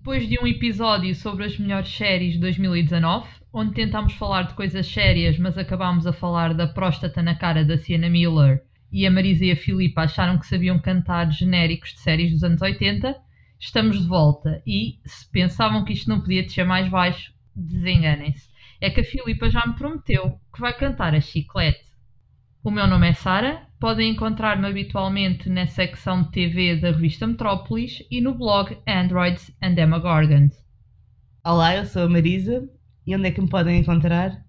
Depois 0.00 0.26
de 0.26 0.40
um 0.40 0.46
episódio 0.46 1.14
sobre 1.14 1.44
as 1.44 1.58
melhores 1.58 1.94
séries 1.94 2.32
de 2.32 2.38
2019, 2.38 3.28
onde 3.52 3.74
tentámos 3.74 4.14
falar 4.14 4.44
de 4.44 4.54
coisas 4.54 4.86
sérias, 4.86 5.38
mas 5.38 5.58
acabámos 5.58 6.06
a 6.06 6.12
falar 6.12 6.54
da 6.54 6.66
próstata 6.66 7.22
na 7.22 7.34
cara 7.34 7.66
da 7.66 7.76
Sienna 7.76 8.08
Miller 8.08 8.62
e 8.90 9.06
a 9.06 9.10
Marisa 9.10 9.44
e 9.44 9.50
a 9.50 9.56
Filipa 9.56 10.00
acharam 10.00 10.38
que 10.38 10.46
sabiam 10.46 10.78
cantar 10.78 11.30
genéricos 11.30 11.90
de 11.90 12.00
séries 12.00 12.32
dos 12.32 12.42
anos 12.42 12.62
80, 12.62 13.14
estamos 13.58 14.00
de 14.00 14.08
volta 14.08 14.62
e, 14.66 14.98
se 15.04 15.30
pensavam 15.30 15.84
que 15.84 15.92
isto 15.92 16.08
não 16.08 16.22
podia 16.22 16.44
descer 16.44 16.64
mais 16.64 16.88
baixo, 16.88 17.34
desenganem-se. 17.54 18.48
É 18.80 18.88
que 18.88 19.02
a 19.02 19.04
Filipa 19.04 19.50
já 19.50 19.66
me 19.66 19.74
prometeu 19.74 20.40
que 20.54 20.62
vai 20.62 20.72
cantar 20.72 21.14
a 21.14 21.20
chiclete. 21.20 21.84
O 22.64 22.70
meu 22.70 22.86
nome 22.86 23.06
é 23.06 23.12
Sara, 23.12 23.68
podem 23.80 24.10
encontrar-me 24.10 24.68
habitualmente 24.68 25.48
na 25.48 25.66
secção 25.66 26.22
de 26.22 26.30
TV 26.32 26.76
da 26.76 26.90
revista 26.90 27.26
Metrópolis 27.26 28.06
e 28.10 28.20
no 28.20 28.34
blog 28.34 28.76
Androids 28.86 29.50
and 29.62 29.72
Demogorgons. 29.72 30.54
Olá, 31.42 31.74
eu 31.74 31.86
sou 31.86 32.02
a 32.02 32.08
Marisa 32.08 32.68
e 33.06 33.16
onde 33.16 33.28
é 33.28 33.30
que 33.30 33.40
me 33.40 33.48
podem 33.48 33.80
encontrar? 33.80 34.44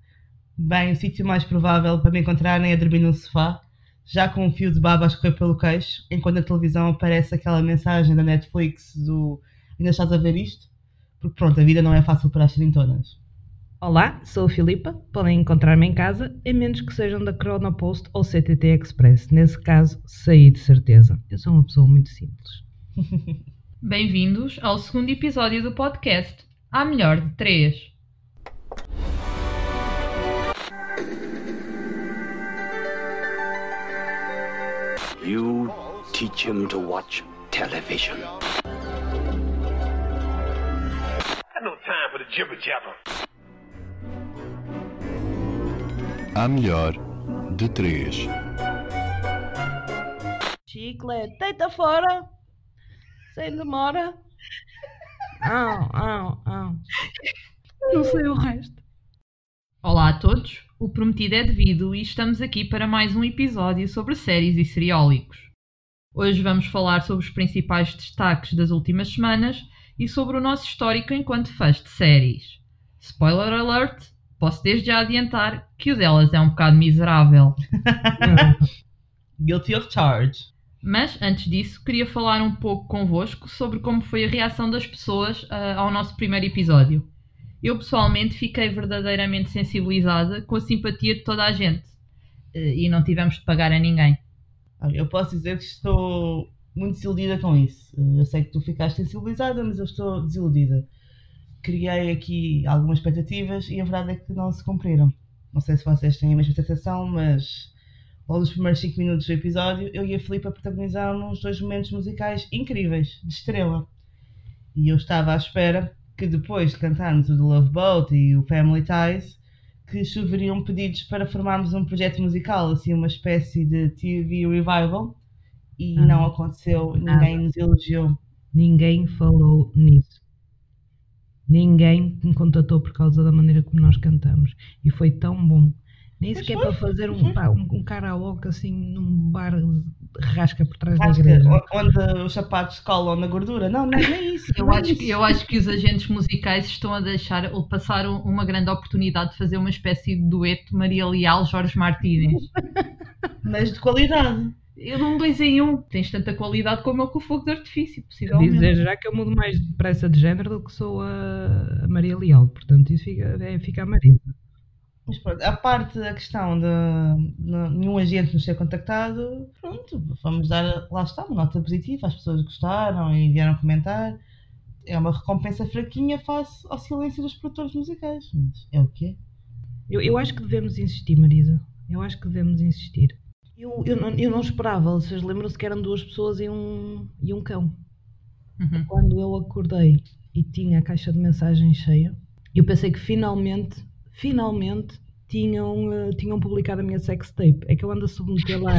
Bem, 0.57 0.91
o 0.91 0.95
sítio 0.97 1.25
mais 1.25 1.45
provável 1.45 2.01
para 2.01 2.11
me 2.11 2.19
encontrarem 2.19 2.73
é 2.73 2.75
dormir 2.75 2.99
no 2.99 3.13
sofá, 3.13 3.61
já 4.05 4.27
com 4.27 4.45
um 4.45 4.51
fio 4.51 4.69
de 4.69 4.81
baba 4.81 5.05
a 5.05 5.07
escorrer 5.07 5.37
pelo 5.37 5.57
queixo, 5.57 6.05
enquanto 6.11 6.39
a 6.39 6.43
televisão 6.43 6.89
aparece 6.89 7.33
aquela 7.33 7.63
mensagem 7.63 8.13
da 8.13 8.23
Netflix 8.23 8.93
do 8.97 9.41
ainda 9.79 9.91
estás 9.91 10.11
a 10.11 10.17
ver 10.17 10.35
isto? 10.35 10.67
Porque 11.21 11.35
pronto, 11.35 11.57
a 11.57 11.63
vida 11.63 11.81
não 11.81 11.93
é 11.93 12.01
fácil 12.01 12.29
para 12.29 12.43
as 12.43 12.53
todas. 12.53 13.20
Olá, 13.83 14.21
sou 14.23 14.45
a 14.45 14.49
Filipa. 14.49 14.93
Podem 15.11 15.39
encontrar-me 15.39 15.87
em 15.87 15.93
casa, 15.95 16.39
a 16.47 16.53
menos 16.53 16.81
que 16.81 16.93
sejam 16.93 17.23
da 17.23 17.33
Chronopost 17.33 18.07
ou 18.13 18.23
CTT 18.23 18.67
Express. 18.67 19.31
Nesse 19.31 19.59
caso, 19.59 19.99
saí 20.05 20.51
de 20.51 20.59
certeza. 20.59 21.19
Eu 21.31 21.39
sou 21.39 21.51
uma 21.51 21.63
pessoa 21.63 21.87
muito 21.87 22.09
simples. 22.09 22.63
Bem-vindos 23.81 24.59
ao 24.61 24.77
segundo 24.77 25.09
episódio 25.09 25.63
do 25.63 25.71
podcast, 25.71 26.45
A 26.71 26.85
Melhor 26.85 27.21
de 27.21 27.35
Três. 27.35 27.75
You 35.25 35.73
teach 36.13 36.47
him 36.47 36.67
to 36.67 36.77
watch 36.77 37.23
television. 37.49 38.19
no 41.63 41.75
time 41.85 42.09
for 42.11 42.17
the 42.19 42.25
jibber 42.31 42.55
jabber. 42.59 43.29
A 46.33 46.47
melhor 46.47 46.93
de 47.57 47.67
três. 47.67 48.15
Chiclete, 50.65 51.37
deita 51.37 51.69
fora. 51.69 52.23
Sem 53.35 53.57
demora. 53.57 54.13
Au, 55.41 55.89
au, 55.93 56.41
au. 56.45 56.75
Não 57.91 58.03
sei 58.05 58.27
o 58.27 58.33
resto. 58.33 58.81
Olá 59.83 60.09
a 60.09 60.19
todos, 60.19 60.65
o 60.79 60.87
prometido 60.87 61.35
é 61.35 61.43
devido 61.43 61.93
e 61.93 62.01
estamos 62.01 62.41
aqui 62.41 62.63
para 62.63 62.87
mais 62.87 63.13
um 63.13 63.25
episódio 63.25 63.85
sobre 63.89 64.15
séries 64.15 64.55
e 64.55 64.63
seriólicos. 64.63 65.37
Hoje 66.13 66.41
vamos 66.41 66.65
falar 66.67 67.01
sobre 67.01 67.25
os 67.25 67.31
principais 67.31 67.93
destaques 67.93 68.53
das 68.53 68.71
últimas 68.71 69.13
semanas 69.13 69.61
e 69.99 70.07
sobre 70.07 70.37
o 70.37 70.41
nosso 70.41 70.65
histórico 70.65 71.13
enquanto 71.13 71.53
fãs 71.57 71.83
de 71.83 71.89
séries. 71.89 72.61
Spoiler 73.01 73.51
alert, 73.51 74.11
posso 74.41 74.63
desde 74.63 74.87
já 74.87 75.01
adiantar 75.01 75.69
que 75.77 75.91
o 75.91 75.95
delas 75.95 76.33
é 76.33 76.39
um 76.39 76.49
bocado 76.49 76.75
miserável. 76.75 77.55
Guilty 79.39 79.75
of 79.75 79.93
charge. 79.93 80.45
Mas 80.81 81.21
antes 81.21 81.45
disso, 81.45 81.83
queria 81.85 82.07
falar 82.07 82.41
um 82.41 82.55
pouco 82.55 82.87
convosco 82.87 83.47
sobre 83.47 83.79
como 83.79 84.01
foi 84.01 84.25
a 84.25 84.27
reação 84.27 84.67
das 84.71 84.87
pessoas 84.87 85.43
uh, 85.43 85.77
ao 85.77 85.91
nosso 85.91 86.15
primeiro 86.15 86.47
episódio. 86.47 87.07
Eu 87.61 87.77
pessoalmente 87.77 88.33
fiquei 88.33 88.69
verdadeiramente 88.69 89.51
sensibilizada 89.51 90.41
com 90.41 90.55
a 90.55 90.59
simpatia 90.59 91.13
de 91.13 91.21
toda 91.21 91.43
a 91.43 91.51
gente 91.51 91.85
uh, 92.55 92.57
e 92.57 92.89
não 92.89 93.03
tivemos 93.03 93.35
de 93.35 93.41
pagar 93.41 93.71
a 93.71 93.77
ninguém. 93.77 94.17
Eu 94.91 95.05
posso 95.05 95.35
dizer 95.35 95.59
que 95.59 95.63
estou 95.63 96.51
muito 96.75 96.95
desiludida 96.95 97.37
com 97.37 97.55
isso. 97.55 97.95
Eu 98.17 98.25
sei 98.25 98.43
que 98.43 98.51
tu 98.51 98.59
ficaste 98.59 98.97
sensibilizada, 98.97 99.63
mas 99.63 99.77
eu 99.77 99.85
estou 99.85 100.25
desiludida 100.25 100.83
criei 101.61 102.11
aqui 102.11 102.65
algumas 102.67 102.99
expectativas 102.99 103.69
e 103.69 103.79
a 103.79 103.83
verdade 103.83 104.11
é 104.11 104.15
que 104.15 104.33
não 104.33 104.51
se 104.51 104.63
cumpriram. 104.63 105.13
Não 105.53 105.61
sei 105.61 105.77
se 105.77 105.85
vocês 105.85 106.17
têm 106.17 106.33
a 106.33 106.35
mesma 106.35 106.53
sensação, 106.53 107.07
mas 107.07 107.73
logo 108.27 108.41
nos 108.41 108.51
primeiros 108.51 108.79
5 108.79 108.97
minutos 108.97 109.27
do 109.27 109.33
episódio, 109.33 109.89
eu 109.93 110.05
e 110.05 110.15
a 110.15 110.19
Filipa 110.19 110.51
protagonizamos 110.51 111.41
dois 111.41 111.59
momentos 111.59 111.91
musicais 111.91 112.47
incríveis, 112.51 113.19
de 113.23 113.33
estrela. 113.33 113.85
E 114.75 114.89
eu 114.89 114.95
estava 114.95 115.33
à 115.33 115.35
espera 115.35 115.95
que 116.17 116.27
depois 116.27 116.71
de 116.71 116.77
cantarmos 116.77 117.29
o 117.29 117.35
The 117.35 117.41
Love 117.41 117.69
Boat 117.69 118.15
e 118.15 118.35
o 118.35 118.43
Family 118.43 118.83
Ties, 118.83 119.37
que 119.87 120.05
choveriam 120.05 120.63
pedidos 120.63 121.03
para 121.03 121.25
formarmos 121.25 121.73
um 121.73 121.83
projeto 121.83 122.21
musical, 122.21 122.71
assim 122.71 122.93
uma 122.93 123.07
espécie 123.07 123.65
de 123.65 123.89
TV 123.89 124.47
revival, 124.47 125.15
e 125.77 125.97
ah, 125.97 126.05
não 126.05 126.25
aconteceu, 126.25 126.93
ninguém 126.95 127.39
nos 127.39 127.57
elogiou. 127.57 128.17
Ninguém 128.53 129.07
falou 129.07 129.71
nisso. 129.75 130.20
Ninguém 131.51 132.17
me 132.23 132.33
contatou 132.33 132.79
por 132.79 132.93
causa 132.93 133.21
da 133.21 133.31
maneira 133.31 133.61
como 133.61 133.81
nós 133.81 133.97
cantamos. 133.97 134.55
E 134.85 134.89
foi 134.89 135.11
tão 135.11 135.35
bom. 135.45 135.69
Nem 136.17 136.33
sequer 136.33 136.57
para 136.57 136.71
fazer 136.71 137.09
um, 137.09 137.33
pá, 137.33 137.49
um, 137.49 137.67
um 137.71 137.83
karaoke 137.83 138.47
assim 138.47 138.71
num 138.71 139.31
bar 139.31 139.53
rasca 140.19 140.63
por 140.63 140.77
trás 140.77 140.97
rasca, 140.97 141.23
da 141.23 141.29
igreja. 141.29 141.63
Onde 141.73 142.23
os 142.23 142.31
sapatos 142.31 142.79
colam 142.79 143.17
na 143.17 143.27
gordura. 143.27 143.67
Não, 143.69 143.85
não 143.85 143.97
é 143.97 144.21
isso. 144.21 144.45
Eu, 144.55 144.71
é 144.71 144.79
acho, 144.79 144.93
isso. 144.93 145.03
eu 145.03 145.23
acho 145.23 145.45
que 145.45 145.57
os 145.57 145.67
agentes 145.67 146.07
musicais 146.07 146.67
estão 146.67 146.93
a 146.93 147.01
deixar 147.01 147.51
ou 147.51 147.67
passar 147.67 148.07
uma 148.07 148.45
grande 148.45 148.69
oportunidade 148.69 149.31
de 149.31 149.37
fazer 149.37 149.57
uma 149.57 149.69
espécie 149.69 150.15
de 150.15 150.29
dueto 150.29 150.73
Maria 150.77 151.05
Leal 151.05 151.43
Jorge 151.45 151.77
Martínez. 151.77 152.43
Mas 153.43 153.73
de 153.73 153.79
qualidade. 153.81 154.53
Eu 154.83 154.97
não 154.97 155.17
dois 155.17 155.39
em 155.39 155.61
um. 155.61 155.77
Tens 155.77 156.09
tanta 156.09 156.33
qualidade 156.33 156.83
como 156.83 157.03
eu 157.03 157.07
com 157.07 157.19
o 157.19 157.21
fogo 157.21 157.45
de 157.45 157.51
artifício, 157.51 158.03
possivelmente. 158.03 158.53
Dizer 158.53 158.75
já 158.75 158.97
que 158.97 159.07
eu 159.07 159.15
mudo 159.15 159.31
mais 159.35 159.59
depressa 159.59 160.09
de 160.09 160.19
género 160.19 160.49
do 160.49 160.63
que 160.63 160.71
sou 160.71 161.01
a 161.01 161.85
Maria 161.87 162.17
Leal, 162.17 162.47
portanto 162.47 162.91
isso 162.91 163.03
fica, 163.03 163.37
é, 163.39 163.59
fica 163.59 163.83
a 163.83 163.85
Marisa. 163.85 164.19
Mas 165.05 165.17
pronto, 165.19 165.41
a 165.41 165.51
parte 165.51 165.99
da 165.99 166.13
questão 166.13 166.59
de, 166.59 166.65
de, 167.37 167.77
nenhum 167.77 167.97
agente 167.97 168.33
nos 168.33 168.45
ter 168.45 168.55
contactado, 168.55 169.49
pronto, 169.59 170.01
vamos 170.23 170.47
dar, 170.47 170.87
lá 170.91 171.03
está, 171.03 171.25
uma 171.25 171.43
nota 171.43 171.59
positiva, 171.59 172.07
as 172.07 172.15
pessoas 172.15 172.41
gostaram 172.43 173.15
e 173.15 173.31
vieram 173.31 173.55
comentar. 173.55 174.17
É 174.85 174.97
uma 174.97 175.11
recompensa 175.11 175.65
fraquinha 175.65 176.17
face 176.19 176.65
ao 176.69 176.77
silêncio 176.77 177.21
dos 177.21 177.35
produtores 177.35 177.75
musicais, 177.75 178.31
mas 178.33 178.67
é 178.71 178.81
o 178.81 178.87
que 178.87 179.09
é. 179.09 179.15
Eu, 179.89 180.01
eu 180.01 180.17
acho 180.17 180.33
que 180.33 180.41
devemos 180.41 180.77
insistir, 180.79 181.17
Marisa. 181.19 181.61
Eu 181.89 182.01
acho 182.01 182.19
que 182.19 182.27
devemos 182.27 182.61
insistir. 182.61 183.20
Eu, 183.61 183.83
eu, 183.85 183.95
não, 183.95 184.09
eu 184.09 184.31
não 184.31 184.39
esperava, 184.39 184.89
vocês 184.93 185.21
lembram-se 185.21 185.55
que 185.55 185.63
eram 185.63 185.79
duas 185.79 186.03
pessoas 186.03 186.39
e 186.39 186.49
um, 186.49 187.07
e 187.21 187.31
um 187.31 187.43
cão. 187.43 187.71
Uhum. 188.59 188.85
Quando 188.87 189.19
eu 189.19 189.35
acordei 189.35 190.01
e 190.33 190.41
tinha 190.41 190.79
a 190.79 190.81
caixa 190.81 191.13
de 191.13 191.19
mensagens 191.19 191.77
cheia, 191.77 192.17
eu 192.55 192.65
pensei 192.65 192.91
que 192.91 192.97
finalmente, 192.97 193.79
finalmente 194.13 194.99
tinham, 195.27 195.89
uh, 195.89 196.09
tinham 196.17 196.39
publicado 196.39 196.81
a 196.81 196.83
minha 196.83 196.97
sextape. 196.97 197.59
É 197.67 197.75
que 197.75 197.85
eu 197.85 197.91
ando 197.91 198.05
a 198.05 198.07
submeter 198.07 198.59
lá 198.59 198.73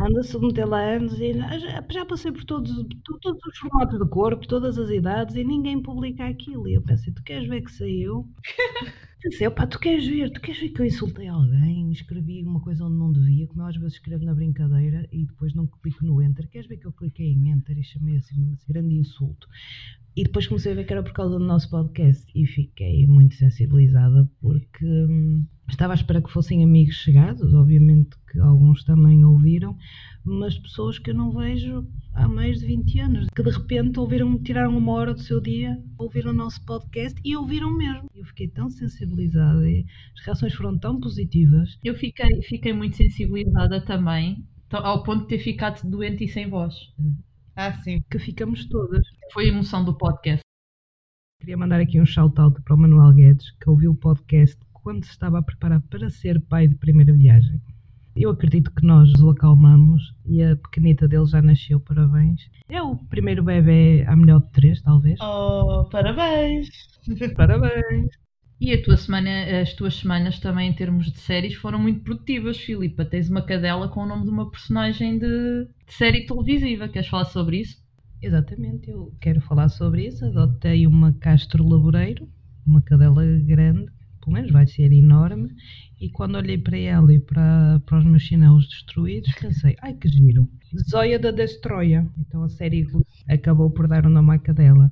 anda 0.00 0.18
a 0.18 0.24
submeter 0.24 0.68
lá 0.68 0.80
anos 0.80 1.20
e 1.20 1.34
já, 1.34 1.84
já 1.88 2.04
passei 2.04 2.32
por 2.32 2.42
todos, 2.42 2.84
todos 3.22 3.46
os 3.46 3.58
formatos 3.58 3.96
do 3.96 4.08
corpo, 4.08 4.48
todas 4.48 4.76
as 4.76 4.90
idades 4.90 5.36
e 5.36 5.44
ninguém 5.44 5.80
publica 5.80 6.26
aquilo. 6.26 6.66
E 6.66 6.74
eu 6.74 6.82
pensei, 6.82 7.12
tu 7.12 7.22
queres 7.22 7.48
ver 7.48 7.62
que 7.62 7.70
saiu? 7.70 8.28
pensei, 9.22 9.46
opá, 9.46 9.66
tu 9.66 9.78
queres 9.78 10.06
ver, 10.06 10.30
tu 10.30 10.40
queres 10.40 10.60
ver 10.60 10.68
que 10.70 10.82
eu 10.82 10.86
insultei 10.86 11.28
alguém, 11.28 11.83
escrevi 11.94 12.42
uma 12.42 12.60
coisa 12.60 12.84
onde 12.84 12.96
não 12.96 13.12
devia, 13.12 13.46
como 13.46 13.62
eu 13.62 13.66
às 13.66 13.76
vezes 13.76 13.94
escrevo 13.94 14.24
na 14.24 14.34
brincadeira 14.34 15.08
e 15.12 15.24
depois 15.24 15.54
não 15.54 15.66
clico 15.66 16.04
no 16.04 16.22
enter. 16.22 16.48
Queres 16.48 16.68
ver 16.68 16.76
que 16.76 16.86
eu 16.86 16.92
cliquei 16.92 17.32
em 17.32 17.50
enter 17.50 17.78
e 17.78 17.84
chamei 17.84 18.16
assim 18.16 18.40
um 18.40 18.56
grande 18.68 18.94
insulto? 18.94 19.48
E 20.16 20.22
depois 20.22 20.46
comecei 20.46 20.72
a 20.72 20.74
ver 20.76 20.84
que 20.84 20.92
era 20.92 21.02
por 21.02 21.12
causa 21.12 21.38
do 21.38 21.44
nosso 21.44 21.68
podcast 21.68 22.24
e 22.34 22.46
fiquei 22.46 23.04
muito 23.06 23.34
sensibilizada 23.34 24.30
porque 24.40 24.86
hum, 24.86 25.44
estava 25.68 25.92
à 25.92 25.96
espera 25.96 26.22
que 26.22 26.30
fossem 26.30 26.62
amigos 26.62 26.94
chegados, 26.96 27.52
obviamente 27.52 28.16
que 28.30 28.38
alguns 28.38 28.84
também 28.84 29.24
ouviram, 29.24 29.76
mas 30.24 30.58
pessoas 30.58 30.98
que 30.98 31.10
eu 31.10 31.14
não 31.14 31.32
vejo 31.32 31.86
há 32.12 32.28
mais 32.28 32.60
de 32.60 32.66
20 32.66 32.98
anos, 33.00 33.26
que 33.34 33.42
de 33.42 33.50
repente 33.50 33.98
ouviram, 33.98 34.38
tiraram 34.42 34.76
uma 34.76 34.92
hora 34.92 35.14
do 35.14 35.20
seu 35.20 35.40
dia, 35.40 35.80
ouviram 35.98 36.30
o 36.30 36.34
nosso 36.34 36.64
podcast 36.64 37.20
e 37.24 37.36
ouviram 37.36 37.76
mesmo. 37.76 38.08
Eu 38.14 38.24
fiquei 38.24 38.48
tão 38.48 38.70
sensibilizada 38.70 39.68
e 39.68 39.84
as 40.16 40.24
reações 40.24 40.54
foram 40.54 40.78
tão 40.78 41.00
positivas. 41.00 41.76
Eu 41.84 41.94
fiquei, 41.94 42.40
fiquei 42.44 42.72
muito 42.72 42.96
sensibilizada 42.96 43.84
também, 43.84 44.42
ao 44.72 45.02
ponto 45.02 45.24
de 45.24 45.28
ter 45.28 45.38
ficado 45.38 45.86
doente 45.86 46.24
e 46.24 46.28
sem 46.28 46.48
voz. 46.48 46.74
Ah, 47.54 47.74
sim. 47.82 48.02
Que 48.10 48.18
ficamos 48.18 48.66
todas. 48.66 49.06
Foi 49.34 49.44
a 49.44 49.48
emoção 49.48 49.84
do 49.84 49.94
podcast. 49.94 50.40
Queria 51.38 51.58
mandar 51.58 51.80
aqui 51.80 52.00
um 52.00 52.06
shout-out 52.06 52.58
para 52.62 52.74
o 52.74 52.78
Manuel 52.78 53.12
Guedes, 53.12 53.50
que 53.60 53.68
ouviu 53.68 53.90
o 53.90 53.96
podcast 53.96 54.58
quando 54.72 55.04
se 55.04 55.10
estava 55.10 55.40
a 55.40 55.42
preparar 55.42 55.82
para 55.82 56.08
ser 56.08 56.40
pai 56.46 56.66
de 56.66 56.74
primeira 56.76 57.12
viagem. 57.12 57.60
Eu 58.16 58.30
acredito 58.30 58.72
que 58.72 58.86
nós 58.86 59.12
o 59.20 59.28
acalmamos 59.28 60.14
e 60.24 60.42
a 60.42 60.56
pequenita 60.56 61.06
dele 61.06 61.26
já 61.26 61.42
nasceu, 61.42 61.80
parabéns. 61.80 62.48
É 62.66 62.80
o 62.80 62.96
primeiro 62.96 63.42
bebê 63.42 64.04
à 64.06 64.16
melhor 64.16 64.40
de 64.40 64.50
três, 64.52 64.80
talvez. 64.80 65.20
Oh, 65.20 65.86
parabéns! 65.90 66.68
Parabéns! 67.36 68.23
E 68.60 68.72
a 68.72 68.82
tua 68.82 68.96
semana, 68.96 69.60
as 69.60 69.74
tuas 69.74 69.96
semanas 69.96 70.38
também 70.38 70.70
em 70.70 70.72
termos 70.72 71.10
de 71.12 71.18
séries 71.18 71.54
foram 71.54 71.78
muito 71.78 72.00
produtivas, 72.00 72.56
Filipa. 72.56 73.04
Tens 73.04 73.28
uma 73.28 73.42
cadela 73.42 73.88
com 73.88 74.00
o 74.00 74.06
nome 74.06 74.24
de 74.24 74.30
uma 74.30 74.50
personagem 74.50 75.18
de, 75.18 75.66
de 75.86 75.92
série 75.92 76.24
televisiva. 76.24 76.88
Queres 76.88 77.08
falar 77.08 77.24
sobre 77.26 77.60
isso? 77.60 77.82
Exatamente, 78.22 78.88
eu 78.88 79.12
quero 79.20 79.40
falar 79.42 79.68
sobre 79.68 80.06
isso. 80.06 80.24
Adotei 80.24 80.86
uma 80.86 81.12
Castro 81.14 81.68
Laboreiro, 81.68 82.28
uma 82.66 82.80
cadela 82.80 83.22
grande, 83.40 83.86
pelo 84.20 84.32
menos 84.32 84.50
vai 84.50 84.66
ser 84.66 84.90
enorme. 84.92 85.50
E 86.00 86.08
quando 86.08 86.36
olhei 86.36 86.56
para 86.56 86.78
ela 86.78 87.12
e 87.12 87.18
para, 87.18 87.82
para 87.84 87.98
os 87.98 88.04
meus 88.04 88.22
chinelos 88.22 88.66
destruídos, 88.68 89.34
pensei: 89.34 89.76
ai 89.82 89.94
que 89.94 90.08
giro! 90.08 90.48
Zóia 90.88 91.18
da 91.18 91.30
Destroia. 91.30 92.08
Então 92.18 92.42
a 92.42 92.48
série 92.48 92.86
acabou 93.28 93.70
por 93.70 93.86
dar 93.88 94.06
o 94.06 94.10
nome 94.10 94.34
à 94.34 94.38
cadela. 94.38 94.90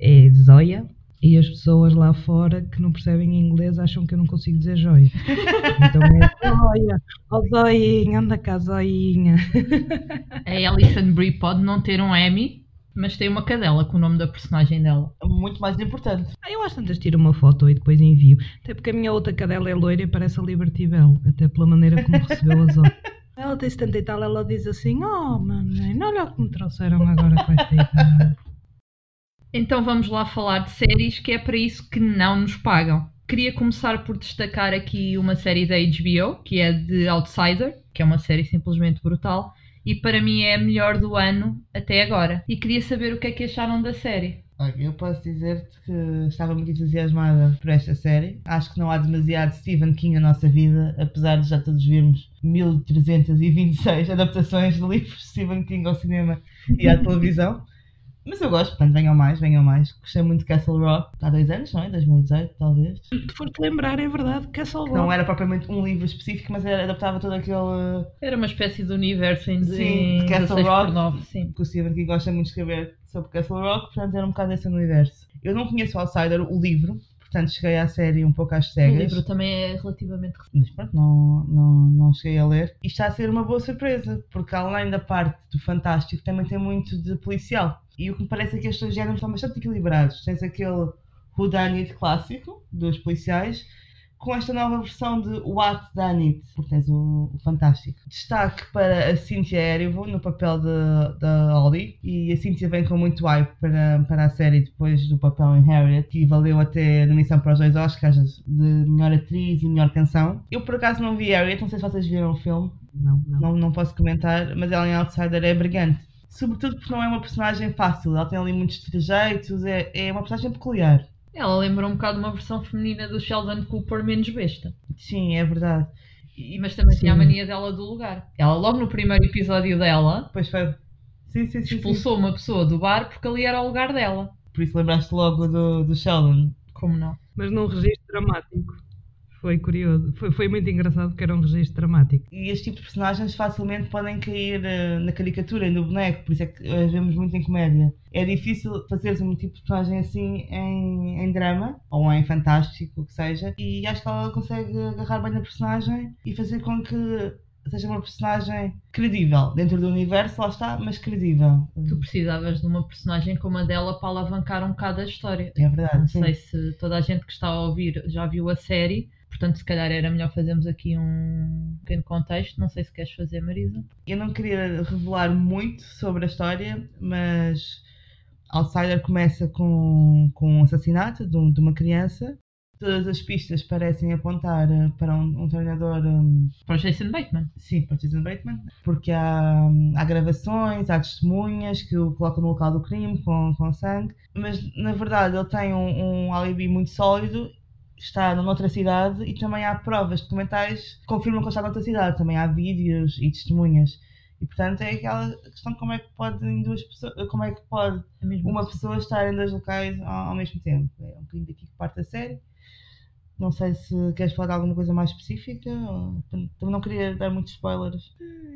É 0.00 0.28
Zóia, 0.30 0.88
e 1.24 1.38
as 1.38 1.48
pessoas 1.48 1.94
lá 1.94 2.12
fora 2.12 2.60
que 2.60 2.82
não 2.82 2.92
percebem 2.92 3.34
inglês 3.34 3.78
acham 3.78 4.06
que 4.06 4.12
eu 4.12 4.18
não 4.18 4.26
consigo 4.26 4.58
dizer 4.58 4.76
joia. 4.76 5.10
Então 5.88 6.02
é 6.02 6.48
Zóia, 6.48 7.02
oh 7.30 7.42
Zoinha, 7.48 8.18
anda 8.18 8.36
cá, 8.36 8.58
Zoinha. 8.58 9.36
A 10.46 10.70
Alison 10.70 11.12
Brie 11.12 11.38
pode 11.38 11.62
não 11.62 11.80
ter 11.80 12.00
um 12.00 12.14
Emmy, 12.14 12.66
mas 12.94 13.16
tem 13.16 13.28
uma 13.28 13.42
cadela 13.42 13.86
com 13.86 13.96
o 13.96 14.00
nome 14.00 14.18
da 14.18 14.26
personagem 14.26 14.82
dela. 14.82 15.10
Muito 15.24 15.60
mais 15.60 15.78
importante. 15.80 16.34
Ah, 16.44 16.52
eu 16.52 16.62
às 16.62 16.74
tantas 16.74 16.98
tiro 16.98 17.18
uma 17.18 17.32
foto 17.32 17.70
e 17.70 17.74
depois 17.74 17.98
envio. 18.00 18.36
Até 18.62 18.74
porque 18.74 18.90
a 18.90 18.92
minha 18.92 19.10
outra 19.10 19.32
cadela 19.32 19.70
é 19.70 19.74
loira 19.74 20.02
e 20.02 20.06
parece 20.06 20.38
a 20.38 20.42
Liberty 20.42 20.86
Bell, 20.86 21.18
até 21.26 21.48
pela 21.48 21.66
maneira 21.66 22.04
como 22.04 22.18
recebeu 22.18 22.62
as 22.64 22.76
outras. 22.76 22.94
Ela 23.36 23.56
tem 23.56 23.68
70 23.68 23.98
e 23.98 24.02
tal, 24.02 24.22
ela 24.22 24.44
diz 24.44 24.64
assim: 24.64 25.02
Oh, 25.02 25.40
mamãe, 25.40 26.00
olha 26.00 26.22
o 26.22 26.34
que 26.34 26.40
me 26.40 26.50
trouxeram 26.50 27.02
agora 27.02 27.34
com 27.44 27.52
esta 27.52 27.74
idade. 27.74 28.36
Então 29.56 29.84
vamos 29.84 30.08
lá 30.08 30.26
falar 30.26 30.64
de 30.64 30.72
séries 30.72 31.20
que 31.20 31.30
é 31.30 31.38
para 31.38 31.56
isso 31.56 31.88
que 31.88 32.00
não 32.00 32.40
nos 32.40 32.56
pagam. 32.56 33.08
Queria 33.28 33.52
começar 33.52 34.02
por 34.02 34.18
destacar 34.18 34.74
aqui 34.74 35.16
uma 35.16 35.36
série 35.36 35.64
da 35.64 35.76
HBO, 35.76 36.42
que 36.42 36.58
é 36.58 36.72
The 36.72 37.06
Outsider, 37.06 37.78
que 37.94 38.02
é 38.02 38.04
uma 38.04 38.18
série 38.18 38.42
simplesmente 38.42 39.00
brutal, 39.00 39.54
e 39.86 39.94
para 39.94 40.20
mim 40.20 40.42
é 40.42 40.56
a 40.56 40.58
melhor 40.58 40.98
do 40.98 41.14
ano 41.14 41.62
até 41.72 42.02
agora. 42.02 42.42
E 42.48 42.56
queria 42.56 42.82
saber 42.82 43.14
o 43.14 43.20
que 43.20 43.28
é 43.28 43.30
que 43.30 43.44
acharam 43.44 43.80
da 43.80 43.94
série. 43.94 44.42
Eu 44.76 44.92
posso 44.94 45.22
dizer-te 45.22 45.80
que 45.86 45.92
estava 46.26 46.52
muito 46.52 46.72
entusiasmada 46.72 47.56
por 47.60 47.70
esta 47.70 47.94
série. 47.94 48.40
Acho 48.44 48.74
que 48.74 48.80
não 48.80 48.90
há 48.90 48.98
demasiado 48.98 49.54
Stephen 49.54 49.94
King 49.94 50.16
na 50.16 50.30
nossa 50.30 50.48
vida, 50.48 50.96
apesar 50.98 51.36
de 51.36 51.48
já 51.48 51.60
todos 51.60 51.86
vermos 51.86 52.28
1326 52.42 54.10
adaptações 54.10 54.74
de 54.74 54.80
livros 54.80 55.16
de 55.16 55.26
Stephen 55.28 55.62
King 55.62 55.86
ao 55.86 55.94
cinema 55.94 56.42
e 56.76 56.88
à 56.88 56.98
televisão. 56.98 57.64
Mas 58.26 58.40
eu 58.40 58.48
gosto, 58.50 58.70
portanto, 58.70 58.92
venham 58.92 59.14
mais, 59.14 59.38
venham 59.38 59.62
mais. 59.62 59.92
Gostei 60.00 60.22
muito 60.22 60.40
de 60.40 60.46
Castle 60.46 60.78
Rock 60.78 61.10
há 61.20 61.30
dois 61.30 61.50
anos, 61.50 61.72
não 61.72 61.82
é? 61.82 61.90
2018, 61.90 62.54
talvez. 62.58 63.00
Se 63.08 63.34
for 63.36 63.50
te 63.50 63.60
lembrar, 63.60 63.98
é 63.98 64.08
verdade, 64.08 64.46
Castle 64.48 64.82
Rock. 64.82 64.94
Não 64.94 65.12
era 65.12 65.24
propriamente 65.24 65.70
um 65.70 65.84
livro 65.84 66.04
específico, 66.04 66.50
mas 66.52 66.64
era, 66.64 66.84
adaptava 66.84 67.20
todo 67.20 67.32
aquele. 67.34 68.06
Era 68.22 68.36
uma 68.36 68.46
espécie 68.46 68.82
de 68.82 68.92
universo 68.92 69.50
em, 69.50 69.62
Sim, 69.64 69.82
em 69.82 70.18
de 70.20 70.26
Castle 70.26 70.56
16 70.56 70.66
por 70.66 70.72
Rock. 70.72 70.92
9, 70.92 71.22
sim. 71.24 71.52
que 71.52 71.62
o 71.62 71.64
Stephen 71.64 71.92
King 71.94 72.06
gosta 72.06 72.30
muito 72.32 72.44
de 72.46 72.50
escrever 72.50 72.94
sobre 73.06 73.28
Castle 73.30 73.60
Rock, 73.60 73.94
portanto 73.94 74.14
era 74.16 74.24
um 74.26 74.30
bocado 74.30 74.52
esse 74.52 74.66
universo. 74.66 75.26
Eu 75.42 75.54
não 75.54 75.66
conheço 75.68 75.96
o 75.96 76.00
Outsider, 76.00 76.40
o 76.40 76.58
livro, 76.60 76.98
portanto 77.20 77.50
cheguei 77.52 77.76
à 77.76 77.86
série 77.86 78.24
um 78.24 78.32
pouco 78.32 78.54
às 78.54 78.70
O 78.70 78.72
cegas. 78.72 78.98
livro 79.12 79.22
também 79.22 79.52
é 79.52 79.76
relativamente 79.76 80.36
recente. 80.38 80.50
Mas 80.54 80.70
pronto, 80.70 80.96
não, 80.96 81.44
não, 81.46 81.80
não 81.90 82.12
cheguei 82.14 82.38
a 82.38 82.46
ler. 82.46 82.74
E 82.82 82.86
está 82.86 83.06
a 83.06 83.10
ser 83.10 83.28
uma 83.28 83.44
boa 83.44 83.60
surpresa, 83.60 84.24
porque 84.32 84.54
além 84.56 84.90
da 84.90 84.98
parte 84.98 85.36
do 85.52 85.58
fantástico, 85.60 86.24
também 86.24 86.46
tem 86.46 86.58
muito 86.58 86.96
de 87.00 87.14
policial. 87.16 87.80
E 87.98 88.10
o 88.10 88.16
que 88.16 88.22
me 88.22 88.28
parece 88.28 88.56
é 88.56 88.60
que 88.60 88.66
estes 88.68 88.80
dois 88.82 88.94
géneros 88.94 89.16
estão 89.16 89.30
bastante 89.30 89.58
equilibrados. 89.58 90.24
Tens 90.24 90.42
aquele 90.42 90.88
whodunit 91.38 91.94
clássico 91.94 92.62
dos 92.72 92.98
policiais, 92.98 93.66
com 94.18 94.34
esta 94.34 94.54
nova 94.54 94.78
versão 94.78 95.20
de 95.20 95.28
What 95.44 95.88
Done 95.94 96.28
It, 96.28 96.42
porque 96.54 96.70
tens 96.70 96.88
o, 96.88 97.30
o 97.34 97.38
fantástico. 97.42 97.98
Destaque 98.08 98.64
para 98.72 99.10
a 99.10 99.16
Cynthia 99.16 99.58
Erivo 99.60 100.06
no 100.06 100.18
papel 100.18 100.58
da 101.18 101.52
Holly, 101.52 101.98
e 102.02 102.32
a 102.32 102.36
Cynthia 102.36 102.68
vem 102.68 102.84
com 102.84 102.96
muito 102.96 103.26
hype 103.26 103.50
para, 103.60 104.04
para 104.08 104.24
a 104.24 104.30
série 104.30 104.60
depois 104.62 105.06
do 105.08 105.18
papel 105.18 105.56
em 105.56 105.62
Harriet, 105.64 106.08
que 106.08 106.24
valeu 106.24 106.58
até 106.58 107.04
nomeação 107.06 107.38
para 107.40 107.52
os 107.52 107.58
dois 107.58 107.76
Oscars 107.76 108.42
de 108.46 108.62
melhor 108.88 109.12
atriz 109.12 109.62
e 109.62 109.68
melhor 109.68 109.92
canção. 109.92 110.40
Eu 110.50 110.62
por 110.62 110.76
acaso 110.76 111.02
não 111.02 111.16
vi 111.16 111.30
Harriet, 111.30 111.60
não 111.60 111.68
sei 111.68 111.78
se 111.78 111.82
vocês 111.84 112.06
viram 112.06 112.32
o 112.32 112.36
filme, 112.36 112.70
Não, 112.94 113.22
não. 113.26 113.40
não, 113.40 113.56
não 113.56 113.72
posso 113.72 113.94
comentar, 113.94 114.54
mas 114.56 114.72
ela 114.72 114.88
em 114.88 114.94
Outsider 114.94 115.44
é 115.44 115.52
brilhante. 115.54 116.00
Sobretudo 116.34 116.74
porque 116.74 116.92
não 116.92 117.00
é 117.00 117.06
uma 117.06 117.20
personagem 117.20 117.72
fácil, 117.72 118.16
ela 118.16 118.26
tem 118.26 118.36
ali 118.36 118.52
muitos 118.52 118.80
trejeitos, 118.80 119.64
é, 119.64 119.88
é 119.94 120.10
uma 120.10 120.20
personagem 120.20 120.50
peculiar. 120.50 121.06
Ela 121.32 121.56
lembra 121.56 121.86
um 121.86 121.92
bocado 121.92 122.18
uma 122.18 122.32
versão 122.32 122.60
feminina 122.64 123.06
do 123.06 123.20
Sheldon 123.20 123.64
Cooper 123.66 124.02
menos 124.02 124.28
besta. 124.30 124.74
Sim, 124.96 125.36
é 125.36 125.44
verdade. 125.44 125.86
E, 126.36 126.58
mas 126.58 126.74
também 126.74 126.98
tinha 126.98 127.12
a 127.12 127.14
Sim. 127.14 127.20
mania 127.20 127.46
dela 127.46 127.72
do 127.72 127.84
lugar. 127.84 128.32
Ela, 128.36 128.54
logo 128.54 128.78
no 128.78 128.88
primeiro 128.88 129.24
episódio 129.24 129.78
dela, 129.78 130.22
Depois 130.22 130.48
foi. 130.48 130.74
Sim, 131.28 131.46
sim, 131.46 131.50
sim. 131.60 131.66
sim. 131.66 131.74
expulsou 131.76 132.18
uma 132.18 132.32
pessoa 132.32 132.66
do 132.66 132.80
bar 132.80 133.08
porque 133.08 133.28
ali 133.28 133.44
era 133.44 133.62
o 133.62 133.68
lugar 133.68 133.92
dela. 133.92 134.30
Por 134.52 134.64
isso 134.64 134.76
lembraste 134.76 135.14
logo 135.14 135.46
do, 135.46 135.84
do 135.84 135.94
Sheldon. 135.94 136.50
Como 136.72 136.96
não? 136.96 137.16
Mas 137.36 137.52
num 137.52 137.66
registro 137.66 138.06
dramático. 138.08 138.74
Foi 139.44 139.58
curioso. 139.58 140.10
Foi, 140.14 140.32
foi 140.32 140.48
muito 140.48 140.70
engraçado 140.70 141.10
porque 141.10 141.22
era 141.22 141.36
um 141.36 141.40
registro 141.42 141.76
dramático. 141.76 142.24
E 142.32 142.48
este 142.48 142.64
tipo 142.64 142.76
de 142.76 142.82
personagens 142.84 143.34
facilmente 143.34 143.90
podem 143.90 144.18
cair 144.18 144.64
eh, 144.64 144.98
na 144.98 145.12
caricatura 145.12 145.66
e 145.66 145.70
no 145.70 145.84
boneco, 145.84 146.24
por 146.24 146.32
isso 146.32 146.44
é 146.44 146.46
que 146.46 146.66
as 146.66 146.90
vemos 146.90 147.14
muito 147.14 147.36
em 147.36 147.42
comédia. 147.42 147.92
É 148.10 148.24
difícil 148.24 148.72
fazeres 148.88 149.20
um 149.20 149.34
tipo 149.34 149.54
de 149.54 149.60
personagem 149.60 149.98
assim 149.98 150.46
em, 150.48 151.22
em 151.22 151.30
drama, 151.30 151.78
ou 151.90 152.10
em 152.10 152.24
fantástico, 152.24 153.02
o 153.02 153.04
que 153.04 153.12
seja, 153.12 153.54
e 153.58 153.86
acho 153.86 154.00
que 154.00 154.08
ela 154.08 154.30
consegue 154.30 154.78
agarrar 154.78 155.18
bem 155.18 155.32
na 155.32 155.40
personagem 155.42 156.16
e 156.24 156.34
fazer 156.34 156.60
com 156.60 156.82
que 156.82 157.34
seja 157.68 157.86
uma 157.86 158.00
personagem 158.00 158.80
credível 158.92 159.52
dentro 159.54 159.78
do 159.78 159.88
universo, 159.88 160.40
lá 160.40 160.48
está, 160.48 160.78
mas 160.78 160.96
credível. 160.96 161.68
Tu 161.86 161.98
precisavas 161.98 162.62
de 162.62 162.66
uma 162.66 162.86
personagem 162.86 163.36
como 163.36 163.58
a 163.58 163.64
dela 163.64 163.98
para 164.00 164.08
alavancar 164.08 164.64
um 164.64 164.68
bocado 164.68 165.02
a 165.02 165.04
história. 165.04 165.52
É 165.54 165.68
verdade. 165.68 165.98
Não 165.98 166.06
sim. 166.06 166.22
sei 166.22 166.34
se 166.34 166.72
toda 166.78 166.96
a 166.96 167.02
gente 167.02 167.26
que 167.26 167.32
está 167.32 167.48
a 167.48 167.60
ouvir 167.60 168.02
já 168.06 168.26
viu 168.26 168.48
a 168.48 168.56
série, 168.56 169.10
portanto, 169.34 169.56
se 169.56 169.64
calhar 169.64 169.90
era 169.90 170.10
melhor 170.10 170.32
fazermos 170.32 170.66
aqui 170.66 170.96
um 170.96 171.76
pequeno 171.80 172.02
contexto. 172.04 172.60
Não 172.60 172.68
sei 172.68 172.84
se 172.84 172.92
queres 172.92 173.12
fazer, 173.12 173.40
Marisa. 173.40 173.82
Eu 174.06 174.16
não 174.16 174.32
queria 174.32 174.82
revelar 174.82 175.28
muito 175.34 175.82
sobre 175.82 176.24
a 176.24 176.28
história, 176.28 176.88
mas 177.00 177.82
Outsider 178.50 179.02
começa 179.02 179.48
com, 179.48 180.30
com 180.34 180.48
um 180.60 180.62
assassinato 180.62 181.26
de, 181.26 181.36
um- 181.36 181.50
de 181.50 181.60
uma 181.60 181.74
criança. 181.74 182.38
Todas 182.78 183.06
as 183.08 183.22
pistas 183.22 183.62
parecem 183.62 184.12
apontar 184.12 184.70
eh, 184.70 184.90
para 184.98 185.14
um, 185.14 185.44
um 185.44 185.48
treinador, 185.48 186.04
hum, 186.04 186.50
Para 186.66 186.76
o 186.76 186.78
Jason 186.78 187.10
Bateman. 187.10 187.48
sim, 187.56 187.82
para 187.82 187.96
Jason 187.96 188.22
Bateman, 188.22 188.60
porque 188.84 189.10
há, 189.10 189.62
hum, 189.64 189.92
há 189.96 190.04
gravações, 190.04 190.90
há 190.90 190.98
testemunhas 191.00 191.82
que 191.82 191.96
o 191.96 192.12
colocam 192.12 192.42
no 192.42 192.48
local 192.50 192.72
do 192.72 192.82
crime 192.82 193.20
com, 193.22 193.54
com 193.56 193.72
sangue, 193.72 194.14
mas 194.34 194.60
na 194.76 194.92
verdade 194.92 195.36
ele 195.36 195.48
tem 195.48 195.72
um, 195.72 196.26
um 196.26 196.34
alibi 196.34 196.68
muito 196.68 196.90
sólido 196.90 197.50
está 198.04 198.34
noutra 198.34 198.68
cidade 198.68 199.24
e 199.24 199.34
também 199.38 199.64
há 199.64 199.74
provas 199.74 200.20
documentais 200.20 200.94
que 201.00 201.06
confirmam 201.06 201.40
que 201.40 201.46
ele 201.46 201.50
está 201.50 201.62
noutra 201.62 201.82
cidade. 201.82 202.16
Também 202.16 202.36
há 202.36 202.46
vídeos 202.46 203.18
e 203.18 203.30
testemunhas. 203.30 203.98
E 204.40 204.46
portanto 204.46 204.82
é 204.82 204.90
aquela 204.90 205.34
questão 205.36 205.72
de 205.72 205.78
como 205.78 205.92
é 205.92 205.98
que 205.98 206.08
pode 206.16 206.44
em 206.44 206.62
duas 206.62 206.82
pessoas, 206.82 207.28
como 207.28 207.44
é 207.44 207.52
que 207.52 207.62
pode 207.62 208.04
É 208.22 208.50
uma 208.50 208.66
pessoa 208.66 208.98
estar 208.98 209.32
em 209.32 209.36
dois 209.36 209.52
locais 209.52 209.98
ao, 210.00 210.28
ao 210.28 210.34
mesmo 210.34 210.60
tempo. 210.60 210.90
É 211.00 211.18
um 211.18 211.22
bocadinho 211.22 211.46
daqui 211.46 211.66
que 211.66 211.76
parte 211.78 212.00
a 212.00 212.04
série. 212.04 212.40
Não 213.38 213.50
sei 213.50 213.74
se 213.74 213.94
queres 214.14 214.32
falar 214.32 214.46
de 214.48 214.54
alguma 214.54 214.74
coisa 214.74 214.94
mais 214.94 215.10
específica. 215.10 215.68
ou- 215.70 216.22
Também 216.30 216.50
não 216.72 216.80
queria 216.80 217.16
dar 217.16 217.30
muitos 217.30 217.52
spoilers. 217.54 218.02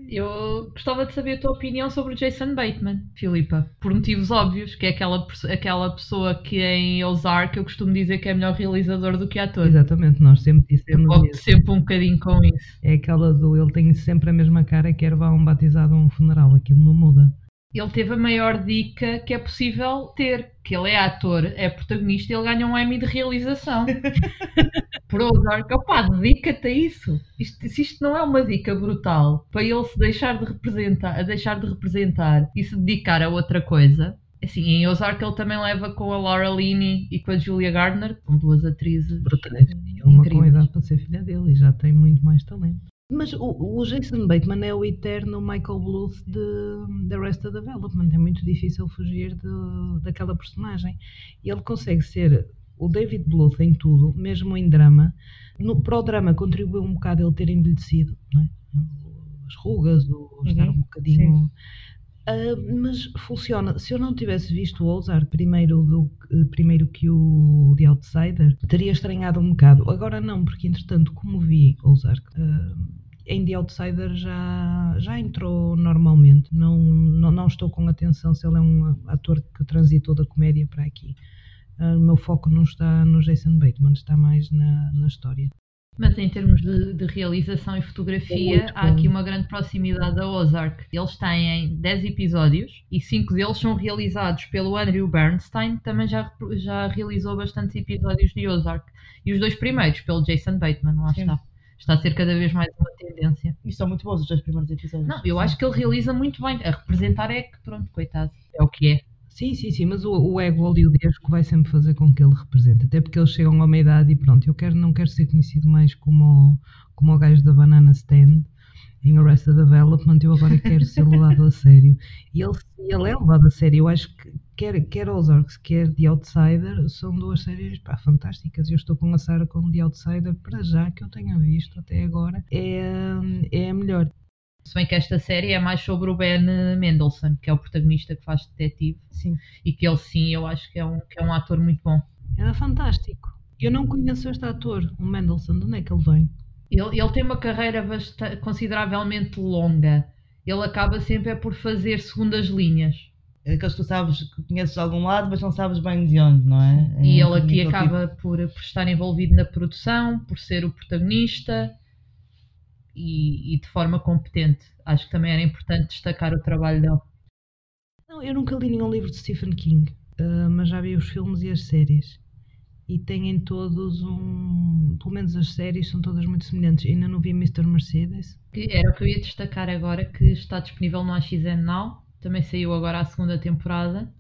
Eu 0.09 0.71
gostava 0.71 1.05
de 1.05 1.13
saber 1.13 1.33
a 1.33 1.41
tua 1.41 1.51
opinião 1.53 1.91
sobre 1.91 2.15
o 2.15 2.17
Jason 2.17 2.55
Bateman, 2.55 3.03
Filipa. 3.15 3.69
Por 3.81 3.93
motivos 3.93 4.31
óbvios, 4.31 4.75
que 4.75 4.87
é 4.87 4.91
aquela, 4.91 5.27
aquela 5.51 5.91
pessoa 5.95 6.35
que 6.35 6.61
em 6.63 7.05
Ozark 7.05 7.57
eu 7.59 7.65
costumo 7.65 7.93
dizer 7.93 8.19
que 8.19 8.29
é 8.29 8.35
melhor 8.35 8.55
realizador 8.55 9.19
do 9.19 9.29
que 9.29 9.39
ator. 9.39 9.67
Exatamente, 9.67 10.23
nós 10.23 10.43
sempre 10.43 10.65
dissemos 10.77 11.07
Foco 11.13 11.27
isso. 11.27 11.43
sempre 11.43 11.71
um 11.73 11.81
bocadinho 11.81 12.19
com 12.21 12.43
isso. 12.45 12.79
É 12.83 12.95
aquela 12.95 13.35
do 13.35 13.57
ele 13.57 13.73
tem 13.73 13.93
sempre 13.93 14.31
a 14.31 14.33
mesma 14.33 14.65
cara, 14.65 14.93
quer 14.95 15.15
vá 15.15 15.27
a 15.29 15.33
um 15.35 15.45
batizado 15.45 15.95
ou 15.95 16.01
a 16.01 16.05
um 16.05 16.09
funeral, 16.09 16.55
aquilo 16.55 16.83
não 16.83 16.95
muda. 16.95 17.31
Ele 17.75 17.91
teve 17.91 18.15
a 18.15 18.17
maior 18.17 18.65
dica 18.65 19.19
que 19.21 19.35
é 19.35 19.39
possível 19.39 20.07
ter, 20.17 20.53
que 20.65 20.75
ele 20.75 20.89
é 20.91 20.99
ator, 20.99 21.45
é 21.45 21.69
protagonista 21.69 22.33
e 22.33 22.37
ele 22.37 22.45
ganha 22.45 22.67
um 22.67 22.77
Emmy 22.79 22.99
de 22.99 23.05
realização. 23.07 23.85
Por 25.09 25.21
Ozark, 25.23 25.73
opá, 25.75 26.03
dedica-te 26.03 26.67
a 26.67 26.71
isso. 26.71 27.21
Isto- 27.39 27.69
se 27.69 27.83
isto 27.83 28.03
não 28.03 28.17
é 28.17 28.23
uma 28.23 28.45
dica 28.45 28.75
brutal 28.75 29.47
para 29.51 29.63
ele 29.63 29.85
se 29.85 29.99
deixar 29.99 30.39
de 30.39 30.47
representar, 30.47 31.19
a 31.19 31.23
deixar 31.23 31.61
de 31.61 31.67
representar 31.67 32.49
e 32.57 32.65
se 32.65 32.77
dedicar 32.77 33.23
a 33.23 33.29
outra 33.29 33.61
coisa. 33.61 34.17
Assim, 34.43 34.63
em 34.63 34.87
Ozark 34.87 35.23
ele 35.23 35.35
também 35.35 35.59
leva 35.61 35.93
com 35.93 36.13
a 36.13 36.19
Laura 36.19 36.49
Linney 36.49 37.09
e 37.11 37.19
com 37.19 37.33
a 37.33 37.39
Julia 37.39 37.71
Gardner, 37.73 38.19
com 38.25 38.37
duas 38.39 38.65
atrizes 38.65 39.21
Brutais. 39.23 39.69
E 39.69 39.73
ele 39.73 40.03
uma 40.05 40.19
com 40.23 40.27
incríveis. 40.27 40.53
idade 40.55 40.69
para 40.71 40.81
ser 40.83 40.99
filha 40.99 41.23
dele 41.23 41.53
e 41.53 41.57
já 41.57 41.73
tem 41.73 41.93
muito 41.93 42.25
mais 42.25 42.43
talento. 42.45 42.81
Mas 43.11 43.33
o, 43.33 43.79
o 43.79 43.85
Jason 43.87 44.27
Bateman 44.27 44.67
é 44.67 44.75
o 44.75 44.85
eterno 44.85 45.41
Michael 45.41 45.81
Bluth 45.81 46.17
de 46.27 47.09
The 47.09 47.17
Arrested 47.17 47.53
Development. 47.53 48.11
É 48.13 48.19
muito 48.19 48.45
difícil 48.45 48.87
fugir 48.89 49.35
de, 49.35 50.01
daquela 50.03 50.37
personagem. 50.37 50.99
Ele 51.43 51.63
consegue 51.63 52.03
ser 52.03 52.47
o 52.77 52.89
David 52.89 53.25
Bluth 53.25 53.59
em 53.61 53.73
tudo, 53.75 54.13
mesmo 54.15 54.57
em 54.57 54.69
drama. 54.69 55.15
No, 55.59 55.81
para 55.83 55.99
o 55.99 56.03
drama 56.03 56.35
contribuiu 56.35 56.83
um 56.83 56.95
bocado 56.95 57.23
ele 57.23 57.35
ter 57.35 57.49
envelhecido, 57.49 58.17
não 58.33 58.43
é? 58.43 58.51
as 59.47 59.55
rugas, 59.57 60.09
o 60.11 60.43
estar 60.47 60.69
Uhum, 60.69 60.75
um 60.75 60.81
bocadinho. 60.81 61.51
Ah, 62.29 62.55
mas 62.83 63.05
funciona. 63.27 63.79
Se 63.79 63.95
eu 63.95 63.99
não 63.99 64.15
tivesse 64.15 64.53
visto 64.53 64.85
o 64.85 64.89
Ozark 64.89 65.31
primeiro, 65.31 65.83
do, 65.83 66.11
eh, 66.31 66.45
primeiro 66.51 66.87
que 66.87 67.09
o 67.09 67.75
The 67.79 67.87
Outsider, 67.87 68.55
teria 68.69 68.93
estranhado 68.93 69.41
um 69.41 69.51
bocado. 69.51 69.89
Agora 69.91 70.21
não, 70.21 70.45
porque 70.45 70.69
entretanto, 70.69 71.11
como 71.15 71.41
vi 71.41 71.77
Ozark, 71.83 72.23
ah, 72.37 72.75
em 73.27 73.47
The 73.47 73.55
Outsider 73.55 74.15
já, 74.15 74.95
já 74.99 75.19
entrou 75.19 75.75
normalmente. 75.75 76.55
Não, 76.55 76.77
não, 76.79 77.31
não 77.31 77.47
estou 77.47 77.71
com 77.71 77.89
atenção 77.89 78.35
se 78.35 78.47
ele 78.47 78.59
é 78.59 78.61
um 78.61 78.95
ator 79.07 79.43
que 79.57 79.65
transitou 79.65 80.15
da 80.15 80.27
comédia 80.27 80.67
para 80.67 80.85
aqui. 80.85 81.15
Ah, 81.79 81.97
o 81.97 82.01
meu 82.01 82.17
foco 82.19 82.51
não 82.51 82.65
está 82.65 83.07
no 83.07 83.21
Jason 83.23 83.59
Bateman, 83.59 83.93
está 83.93 84.19
mais 84.19 84.51
na, 84.51 84.93
na 84.93 85.07
história. 85.07 85.49
Mas 85.99 86.17
em 86.17 86.29
termos 86.29 86.61
de, 86.63 86.95
de 86.95 87.07
realização 87.07 87.77
e 87.77 87.81
É 87.81 87.83
fotografia, 87.83 88.59
muito 88.59 88.73
há 88.77 88.83
aqui 88.83 89.09
uma 89.09 89.23
grande 89.23 89.49
proximidade 89.49 90.15
da 90.15 90.29
Ozark. 90.29 90.85
Eles 90.93 91.17
têm 91.17 91.75
10 91.75 92.05
episódios 92.05 92.85
e 92.91 93.01
5 93.01 93.35
deles 93.35 93.59
são 93.59 93.75
realizados 93.75 94.45
pelo 94.47 94.77
Andrew 94.77 95.09
Bernstein, 95.09 95.77
que 95.77 95.83
também 95.83 96.07
já, 96.07 96.33
já 96.53 96.87
realizou 96.87 97.37
bastantes 97.37 97.75
episódios 97.75 98.33
de 98.33 98.47
Ozark. 98.47 98.87
E 99.27 99.33
os 99.33 99.41
dois 99.41 99.57
primeiros 99.57 100.01
pelo 100.03 100.23
Jason 100.23 100.59
Bateman, 100.59 100.95
lá 101.03 101.13
Sim. 101.13 101.23
está. 101.23 101.41
Está 101.79 101.95
a 101.95 101.99
ser 101.99 102.15
cada 102.15 102.35
vez 102.35 102.53
mais 102.53 102.69
uma 102.79 102.91
tendência. 102.99 103.57
E 103.65 103.73
são 103.73 103.89
muito 103.89 104.05
bons 104.05 104.21
os 104.21 104.27
dois 104.27 104.41
primeiros 104.41 104.71
episódios. 104.71 105.09
Não, 105.09 105.21
eu 105.25 105.39
acho 105.39 105.57
que 105.57 105.65
ele 105.65 105.77
realiza 105.77 106.13
muito 106.13 106.43
bem. 106.43 106.61
A 106.65 106.71
representar 106.71 107.31
é 107.31 107.43
que, 107.43 107.59
pronto, 107.65 107.89
coitado, 107.93 108.31
é 108.55 108.63
o 108.63 108.69
que 108.69 108.95
é. 108.95 109.01
Sim, 109.39 109.55
sim, 109.55 109.71
sim, 109.71 109.87
mas 109.87 110.05
o, 110.05 110.11
o 110.11 110.41
ego 110.41 110.65
oleodesco 110.65 111.31
vai 111.31 111.45
sempre 111.45 111.71
fazer 111.71 111.95
com 111.95 112.13
que 112.13 112.25
ele 112.25 112.35
represente, 112.35 112.87
até 112.87 113.01
porque 113.01 113.17
eles 113.17 113.31
chegam 113.31 113.63
a 113.63 113.67
uma 113.67 113.79
idade 113.79 114.11
e 114.11 114.17
pronto, 114.17 114.45
eu 114.49 114.53
quero, 114.53 114.75
não 114.75 114.93
quero 114.93 115.09
ser 115.09 115.27
conhecido 115.27 115.69
mais 115.69 115.95
como, 115.95 116.59
como 116.97 117.15
o 117.15 117.19
gajo 117.19 117.45
da 117.45 117.53
Banana 117.53 117.93
Stand 117.93 118.43
em 119.05 119.17
Arrested 119.17 119.55
Development, 119.55 120.19
eu 120.25 120.33
agora 120.33 120.59
quero 120.59 120.85
ser 120.85 121.07
levado 121.07 121.45
a 121.45 121.53
sério. 121.53 121.97
E 122.35 122.43
ele, 122.43 122.51
ele 122.81 123.11
é 123.11 123.17
levado 123.17 123.47
a 123.47 123.51
sério, 123.53 123.79
eu 123.79 123.87
acho 123.87 124.13
que 124.17 124.35
quer, 124.57 124.81
quer 124.89 125.09
Ozarks, 125.09 125.57
quer 125.57 125.95
The 125.95 126.07
Outsider, 126.07 126.89
são 126.89 127.15
duas 127.15 127.45
séries 127.45 127.79
pá, 127.79 127.97
fantásticas. 127.97 128.69
Eu 128.69 128.75
estou 128.75 128.97
com 128.97 129.15
a 129.15 129.19
Sarah 129.19 129.47
com 129.47 129.71
The 129.71 129.79
Outsider, 129.83 130.35
para 130.35 130.65
já 130.65 130.91
que 130.91 131.05
eu 131.05 131.09
tenha 131.09 131.39
visto 131.39 131.79
até 131.79 132.03
agora, 132.03 132.45
é, 132.51 132.81
é 133.53 133.71
a 133.71 133.75
melhor. 133.75 134.11
Se 134.69 134.75
bem 134.75 134.85
que 134.85 134.95
esta 134.95 135.19
série 135.19 135.53
é 135.53 135.59
mais 135.59 135.81
sobre 135.81 136.11
o 136.11 136.15
Ben 136.15 136.43
Mendelssohn, 136.77 137.37
que 137.41 137.49
é 137.49 137.53
o 137.55 137.57
protagonista 137.57 138.15
que 138.15 138.23
faz 138.23 138.47
detetive, 138.49 138.99
Sim. 139.11 139.35
e 139.65 139.73
que 139.73 139.89
ele 139.89 139.97
sim, 139.97 140.35
eu 140.35 140.47
acho 140.47 140.71
que 140.71 140.79
é 140.79 140.85
um, 140.85 141.01
que 141.09 141.19
é 141.19 141.25
um 141.25 141.33
ator 141.33 141.59
muito 141.59 141.81
bom. 141.83 141.99
Era 142.37 142.53
fantástico. 142.53 143.31
Eu 143.59 143.71
não 143.71 143.87
conheço 143.87 144.29
este 144.29 144.45
ator, 144.45 144.93
o 144.99 145.07
Mendelssohn, 145.07 145.59
de 145.59 145.65
onde 145.65 145.79
é 145.79 145.81
que 145.81 145.91
ele 145.91 146.03
vem? 146.05 146.29
Ele, 146.71 147.01
ele 147.01 147.13
tem 147.13 147.23
uma 147.23 147.39
carreira 147.39 147.81
basta- 147.81 148.37
consideravelmente 148.37 149.41
longa. 149.41 150.07
Ele 150.47 150.63
acaba 150.63 151.01
sempre 151.01 151.31
é 151.31 151.35
por 151.35 151.55
fazer 151.55 151.99
segundas 152.01 152.49
linhas. 152.49 152.95
É 153.47 153.53
daqueles 153.53 153.75
que 153.75 153.81
tu 153.83 153.89
sabes 153.89 154.23
que 154.35 154.43
conheces 154.43 154.75
de 154.75 154.81
algum 154.81 155.03
lado, 155.05 155.31
mas 155.31 155.41
não 155.41 155.51
sabes 155.51 155.79
bem 155.79 156.05
de 156.05 156.21
onde, 156.21 156.47
não 156.47 156.61
é? 156.61 156.91
É 156.99 157.07
E 157.07 157.25
um 157.25 157.35
ele 157.35 157.39
aqui 157.39 157.61
aquele 157.63 157.69
acaba 157.69 158.09
por, 158.21 158.37
por 158.37 158.61
estar 158.61 158.87
envolvido 158.87 159.35
na 159.35 159.47
produção, 159.47 160.19
por 160.27 160.39
ser 160.39 160.67
o 160.67 160.71
protagonista 160.71 161.75
e, 162.99 163.55
e 163.55 163.61
de 163.61 163.69
forma 163.69 164.01
competente. 164.01 164.65
Acho 164.85 165.07
que 165.07 165.13
também 165.13 165.33
era 165.33 165.43
importante 165.43 165.89
destacar 165.89 166.33
o 166.35 166.43
trabalho 166.43 166.83
dele. 166.83 166.99
Não, 168.09 168.23
eu 168.23 168.35
nunca 168.35 168.57
li 168.57 168.71
nenhum 168.71 168.91
livro 168.91 169.11
de 169.11 169.17
Stephen 169.17 169.51
King, 169.51 169.95
ah, 170.19 170.49
mas 170.51 170.69
já 170.69 170.81
vi 170.81 170.97
os 170.97 171.09
filmes 171.09 171.43
e 171.43 171.51
as 171.51 171.67
séries. 171.67 172.19
E 172.89 172.99
têm 172.99 173.39
todos 173.41 174.03
um. 174.03 174.97
Pelo 174.99 175.15
menos 175.15 175.37
as 175.37 175.51
séries 175.51 175.91
são 175.91 176.01
todas 176.01 176.25
muito 176.25 176.47
semelhantes. 176.47 176.87
Ainda 176.87 177.07
não 177.07 177.21
vi 177.21 177.31
Mr. 177.31 177.63
Mercedes. 177.63 178.41
Que 178.51 178.67
era 178.73 178.91
o 178.91 178.95
que 178.95 179.05
eu 179.05 179.09
ia 179.09 179.21
destacar 179.21 179.69
agora, 179.69 180.07
que 180.07 180.25
está 180.33 180.59
disponível 180.59 181.05
no 181.05 181.13
AXN 181.13 181.63
Now. 181.63 182.03
Também 182.19 182.43
saiu 182.43 182.73
agora 182.73 183.01
a 183.01 183.05
segunda 183.05 183.39
temporada. 183.39 184.11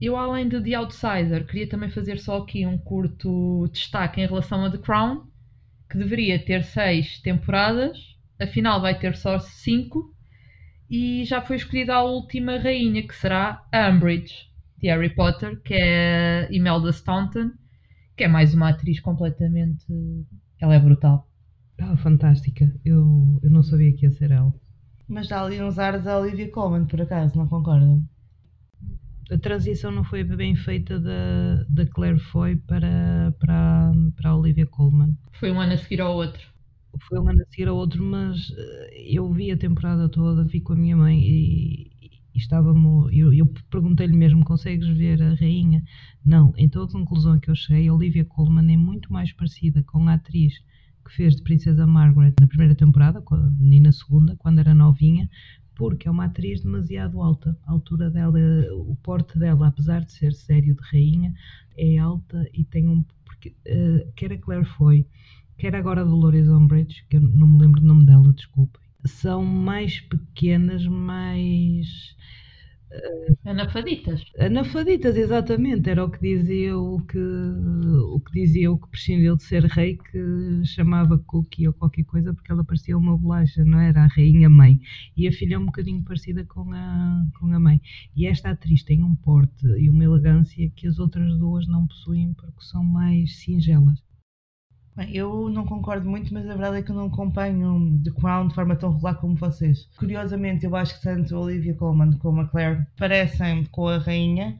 Eu, 0.00 0.16
além 0.16 0.48
de 0.48 0.60
The 0.62 0.74
Outsider, 0.74 1.46
queria 1.46 1.68
também 1.68 1.90
fazer 1.90 2.18
só 2.18 2.38
aqui 2.38 2.66
um 2.66 2.76
curto 2.76 3.68
destaque 3.72 4.20
em 4.20 4.26
relação 4.26 4.64
a 4.64 4.70
The 4.70 4.78
Crown, 4.78 5.26
que 5.88 5.98
deveria 5.98 6.44
ter 6.44 6.64
seis 6.64 7.20
temporadas, 7.20 7.98
afinal 8.40 8.80
vai 8.80 8.98
ter 8.98 9.16
só 9.16 9.38
cinco, 9.38 10.14
e 10.88 11.24
já 11.24 11.40
foi 11.40 11.56
escolhida 11.56 11.94
a 11.94 12.04
última 12.04 12.58
rainha, 12.58 13.06
que 13.06 13.14
será 13.14 13.64
a 13.72 13.88
Umbridge, 13.88 14.34
de 14.78 14.88
Harry 14.88 15.14
Potter, 15.14 15.60
que 15.62 15.74
é 15.74 16.46
a 16.48 16.52
Imelda 16.52 16.90
Staunton, 16.90 17.50
que 18.16 18.24
é 18.24 18.28
mais 18.28 18.54
uma 18.54 18.70
atriz 18.70 19.00
completamente... 19.00 19.84
Ela 20.60 20.74
é 20.74 20.78
brutal. 20.78 21.28
Ah, 21.78 21.96
fantástica. 21.96 22.72
Eu, 22.84 23.38
eu 23.42 23.50
não 23.50 23.62
sabia 23.62 23.92
que 23.92 24.06
ia 24.06 24.10
ser 24.10 24.30
ela. 24.30 24.52
Mas 25.08 25.28
dá 25.28 25.42
ali 25.42 25.62
uns 25.62 25.78
ares 25.78 26.06
a 26.06 26.18
Olivia 26.18 26.50
Colman, 26.50 26.86
por 26.86 27.00
acaso, 27.00 27.36
não 27.36 27.46
concordam? 27.46 28.02
A 29.30 29.36
transição 29.36 29.90
não 29.90 30.04
foi 30.04 30.22
bem 30.22 30.54
feita 30.54 31.00
da, 31.00 31.64
da 31.68 31.86
Claire 31.86 32.18
Foy 32.18 32.56
para, 32.56 33.34
para, 33.40 33.92
para 34.16 34.30
a 34.30 34.36
Olivia 34.36 34.66
Colman. 34.66 35.16
Foi 35.32 35.50
um 35.50 35.60
ano 35.60 35.72
a 35.72 35.76
seguir 35.76 36.00
ao 36.00 36.14
outro. 36.14 36.46
foi 37.08 37.18
um 37.18 37.28
ano 37.28 37.42
a 37.42 37.50
seguir 37.50 37.68
ao 37.68 37.76
outro, 37.76 38.02
mas 38.04 38.52
eh, 38.56 39.04
eu 39.08 39.32
vi 39.32 39.50
a 39.50 39.56
temporada 39.56 40.08
toda, 40.08 40.44
vi 40.44 40.60
com 40.60 40.74
a 40.74 40.76
minha 40.76 40.96
mãe 40.96 41.20
e, 41.20 41.90
e 42.34 42.38
estávamos. 42.38 43.12
Eu, 43.12 43.32
eu 43.32 43.46
perguntei-lhe 43.68 44.16
mesmo: 44.16 44.44
consegues 44.44 44.88
ver 44.88 45.20
a 45.20 45.34
rainha? 45.34 45.82
Não. 46.24 46.52
Então 46.56 46.84
a 46.84 46.88
conclusão 46.88 47.40
que 47.40 47.50
eu 47.50 47.54
cheguei, 47.56 47.88
a 47.88 47.94
Olivia 47.94 48.24
Colman 48.24 48.72
é 48.72 48.76
muito 48.76 49.12
mais 49.12 49.32
parecida 49.32 49.82
com 49.82 50.08
a 50.08 50.14
atriz 50.14 50.54
que 51.04 51.12
fez 51.12 51.36
de 51.36 51.42
Princesa 51.42 51.86
Margaret 51.86 52.34
na 52.40 52.46
primeira 52.46 52.74
temporada 52.74 53.22
e 53.60 53.80
na 53.80 53.92
segunda, 53.92 54.36
quando 54.36 54.58
era 54.58 54.74
novinha, 54.74 55.28
porque 55.76 56.08
é 56.08 56.10
uma 56.10 56.24
atriz 56.24 56.62
demasiado 56.62 57.22
alta. 57.22 57.56
A 57.66 57.72
altura 57.72 58.10
dela, 58.10 58.38
o 58.72 58.96
porte 58.96 59.38
dela, 59.38 59.68
apesar 59.68 60.04
de 60.04 60.12
ser 60.12 60.32
sério 60.32 60.74
de 60.74 60.82
rainha, 60.90 61.32
é 61.76 61.98
alta 61.98 62.48
e 62.52 62.64
tem 62.64 62.88
um. 62.88 63.04
Porque, 63.24 63.54
eh, 63.64 64.06
quer 64.16 64.32
a 64.32 64.38
Claire 64.38 64.64
foi, 64.64 65.06
quer 65.58 65.76
agora 65.76 66.00
a 66.00 66.04
Dolores 66.04 66.48
Umbridge, 66.48 67.04
que 67.08 67.18
eu 67.18 67.20
não 67.20 67.46
me 67.46 67.60
lembro 67.60 67.80
o 67.80 67.84
nome 67.84 68.06
dela, 68.06 68.32
desculpem, 68.32 68.80
são 69.04 69.44
mais 69.44 70.00
pequenas, 70.00 70.86
mais 70.86 72.15
Anafaditas. 73.44 74.22
anafaditas, 74.38 75.16
exatamente, 75.16 75.90
era 75.90 76.04
o 76.04 76.10
que 76.10 76.20
dizia 76.20 76.76
o 76.76 77.00
que, 77.00 77.18
o 77.18 78.20
que 78.20 78.32
dizia 78.32 78.70
o 78.70 78.78
que 78.78 78.88
prescindiu 78.88 79.36
de 79.36 79.42
ser 79.42 79.64
rei, 79.64 79.96
que 79.96 80.64
chamava 80.64 81.18
Cookie 81.18 81.66
ou 81.66 81.74
qualquer 81.74 82.04
coisa, 82.04 82.32
porque 82.32 82.50
ela 82.50 82.64
parecia 82.64 82.96
uma 82.96 83.16
bolacha, 83.16 83.64
não 83.64 83.80
era 83.80 84.04
a 84.04 84.06
rainha 84.06 84.48
mãe. 84.48 84.80
E 85.16 85.26
a 85.26 85.32
filha 85.32 85.56
é 85.56 85.58
um 85.58 85.66
bocadinho 85.66 86.02
parecida 86.04 86.44
com 86.44 86.72
a, 86.72 87.26
com 87.38 87.52
a 87.52 87.58
mãe. 87.60 87.80
E 88.16 88.26
esta 88.26 88.50
atriz 88.50 88.82
tem 88.82 89.02
um 89.02 89.14
porte 89.16 89.66
e 89.66 89.88
uma 89.90 90.04
elegância 90.04 90.70
que 90.70 90.86
as 90.86 90.98
outras 90.98 91.36
duas 91.38 91.66
não 91.66 91.86
possuem, 91.86 92.34
porque 92.34 92.60
são 92.60 92.84
mais 92.84 93.36
singelas. 93.38 94.05
Bem, 94.96 95.14
eu 95.14 95.48
não 95.50 95.66
concordo 95.66 96.08
muito, 96.08 96.32
mas 96.32 96.44
a 96.46 96.54
verdade 96.54 96.78
é 96.78 96.82
que 96.82 96.90
eu 96.90 96.94
não 96.96 97.06
acompanho 97.06 98.00
The 98.02 98.10
Crown 98.12 98.48
de 98.48 98.54
forma 98.54 98.74
tão 98.76 98.90
regular 98.92 99.16
como 99.20 99.36
vocês. 99.36 99.86
Curiosamente, 99.98 100.64
eu 100.64 100.74
acho 100.74 100.94
que 100.96 101.02
tanto 101.02 101.36
a 101.36 101.40
Olivia 101.40 101.74
Colman 101.74 102.12
como 102.18 102.40
a 102.40 102.48
Claire 102.48 102.86
parecem 102.96 103.64
com 103.66 103.88
a 103.88 103.98
rainha, 103.98 104.58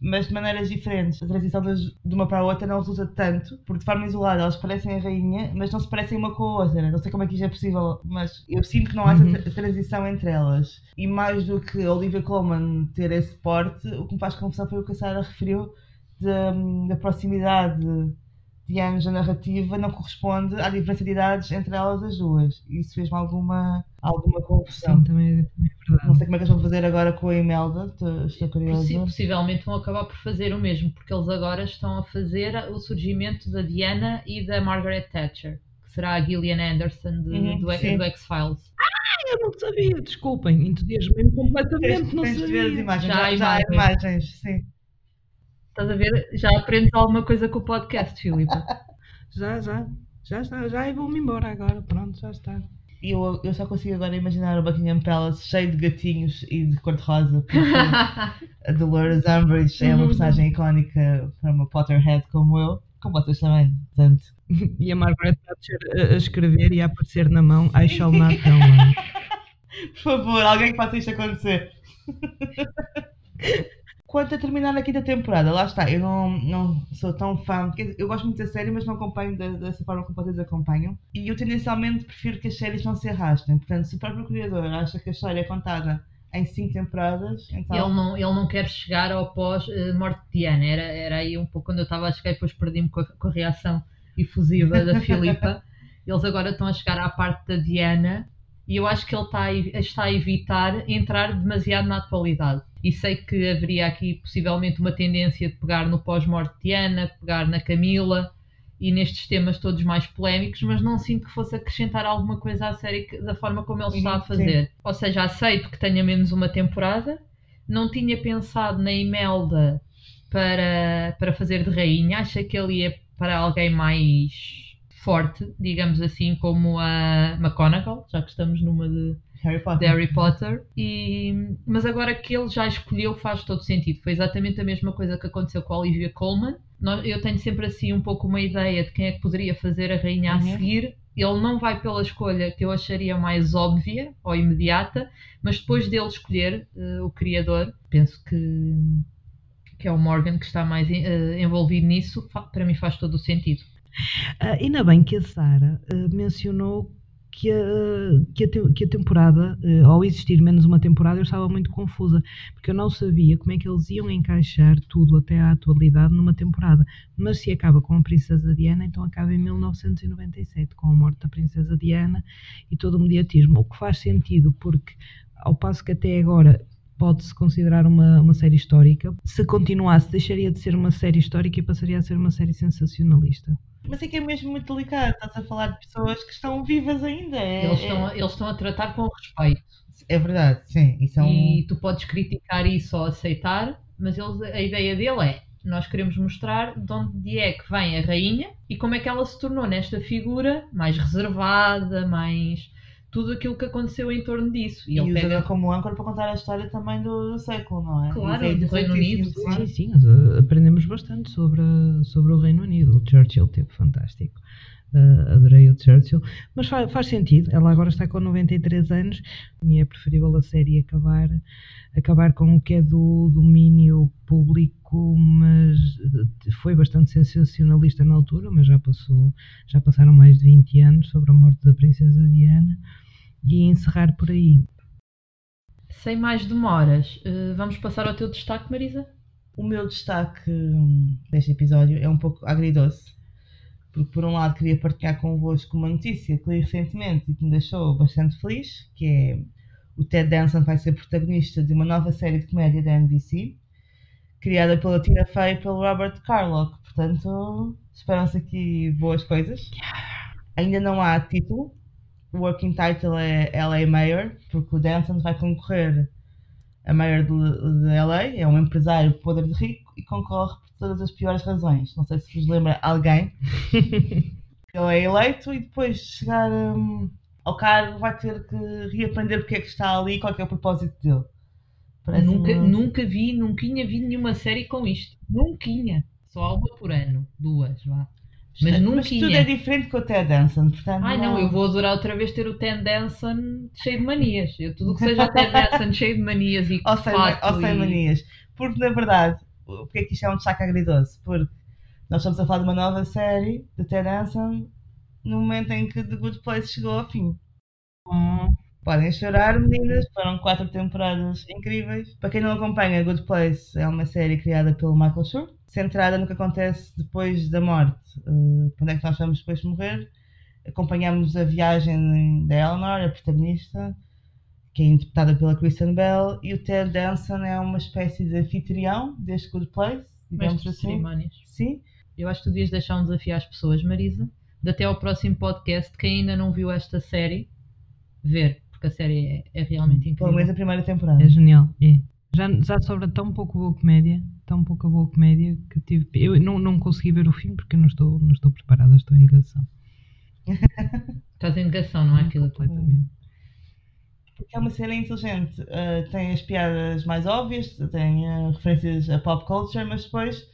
mas 0.00 0.26
de 0.26 0.34
maneiras 0.34 0.68
diferentes. 0.68 1.22
A 1.22 1.26
transição 1.26 1.62
de 1.62 2.14
uma 2.14 2.26
para 2.26 2.38
a 2.38 2.44
outra 2.44 2.66
não 2.66 2.78
resulta 2.80 3.06
tanto, 3.06 3.58
porque 3.64 3.78
de 3.78 3.84
forma 3.84 4.06
isolada 4.06 4.42
elas 4.42 4.56
parecem 4.56 4.96
a 4.96 5.00
rainha, 5.00 5.52
mas 5.54 5.70
não 5.70 5.78
se 5.78 5.88
parecem 5.88 6.18
uma 6.18 6.34
com 6.34 6.42
a 6.42 6.64
outra. 6.64 6.90
Não 6.90 6.98
sei 6.98 7.10
como 7.12 7.22
é 7.22 7.26
que 7.28 7.34
isto 7.34 7.44
é 7.44 7.48
possível, 7.48 8.00
mas 8.04 8.44
eu 8.48 8.64
sinto 8.64 8.90
que 8.90 8.96
não 8.96 9.06
há 9.06 9.12
Uhum. 9.12 9.12
essa 9.12 9.26
tra- 9.42 9.50
transição 9.52 10.06
entre 10.06 10.28
elas. 10.30 10.82
E 10.96 11.06
mais 11.06 11.44
do 11.46 11.60
que 11.60 11.84
a 11.84 11.92
Olivia 11.94 12.22
Colman 12.22 12.86
ter 12.94 13.12
esse 13.12 13.34
porte, 13.36 13.86
o 13.88 14.06
que 14.06 14.14
me 14.14 14.20
faz 14.20 14.34
confusão 14.34 14.68
foi 14.68 14.80
o 14.80 14.84
que 14.84 14.92
a 14.92 14.94
Sarah 14.96 15.22
referiu 15.22 15.72
da, 16.20 16.52
da 16.88 16.96
proximidade 16.96 17.86
de 18.68 18.80
anos 18.80 19.06
a 19.06 19.12
narrativa 19.12 19.78
não 19.78 19.90
corresponde 19.90 20.60
à 20.60 20.68
diferença 20.68 21.04
de 21.04 21.10
idades 21.12 21.50
entre 21.52 21.74
elas 21.76 22.02
as 22.02 22.18
duas. 22.18 22.64
Isso 22.68 22.94
fez-me 22.94 23.16
alguma, 23.16 23.84
alguma 24.02 24.40
confusão. 24.42 24.96
Sim, 24.98 25.04
também, 25.04 25.28
é- 25.40 25.42
também 25.44 25.70
é 25.70 25.84
verdade. 25.88 26.08
Não 26.08 26.14
sei 26.16 26.26
como 26.26 26.36
é 26.36 26.38
que 26.38 26.44
eles 26.44 26.54
vão 26.54 26.62
fazer 26.62 26.84
agora 26.84 27.12
com 27.12 27.28
a 27.28 27.34
Imelda, 27.36 27.86
estou, 28.28 28.48
curiosa. 28.48 28.80
Possi- 28.82 28.98
Possivelmente 28.98 29.64
vão 29.64 29.76
acabar 29.76 30.04
por 30.04 30.16
fazer 30.16 30.52
o 30.52 30.58
mesmo, 30.58 30.90
porque 30.92 31.14
eles 31.14 31.28
agora 31.28 31.62
estão 31.64 31.98
a 31.98 32.02
fazer 32.04 32.56
o 32.70 32.78
surgimento 32.80 33.50
da 33.50 33.62
Diana 33.62 34.22
e 34.26 34.44
da 34.44 34.60
Margaret 34.60 35.08
Thatcher, 35.12 35.60
que 35.84 35.90
será 35.92 36.14
a 36.14 36.20
Gillian 36.20 36.58
Anderson 36.60 37.22
de- 37.22 37.30
Uhum, 37.30 37.60
do, 37.60 37.72
sim. 37.72 37.96
do 37.96 38.02
X-Files. 38.04 38.74
Eu 39.32 39.38
não 39.40 39.52
sabia, 39.58 40.00
desculpem, 40.02 40.68
entusiasmei-me 40.68 41.32
completamente, 41.32 41.96
Tens, 42.02 42.12
não 42.12 42.22
tens 42.22 42.36
de 42.36 42.46
ver 42.46 42.58
as 42.60 42.66
sabia. 42.66 42.80
imagens, 42.80 43.06
Já 43.12 43.14
já, 43.14 43.26
há 43.26 43.36
já 43.36 43.54
há 43.54 43.60
imagens, 43.74 44.40
sim. 44.40 44.64
Estás 45.76 45.90
a 45.90 45.96
ver? 45.96 46.28
Já 46.34 46.48
aprendes 46.58 46.90
alguma 46.94 47.22
coisa 47.22 47.48
com 47.48 47.58
o 47.58 47.64
podcast, 47.64 48.20
Filipe. 48.20 48.52
Já, 49.36 49.60
já, 49.60 49.86
Já 50.24 50.40
está, 50.40 50.66
já 50.68 50.90
vou-me 50.94 51.18
embora 51.18 51.48
agora, 51.52 51.82
pronto, 51.82 52.18
já 52.18 52.30
está. 52.30 52.58
E 53.02 53.10
eu, 53.10 53.38
eu 53.44 53.52
só 53.52 53.66
consigo 53.66 53.94
agora 53.96 54.16
imaginar 54.16 54.58
o 54.58 54.62
Buckingham 54.62 55.00
Palace 55.00 55.46
cheio 55.46 55.70
de 55.70 55.76
gatinhos 55.76 56.42
e 56.44 56.64
de 56.64 56.76
cor-de-rosa, 56.80 57.42
porque 57.42 57.58
a 58.66 58.72
Dolores 58.72 59.24
Umbridge 59.26 59.84
é 59.84 59.94
uma 59.94 60.02
Uhum. 60.04 60.06
personagem 60.08 60.48
icónica 60.48 61.30
para 61.42 61.52
uma 61.52 61.68
Potterhead 61.68 62.24
como 62.32 62.58
eu, 62.58 62.82
como 63.02 63.20
vocês 63.20 63.38
também, 63.40 63.74
portanto. 63.94 64.22
E 64.80 64.90
a 64.90 64.96
Margaret 64.96 65.36
Thatcher 65.44 65.78
a, 66.10 66.14
a 66.14 66.16
escrever 66.16 66.72
e 66.72 66.80
a 66.80 66.86
aparecer 66.86 67.28
na 67.28 67.42
mão 67.42 67.70
I 67.74 67.86
shall 67.88 68.10
not 68.12 68.40
tell 68.42 68.56
lies. 68.56 68.96
Por 70.02 70.02
favor, 70.02 70.42
alguém 70.42 70.70
que 70.70 70.76
faça 70.78 70.96
isto 70.96 71.10
acontecer. 71.10 71.70
Quanto 74.06 74.34
a 74.34 74.38
terminar 74.38 74.76
a 74.76 74.82
quinta 74.82 75.02
temporada, 75.02 75.52
lá 75.52 75.64
está, 75.64 75.90
eu 75.90 75.98
não, 75.98 76.30
não 76.42 76.86
sou 76.92 77.12
tão 77.12 77.36
fã, 77.38 77.72
eu 77.98 78.06
gosto 78.06 78.24
muito 78.24 78.38
da 78.38 78.46
série, 78.46 78.70
mas 78.70 78.84
não 78.86 78.94
acompanho 78.94 79.36
da- 79.36 79.48
dessa 79.48 79.84
forma 79.84 80.04
como 80.04 80.14
vocês 80.14 80.38
acompanham. 80.38 80.96
E 81.12 81.28
eu 81.28 81.36
tendencialmente 81.36 82.04
prefiro 82.04 82.38
que 82.38 82.46
as 82.48 82.56
séries 82.56 82.84
não 82.84 82.94
se 82.94 83.08
arrastem. 83.08 83.58
Portanto, 83.58 83.84
se 83.84 83.96
o 83.96 83.98
próprio 83.98 84.24
criador 84.24 84.64
acha 84.66 84.98
que 85.00 85.08
a 85.08 85.12
história 85.12 85.40
é 85.40 85.44
contada 85.44 86.04
em 86.32 86.44
cinco 86.44 86.72
temporadas, 86.74 87.48
então. 87.52 87.76
Ele 87.76 87.94
não, 87.94 88.16
ele 88.16 88.34
não 88.34 88.46
quer 88.46 88.68
chegar 88.68 89.10
ao 89.10 89.32
pós-morte 89.32 90.20
de 90.32 90.38
Diana. 90.40 90.64
Era, 90.64 90.82
era 90.82 91.16
aí 91.16 91.36
um 91.36 91.46
pouco 91.46 91.66
quando 91.66 91.78
eu 91.78 91.84
estava 91.84 92.06
a 92.06 92.12
chegar 92.12 92.30
e 92.30 92.34
depois 92.34 92.52
perdi-me 92.52 92.88
com 92.88 93.02
com 93.18 93.28
a 93.28 93.32
reação 93.32 93.82
efusiva 94.16 94.84
da 94.84 94.98
Filipa. 95.00 95.62
Eles 96.06 96.24
agora 96.24 96.50
estão 96.50 96.66
a 96.68 96.72
chegar 96.72 96.98
à 96.98 97.08
parte 97.08 97.46
da 97.48 97.56
Diana 97.56 98.28
e 98.68 98.76
eu 98.76 98.86
acho 98.86 99.06
que 99.06 99.14
ele 99.14 99.24
está 99.24 99.44
a, 99.44 99.52
está 99.52 100.04
a 100.04 100.12
evitar 100.12 100.88
entrar 100.88 101.32
demasiado 101.32 101.88
na 101.88 101.98
atualidade. 101.98 102.62
E 102.82 102.92
sei 102.92 103.16
que 103.16 103.50
haveria 103.50 103.86
aqui 103.86 104.14
possivelmente 104.14 104.80
uma 104.80 104.92
tendência 104.92 105.48
de 105.48 105.56
pegar 105.56 105.86
no 105.88 105.98
pós-morte 105.98 106.54
de 106.56 106.62
Diana, 106.64 107.10
pegar 107.20 107.46
na 107.48 107.60
Camila 107.60 108.32
e 108.80 108.92
nestes 108.92 109.26
temas 109.26 109.58
todos 109.58 109.82
mais 109.82 110.06
polémicos, 110.06 110.62
mas 110.62 110.82
não 110.82 110.98
sinto 110.98 111.26
que 111.26 111.32
fosse 111.32 111.56
acrescentar 111.56 112.04
alguma 112.04 112.38
coisa 112.38 112.68
à 112.68 112.74
série 112.74 113.06
da 113.22 113.34
forma 113.34 113.64
como 113.64 113.82
ele 113.82 113.90
está 113.92 114.14
a 114.16 114.18
Uhum, 114.18 114.20
sim. 114.20 114.26
fazer. 114.26 114.72
Ou 114.84 114.92
seja, 114.94 115.22
aceito 115.24 115.70
que 115.70 115.78
tenha 115.78 116.04
menos 116.04 116.30
uma 116.32 116.48
temporada, 116.48 117.18
não 117.68 117.90
tinha 117.90 118.16
pensado 118.20 118.82
na 118.82 118.92
Imelda 118.92 119.80
para, 120.30 121.16
para 121.18 121.32
fazer 121.32 121.64
de 121.64 121.70
rainha. 121.70 122.18
Acho 122.18 122.42
que 122.44 122.56
ele 122.58 122.74
ia 122.80 122.98
para 123.18 123.36
alguém 123.38 123.70
mais 123.70 124.65
forte, 125.06 125.54
digamos 125.58 126.00
assim, 126.00 126.34
como 126.36 126.78
a 126.78 127.36
McGonagall, 127.40 128.04
já 128.12 128.20
que 128.22 128.30
estamos 128.30 128.60
numa 128.60 128.88
de, 128.88 129.14
Harry 129.44 129.58
de 129.58 129.64
Potter. 129.64 129.88
Harry 129.88 130.06
Potter. 130.12 130.62
E, 130.76 131.32
mas 131.64 131.86
agora 131.86 132.14
que 132.14 132.36
ele 132.36 132.48
já 132.48 132.66
escolheu, 132.66 133.14
faz 133.14 133.44
todo 133.44 133.62
sentido. 133.62 134.00
Foi 134.02 134.12
exatamente 134.12 134.60
a 134.60 134.64
mesma 134.64 134.92
coisa 134.92 135.16
que 135.16 135.26
aconteceu 135.28 135.62
com 135.62 135.74
a 135.74 135.78
Olivia 135.78 136.10
Colman. 136.10 136.56
Eu 137.04 137.20
tenho 137.20 137.38
sempre 137.38 137.66
assim 137.66 137.92
um 137.92 138.00
pouco 138.02 138.26
uma 138.26 138.40
ideia 138.40 138.82
de 138.84 138.90
quem 138.92 139.06
é 139.06 139.12
que 139.12 139.20
poderia 139.20 139.54
fazer 139.54 139.92
a 139.92 139.96
rainha 139.96 140.32
a 140.34 140.36
Uhum. 140.36 140.40
seguir. 140.40 140.94
Ele 141.16 141.40
não 141.40 141.58
vai 141.58 141.80
pela 141.80 142.02
escolha 142.02 142.50
que 142.50 142.64
eu 142.64 142.70
acharia 142.70 143.16
mais 143.16 143.54
óbvia 143.54 144.12
ou 144.24 144.34
imediata, 144.36 145.08
mas 145.42 145.58
depois 145.60 145.88
dele 145.88 146.06
escolher 146.06 146.66
eh, 146.76 147.00
o 147.00 147.08
criador, 147.10 147.72
penso 147.88 148.22
que, 148.28 148.36
que 149.78 149.88
é 149.88 149.92
o 149.92 149.98
Morgan 149.98 150.38
que 150.38 150.46
está 150.46 150.64
mais 150.64 150.88
eh, 150.90 151.40
envolvido 151.40 151.86
nisso, 151.86 152.28
para 152.52 152.64
mim 152.64 152.74
faz 152.74 152.96
todo 152.96 153.14
o 153.14 153.18
sentido. 153.18 153.62
Ah, 154.40 154.56
ainda 154.60 154.84
bem 154.84 155.02
que 155.02 155.16
a 155.16 155.22
Sara 155.22 155.80
ah, 155.90 156.08
mencionou 156.12 156.92
que 157.30 157.50
a, 157.50 157.56
que 158.34 158.44
a, 158.44 158.48
que 158.74 158.84
a 158.84 158.88
temporada, 158.88 159.58
ah, 159.62 159.86
ao 159.86 160.04
existir 160.04 160.40
menos 160.40 160.64
uma 160.64 160.80
temporada, 160.80 161.18
eu 161.18 161.22
estava 161.22 161.48
muito 161.48 161.70
confusa, 161.70 162.22
porque 162.54 162.70
eu 162.70 162.74
não 162.74 162.88
sabia 162.88 163.36
como 163.36 163.52
é 163.52 163.58
que 163.58 163.68
eles 163.68 163.90
iam 163.90 164.10
encaixar 164.10 164.80
tudo 164.88 165.18
até 165.18 165.38
à 165.38 165.52
atualidade 165.52 166.14
numa 166.14 166.32
temporada. 166.34 166.84
Mas 167.16 167.40
se 167.40 167.50
acaba 167.50 167.80
com 167.80 167.94
a 167.94 168.02
Princesa 168.02 168.54
Diana, 168.54 168.84
então 168.86 169.04
acaba 169.04 169.32
em 169.34 169.38
1997, 169.38 170.74
com 170.74 170.88
a 170.88 170.94
morte 170.94 171.20
da 171.20 171.28
Princesa 171.28 171.76
Diana 171.76 172.24
e 172.70 172.76
todo 172.76 172.94
o 172.94 173.00
mediatismo, 173.00 173.60
o 173.60 173.64
que 173.64 173.78
faz 173.78 173.98
sentido, 173.98 174.52
porque 174.52 174.94
ao 175.36 175.54
passo 175.54 175.84
que 175.84 175.92
até 175.92 176.18
agora 176.18 176.64
pode-se 176.98 177.34
considerar 177.34 177.86
uma, 177.86 178.20
uma 178.20 178.34
série 178.34 178.56
histórica, 178.56 179.14
se 179.24 179.44
continuasse, 179.44 180.10
deixaria 180.10 180.50
de 180.50 180.58
ser 180.58 180.74
uma 180.74 180.90
série 180.90 181.18
histórica 181.18 181.60
e 181.60 181.62
passaria 181.62 181.98
a 181.98 182.02
ser 182.02 182.16
uma 182.16 182.30
série 182.30 182.54
sensacionalista. 182.54 183.56
Mas 183.88 184.02
é 184.02 184.08
que 184.08 184.16
é 184.16 184.20
mesmo 184.20 184.50
muito 184.50 184.72
delicado, 184.74 185.12
estás 185.14 185.36
a 185.36 185.42
falar 185.48 185.68
de 185.68 185.78
pessoas 185.86 186.22
que 186.24 186.32
estão 186.32 186.64
vivas 186.64 187.02
ainda. 187.04 187.36
É, 187.38 187.64
Eles 187.66 187.80
é- 187.80 187.82
estão, 187.82 188.06
a- 188.06 188.16
eles 188.16 188.30
estão 188.32 188.48
a 188.48 188.54
tratar 188.54 188.94
com 188.94 189.08
respeito. 189.08 189.62
é 190.08 190.18
verdade, 190.18 190.60
sim. 190.70 190.98
E 191.00 191.08
são... 191.08 191.26
E 191.28 191.64
tu 191.68 191.76
podes 191.76 192.04
criticar 192.04 192.66
isso 192.66 192.96
ou 192.96 193.04
aceitar, 193.06 193.80
mas 193.98 194.18
eles, 194.18 194.40
a 194.42 194.60
ideia 194.60 194.94
dele 194.96 195.20
é: 195.24 195.42
nós 195.64 195.86
queremos 195.86 196.16
mostrar 196.16 196.78
de 196.78 196.92
onde 196.92 197.38
é 197.38 197.52
que 197.52 197.68
vem 197.70 197.98
a 197.98 198.02
rainha 198.02 198.50
e 198.68 198.76
como 198.76 198.94
é 198.94 199.00
que 199.00 199.08
ela 199.08 199.24
se 199.24 199.38
tornou 199.40 199.66
nesta 199.66 200.00
figura 200.00 200.64
mais 200.72 200.96
reservada, 200.98 202.06
mais. 202.06 202.60
Tudo 203.16 203.32
aquilo 203.32 203.56
que 203.56 203.64
aconteceu 203.64 204.12
em 204.12 204.22
torno 204.22 204.50
disso. 204.52 204.84
E, 204.90 204.94
E 204.94 204.98
ele 204.98 205.12
pega. 205.14 205.42
como 205.42 205.72
âncora 205.72 205.94
para 205.94 206.04
contar 206.04 206.30
a 206.30 206.34
história 206.34 206.68
também 206.70 207.02
do, 207.02 207.32
do 207.32 207.38
século, 207.38 207.82
não 207.82 208.04
é? 208.04 208.12
Claro, 208.12 208.44
é 208.44 208.54
do 208.54 208.66
Reino 208.66 208.92
Unido. 208.94 209.30
Sim, 209.30 209.66
sim, 209.66 209.92
aprendemos 210.38 210.84
bastante 210.84 211.30
sobre, 211.30 211.62
sobre 212.04 212.32
o 212.32 212.38
Reino 212.38 212.62
Unido. 212.62 212.98
O 212.98 213.10
Churchill 213.10 213.48
teve 213.48 213.68
fantástico. 213.70 214.38
Uh, 214.94 215.32
adorei 215.34 215.68
o 215.68 215.78
Churchill. 215.78 216.22
Mas 216.54 216.68
fa- 216.68 216.88
faz 216.88 217.06
sentido. 217.08 217.50
Ela 217.52 217.70
agora 217.72 217.88
está 217.88 218.06
com 218.06 218.20
93 218.20 218.90
anos 218.90 219.20
e 219.64 219.80
é 219.80 219.84
preferível 219.84 220.34
a 220.36 220.42
série 220.42 220.78
acabar, 220.78 221.28
acabar 221.96 222.32
com 222.32 222.54
o 222.56 222.60
que 222.60 222.74
é 222.74 222.82
do 222.82 223.30
domínio 223.34 224.10
público, 224.26 225.16
mas 225.18 225.76
foi 226.62 226.74
bastante 226.74 227.10
sensacionalista 227.10 228.04
na 228.04 228.14
altura, 228.14 228.50
mas 228.50 228.66
já 228.66 228.78
passou, 228.78 229.34
já 229.66 229.80
passaram 229.80 230.12
mais 230.12 230.38
de 230.38 230.44
20 230.44 230.80
anos 230.80 231.08
sobre 231.08 231.30
a 231.30 231.34
morte 231.34 231.64
da 231.64 231.74
Princesa 231.74 232.26
Diana. 232.28 232.78
E 233.46 233.62
encerrar 233.62 234.16
por 234.16 234.30
aí. 234.30 234.64
Sem 236.02 236.16
mais 236.16 236.44
demoras, 236.44 237.20
eh, 237.24 237.54
vamos 237.56 237.78
passar 237.78 238.06
ao 238.06 238.16
teu 238.16 238.30
destaque, 238.30 238.70
Marisa? 238.70 239.06
O 239.56 239.66
meu 239.66 239.86
destaque 239.86 240.50
hum, 240.50 241.16
deste 241.30 241.52
episódio 241.52 241.98
é 241.98 242.08
um 242.08 242.18
pouco 242.18 242.44
agridoce. 242.46 243.14
Porque, 243.92 244.12
por 244.12 244.24
um 244.24 244.32
lado, 244.32 244.54
queria 244.56 244.78
partilhar 244.78 245.18
convosco 245.20 245.76
uma 245.76 245.88
notícia 245.88 246.36
que 246.36 246.50
li 246.50 246.60
recentemente 246.60 247.30
e 247.30 247.34
que 247.34 247.44
me 247.44 247.50
deixou 247.50 247.96
bastante 247.96 248.38
feliz, 248.40 248.90
que 248.94 249.06
é 249.06 249.42
o 249.96 250.04
Ted 250.04 250.28
Danson 250.28 250.62
vai 250.62 250.76
ser 250.76 250.92
protagonista 250.92 251.62
de 251.62 251.72
uma 251.72 251.84
nova 251.84 252.12
série 252.12 252.38
de 252.40 252.46
comédia 252.48 252.82
da 252.82 252.92
NBC, 252.92 253.56
criada 254.40 254.78
pela 254.78 255.00
Tina 255.00 255.24
Fey 255.24 255.54
e 255.54 255.56
pelo 255.56 255.80
Robert 255.80 256.20
Carlock. 256.22 256.78
Portanto, 256.82 257.78
esperam-se 257.94 258.36
aqui 258.36 258.90
boas 258.92 259.24
coisas. 259.24 259.70
Ainda 260.54 260.80
não 260.80 261.00
há 261.00 261.18
título. 261.20 261.74
O 262.36 262.40
working 262.40 262.72
title 262.74 263.16
é 263.18 263.50
LA 263.54 263.86
Mayor, 263.86 264.36
porque 264.50 264.76
o 264.76 264.80
Danson 264.80 265.18
vai 265.20 265.38
concorrer 265.38 266.08
a 266.86 266.94
Mayor 266.94 267.24
de, 267.24 267.82
de 267.82 267.98
LA, 267.98 268.22
é 268.36 268.46
um 268.46 268.58
empresário 268.58 269.12
podre 269.20 269.46
de 269.46 269.54
rico 269.54 269.92
e 269.96 270.02
concorre 270.04 270.54
por 270.60 270.70
todas 270.78 271.00
as 271.02 271.10
piores 271.12 271.42
razões. 271.42 271.94
Não 271.96 272.04
sei 272.04 272.18
se 272.20 272.38
vos 272.40 272.48
lembra 272.48 272.78
alguém. 272.82 273.32
Ele 274.74 274.94
é 274.94 275.02
eleito 275.04 275.52
e 275.54 275.60
depois 275.60 275.98
de 275.98 276.04
chegar 276.04 276.50
hum, 276.52 277.10
ao 277.44 277.56
cargo 277.56 277.98
vai 277.98 278.16
ter 278.18 278.46
que 278.46 278.56
reaprender 278.96 279.40
porque 279.40 279.56
é 279.56 279.60
que 279.60 279.66
está 279.68 279.98
ali 279.98 280.14
e 280.16 280.20
qual 280.20 280.34
é, 280.34 280.42
é 280.42 280.44
o 280.44 280.48
propósito 280.48 280.94
dele. 281.02 281.24
Parece 282.04 282.26
Nunca, 282.26 282.52
uma- 282.52 282.68
nunca 282.68 283.06
vi, 283.06 283.32
nunca 283.34 283.62
vi 283.66 284.00
nenhuma 284.00 284.34
série 284.34 284.66
com 284.66 284.86
isto. 284.86 285.16
Nunca. 285.28 285.68
Só 286.28 286.54
uma 286.56 286.76
por 286.76 286.92
ano, 286.92 287.26
duas, 287.38 287.82
vá. 287.84 288.06
Mas 288.62 288.80
nunca. 288.80 288.96
Mas 288.96 289.08
tudo 289.08 289.30
é 289.30 289.44
diferente 289.44 289.88
com 289.88 289.98
o 289.98 290.02
Ted 290.02 290.28
Danson, 290.28 290.70
portanto. 290.70 291.04
Ai 291.04 291.16
não, 291.18 291.38
eu 291.38 291.50
vou 291.50 291.64
adorar 291.66 291.92
outra 291.92 292.16
vez 292.16 292.32
ter 292.32 292.46
o 292.46 292.58
Ted 292.58 292.82
Danson 292.82 293.68
cheio 293.74 293.98
de 293.98 294.04
manias. 294.04 294.56
Eu, 294.58 294.74
tudo 294.74 294.92
o 294.92 294.94
que 294.94 295.04
seja 295.04 295.24
o 295.24 295.32
Ted 295.32 295.52
Danson 295.52 295.92
cheio 295.92 296.16
de 296.16 296.22
manias 296.22 296.70
e 296.70 296.80
Ou 296.86 296.96
sem, 296.96 297.14
ou 297.14 297.60
sem 297.60 297.74
e- 297.74 297.78
manias. 297.78 298.20
Porque 298.56 298.78
na 298.78 298.88
verdade, 298.90 299.38
porque 299.64 299.98
é 299.98 300.04
que 300.04 300.14
isto 300.14 300.24
é 300.24 300.30
um 300.30 300.36
destaque 300.36 300.62
agridoce? 300.62 301.18
Porque 301.24 301.52
nós 302.08 302.20
estamos 302.22 302.40
a 302.40 302.46
falar 302.46 302.60
de 302.60 302.64
uma 302.64 302.74
nova 302.74 303.04
série 303.04 303.64
de 303.76 303.84
Ted 303.84 304.04
Danson 304.04 304.68
no 305.24 305.40
momento 305.40 305.72
em 305.72 305.88
que 305.88 306.02
The 306.04 306.16
Good 306.16 306.40
Place 306.42 306.68
chegou 306.72 306.92
ao 306.98 307.10
fim. 307.10 307.36
Podem 308.84 309.10
chorar, 309.12 309.58
meninas, 309.58 310.06
foram 310.14 310.38
quatro 310.38 310.68
temporadas 310.68 311.44
incríveis. 311.50 312.14
Para 312.14 312.30
quem 312.30 312.40
não 312.40 312.52
acompanha, 312.52 313.02
Good 313.02 313.24
Place 313.24 313.76
é 313.78 313.86
uma 313.86 314.06
série 314.06 314.38
criada 314.38 314.74
pelo 314.74 314.94
Michael 314.94 315.24
Schur, 315.24 315.48
centrada 315.66 316.16
no 316.18 316.26
que 316.26 316.32
acontece 316.32 316.92
depois 316.96 317.48
da 317.48 317.60
morte. 317.60 318.18
Uh, 318.26 318.72
quando 318.78 318.90
é 318.90 318.96
que 318.96 319.04
nós 319.04 319.18
vamos 319.18 319.38
depois 319.40 319.60
de 319.60 319.66
morrer? 319.68 320.10
Acompanhamos 320.66 321.36
a 321.36 321.44
viagem 321.44 322.46
da 322.46 322.54
Eleanor, 322.56 323.00
a 323.02 323.08
protagonista, 323.08 323.96
que 324.74 324.82
é 324.82 324.86
interpretada 324.86 325.34
pela 325.34 325.54
Kristen 325.56 325.94
Bell, 325.94 326.38
e 326.42 326.52
o 326.54 326.62
Ted 326.62 326.90
Danson 326.90 327.38
é 327.44 327.58
uma 327.60 327.78
espécie 327.78 328.24
de 328.24 328.36
anfitrião 328.36 329.14
deste 329.18 329.50
Good 329.50 329.68
Place, 329.68 330.04
digamos 330.30 330.54
mestre 330.54 330.70
assim. 330.70 330.80
cerimónias. 330.88 331.32
Sim, 331.46 331.80
Eu 332.18 332.28
acho 332.28 332.42
que 332.42 332.48
tu 332.48 332.52
devias 332.52 332.70
deixar 332.70 332.96
um 332.98 333.02
desafio 333.02 333.36
às 333.36 333.44
pessoas, 333.44 333.82
Marisa, 333.82 334.28
de 334.62 334.70
até 334.70 334.84
ao 334.84 334.98
próximo 334.98 335.36
podcast, 335.36 335.96
quem 335.96 336.20
ainda 336.20 336.36
não 336.36 336.52
viu 336.52 336.70
esta 336.70 337.00
série, 337.00 337.48
ver, 338.24 338.62
porque 338.70 338.88
a 338.88 338.90
série 338.90 339.44
é, 339.54 339.60
é 339.60 339.62
realmente 339.62 340.12
pelo 340.14 340.30
incrível. 340.30 340.32
menos 340.34 340.50
a 340.50 340.54
primeira 340.54 340.82
temporada. 340.82 341.22
É 341.22 341.28
genial, 341.28 341.68
é. 341.80 342.00
Já, 342.34 342.50
já 342.60 342.80
sobra 342.82 343.06
tão 343.08 343.32
pouco 343.32 343.58
boa 343.58 343.72
comédia, 343.74 344.22
tão 344.46 344.64
pouca 344.64 344.88
boa 344.88 345.08
comédia 345.08 345.58
que 345.70 345.80
tive. 345.80 346.08
Eu 346.14 346.40
não, 346.40 346.58
não 346.58 346.78
consegui 346.78 347.12
ver 347.12 347.28
o 347.28 347.32
fim 347.32 347.54
porque 347.54 347.76
eu 347.76 347.80
não 347.80 347.86
estou, 347.86 348.18
não 348.18 348.32
estou 348.32 348.50
preparada, 348.50 348.96
estou 348.96 349.16
em 349.16 349.20
negação. 349.20 349.66
Estás 351.34 351.56
em 351.56 351.64
negação, 351.64 352.06
não 352.06 352.18
é, 352.18 352.30
Filipe? 352.30 352.56
Completamente. 352.56 353.10
Porque 354.36 354.56
é 354.56 354.58
uma 354.58 354.70
série 354.70 354.94
inteligente. 354.94 355.60
Uh, 355.62 356.10
tem 356.10 356.32
as 356.32 356.42
piadas 356.42 357.04
mais 357.04 357.26
óbvias, 357.26 357.76
tem 357.90 358.24
uh, 358.24 358.50
referências 358.52 359.10
a 359.10 359.18
pop 359.18 359.44
culture, 359.46 359.84
mas 359.84 360.04
depois 360.04 360.48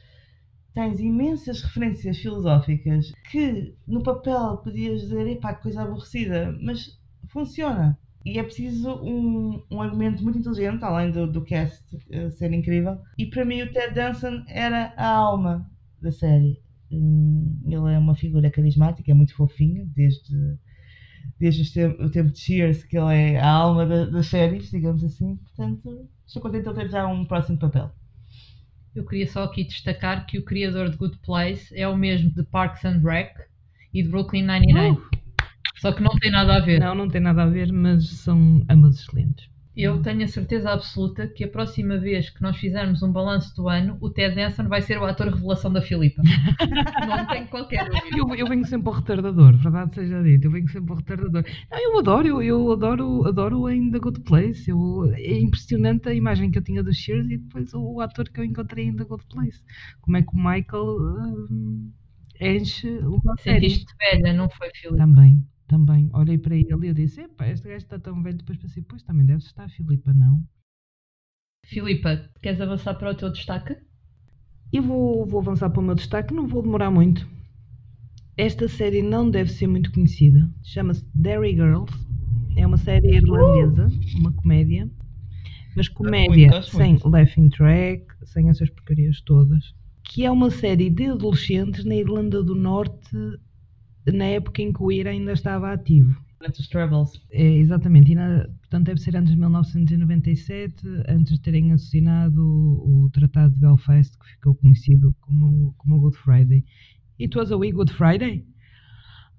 tens 0.73 0.99
imensas 0.99 1.61
referências 1.61 2.17
filosóficas 2.17 3.11
que 3.29 3.75
no 3.87 4.01
papel 4.01 4.57
podias 4.57 5.01
dizer, 5.01 5.27
epá, 5.27 5.53
que 5.53 5.63
coisa 5.63 5.83
aborrecida, 5.83 6.57
mas 6.61 6.99
funciona. 7.27 7.97
E 8.25 8.39
é 8.39 8.43
preciso 8.43 8.89
um, 9.03 9.63
um 9.69 9.81
argumento 9.81 10.23
muito 10.23 10.39
inteligente, 10.39 10.83
além 10.83 11.11
do, 11.11 11.29
do 11.29 11.43
cast 11.43 11.83
uh, 11.95 12.31
ser 12.31 12.53
incrível. 12.53 12.97
E 13.17 13.25
para 13.25 13.43
mim 13.43 13.61
o 13.61 13.71
Ted 13.71 13.93
Danson 13.93 14.43
era 14.47 14.93
a 14.95 15.07
alma 15.07 15.69
da 16.01 16.11
série. 16.11 16.61
Hum, 16.89 17.59
ele 17.65 17.93
é 17.93 17.97
uma 17.97 18.15
figura 18.15 18.49
carismática, 18.49 19.11
é 19.11 19.13
muito 19.13 19.35
fofinho, 19.35 19.85
desde 19.93 20.57
desde 21.39 21.85
o 21.85 22.09
tempo 22.09 22.31
de 22.31 22.39
Cheers, 22.39 22.83
que 22.83 22.97
ele 22.97 23.13
é 23.13 23.39
a 23.39 23.49
alma 23.49 23.85
da, 23.85 24.05
das 24.05 24.27
séries, 24.27 24.69
digamos 24.69 25.03
assim. 25.03 25.37
Portanto, 25.37 26.07
estou 26.25 26.41
contente 26.41 26.67
de 26.67 26.75
ter 26.75 26.89
já 26.89 27.07
um 27.07 27.25
próximo 27.25 27.57
papel. 27.57 27.91
Eu 28.95 29.05
queria 29.05 29.27
só 29.27 29.43
aqui 29.43 29.63
destacar 29.63 30.25
que 30.27 30.37
o 30.37 30.45
criador 30.45 30.89
de 30.89 30.97
Good 30.97 31.17
Place 31.19 31.75
é 31.75 31.87
o 31.87 31.97
mesmo 31.97 32.29
de 32.29 32.43
Parks 32.43 32.85
and 32.85 32.99
Rec 33.03 33.35
e 33.93 34.03
de 34.03 34.09
Brooklyn 34.09 34.43
Nine-Nine. 34.43 34.91
Uh! 34.91 35.22
Só 35.83 35.91
que 35.91 36.01
não 36.01 36.17
tem 36.17 36.31
nada 36.31 36.55
a 36.55 36.59
ver. 36.61 36.79
Não, 36.79 36.95
não 36.95 37.09
tem 37.09 37.19
nada 37.19 37.43
a 37.43 37.45
ver, 37.45 37.69
mas 37.73 38.07
são 38.07 38.65
ambas 38.69 39.01
excelentes. 39.01 39.49
Eu 39.75 40.01
tenho 40.01 40.23
a 40.23 40.27
certeza 40.29 40.71
absoluta 40.71 41.27
que 41.27 41.43
a 41.43 41.47
próxima 41.49 41.97
vez 41.97 42.29
que 42.29 42.41
nós 42.41 42.55
fizermos 42.55 43.03
um 43.03 43.11
balanço 43.11 43.53
do 43.53 43.67
ano, 43.67 43.97
o 43.99 44.09
Ted 44.09 44.33
Danson 44.33 44.69
vai 44.69 44.81
ser 44.81 44.97
o 44.97 45.03
ator 45.03 45.27
revelação 45.27 45.73
da 45.73 45.81
Filipa. 45.81 46.21
não 47.05 47.27
tenho 47.27 47.47
qualquer 47.49 47.89
dúvida. 47.89 48.17
Eu, 48.17 48.33
eu 48.33 48.47
venho 48.47 48.65
sempre 48.65 48.87
ao 48.87 48.93
retardador, 48.93 49.57
verdade 49.57 49.93
seja 49.93 50.23
dito. 50.23 50.45
Eu 50.47 50.51
venho 50.51 50.69
sempre 50.69 50.89
ao 50.89 50.97
retardador. 50.99 51.43
Não, 51.69 51.77
eu 51.77 51.99
adoro, 51.99 52.27
eu, 52.29 52.41
eu 52.41 52.71
adoro, 52.71 53.27
adoro 53.27 53.69
em 53.69 53.91
The 53.91 53.99
Good 53.99 54.21
Place. 54.21 54.69
Eu, 54.69 55.11
é 55.15 55.37
impressionante 55.37 56.07
a 56.07 56.13
imagem 56.13 56.49
que 56.49 56.59
eu 56.59 56.63
tinha 56.63 56.81
do 56.81 56.93
Shears 56.93 57.29
e 57.29 57.37
depois 57.39 57.73
o, 57.73 57.95
o 57.95 57.99
ator 57.99 58.29
que 58.29 58.39
eu 58.39 58.45
encontrei 58.45 58.85
em 58.85 58.95
The 58.95 59.03
Good 59.03 59.25
Place. 59.27 59.61
Como 59.99 60.15
é 60.15 60.21
que 60.21 60.33
o 60.33 60.37
Michael 60.37 60.97
hum, 61.51 61.91
enche 62.39 63.01
série. 63.41 63.69
Sentiste 63.69 63.93
velha, 63.99 64.31
não 64.31 64.49
foi, 64.49 64.69
Filipe? 64.73 64.97
Também, 64.97 65.45
também. 65.67 66.09
Olhei 66.13 66.37
para 66.37 66.55
ele 66.55 66.67
e 66.85 66.87
eu 66.87 66.93
disse: 66.93 67.21
Epá, 67.21 67.47
este 67.47 67.67
gajo 67.67 67.77
está 67.77 67.99
tão 67.99 68.21
velho. 68.21 68.37
Depois 68.37 68.57
pensei: 68.57 68.83
Pois 68.83 69.03
também 69.03 69.25
deve 69.25 69.39
estar, 69.39 69.69
Filipa, 69.69 70.13
não? 70.13 70.43
Filipa, 71.65 72.29
queres 72.41 72.59
avançar 72.59 72.95
para 72.95 73.11
o 73.11 73.15
teu 73.15 73.31
destaque? 73.31 73.77
Eu 74.71 74.83
vou, 74.83 75.25
vou 75.25 75.39
avançar 75.39 75.69
para 75.69 75.79
o 75.79 75.83
meu 75.83 75.95
destaque, 75.95 76.33
não 76.33 76.47
vou 76.47 76.61
demorar 76.61 76.91
muito. 76.91 77.27
Esta 78.35 78.67
série 78.67 79.03
não 79.03 79.29
deve 79.29 79.51
ser 79.51 79.67
muito 79.67 79.91
conhecida. 79.91 80.49
Chama-se 80.63 81.05
Derry 81.13 81.51
Girls. 81.51 81.93
É 82.57 82.65
uma 82.65 82.77
série 82.77 83.15
irlandesa, 83.15 83.87
uma 84.15 84.31
comédia. 84.31 84.89
Mas 85.75 85.87
comédia 85.87 86.49
muito, 86.49 86.69
sem 86.69 86.91
muito. 86.91 87.09
laughing 87.09 87.49
track, 87.49 88.05
sem 88.25 88.49
essas 88.49 88.69
porcarias 88.69 89.21
todas. 89.21 89.73
Que 90.03 90.25
é 90.25 90.31
uma 90.31 90.49
série 90.49 90.89
de 90.89 91.05
adolescentes 91.05 91.85
na 91.85 91.95
Irlanda 91.95 92.43
do 92.43 92.55
Norte, 92.55 93.17
na 94.11 94.25
época 94.25 94.61
em 94.61 94.71
que 94.73 94.81
o 94.83 94.91
IRA 94.91 95.11
ainda 95.11 95.33
estava 95.33 95.71
ativo. 95.71 96.15
Durante 96.39 96.59
os 96.59 96.67
Troubles. 96.67 97.11
É, 97.31 97.57
exatamente, 97.57 98.11
e 98.11 98.15
na- 98.15 98.45
portanto 98.59 98.85
deve 98.87 98.99
ser 98.99 99.15
antes 99.15 99.31
de 99.31 99.39
1997, 99.39 100.85
antes 101.07 101.33
de 101.33 101.41
terem 101.41 101.71
assinado 101.71 102.41
o, 102.41 103.05
o 103.05 103.09
Tratado 103.11 103.53
de 103.53 103.59
Belfast, 103.61 104.17
que 104.17 104.25
ficou 104.31 104.55
conhecido 104.55 105.15
como, 105.21 105.73
como 105.77 105.99
Good 105.99 106.17
Friday. 106.17 106.65
It 107.19 107.37
was 107.37 107.51
a 107.51 107.57
wee 107.57 107.71
Good 107.71 107.93
Friday? 107.93 108.45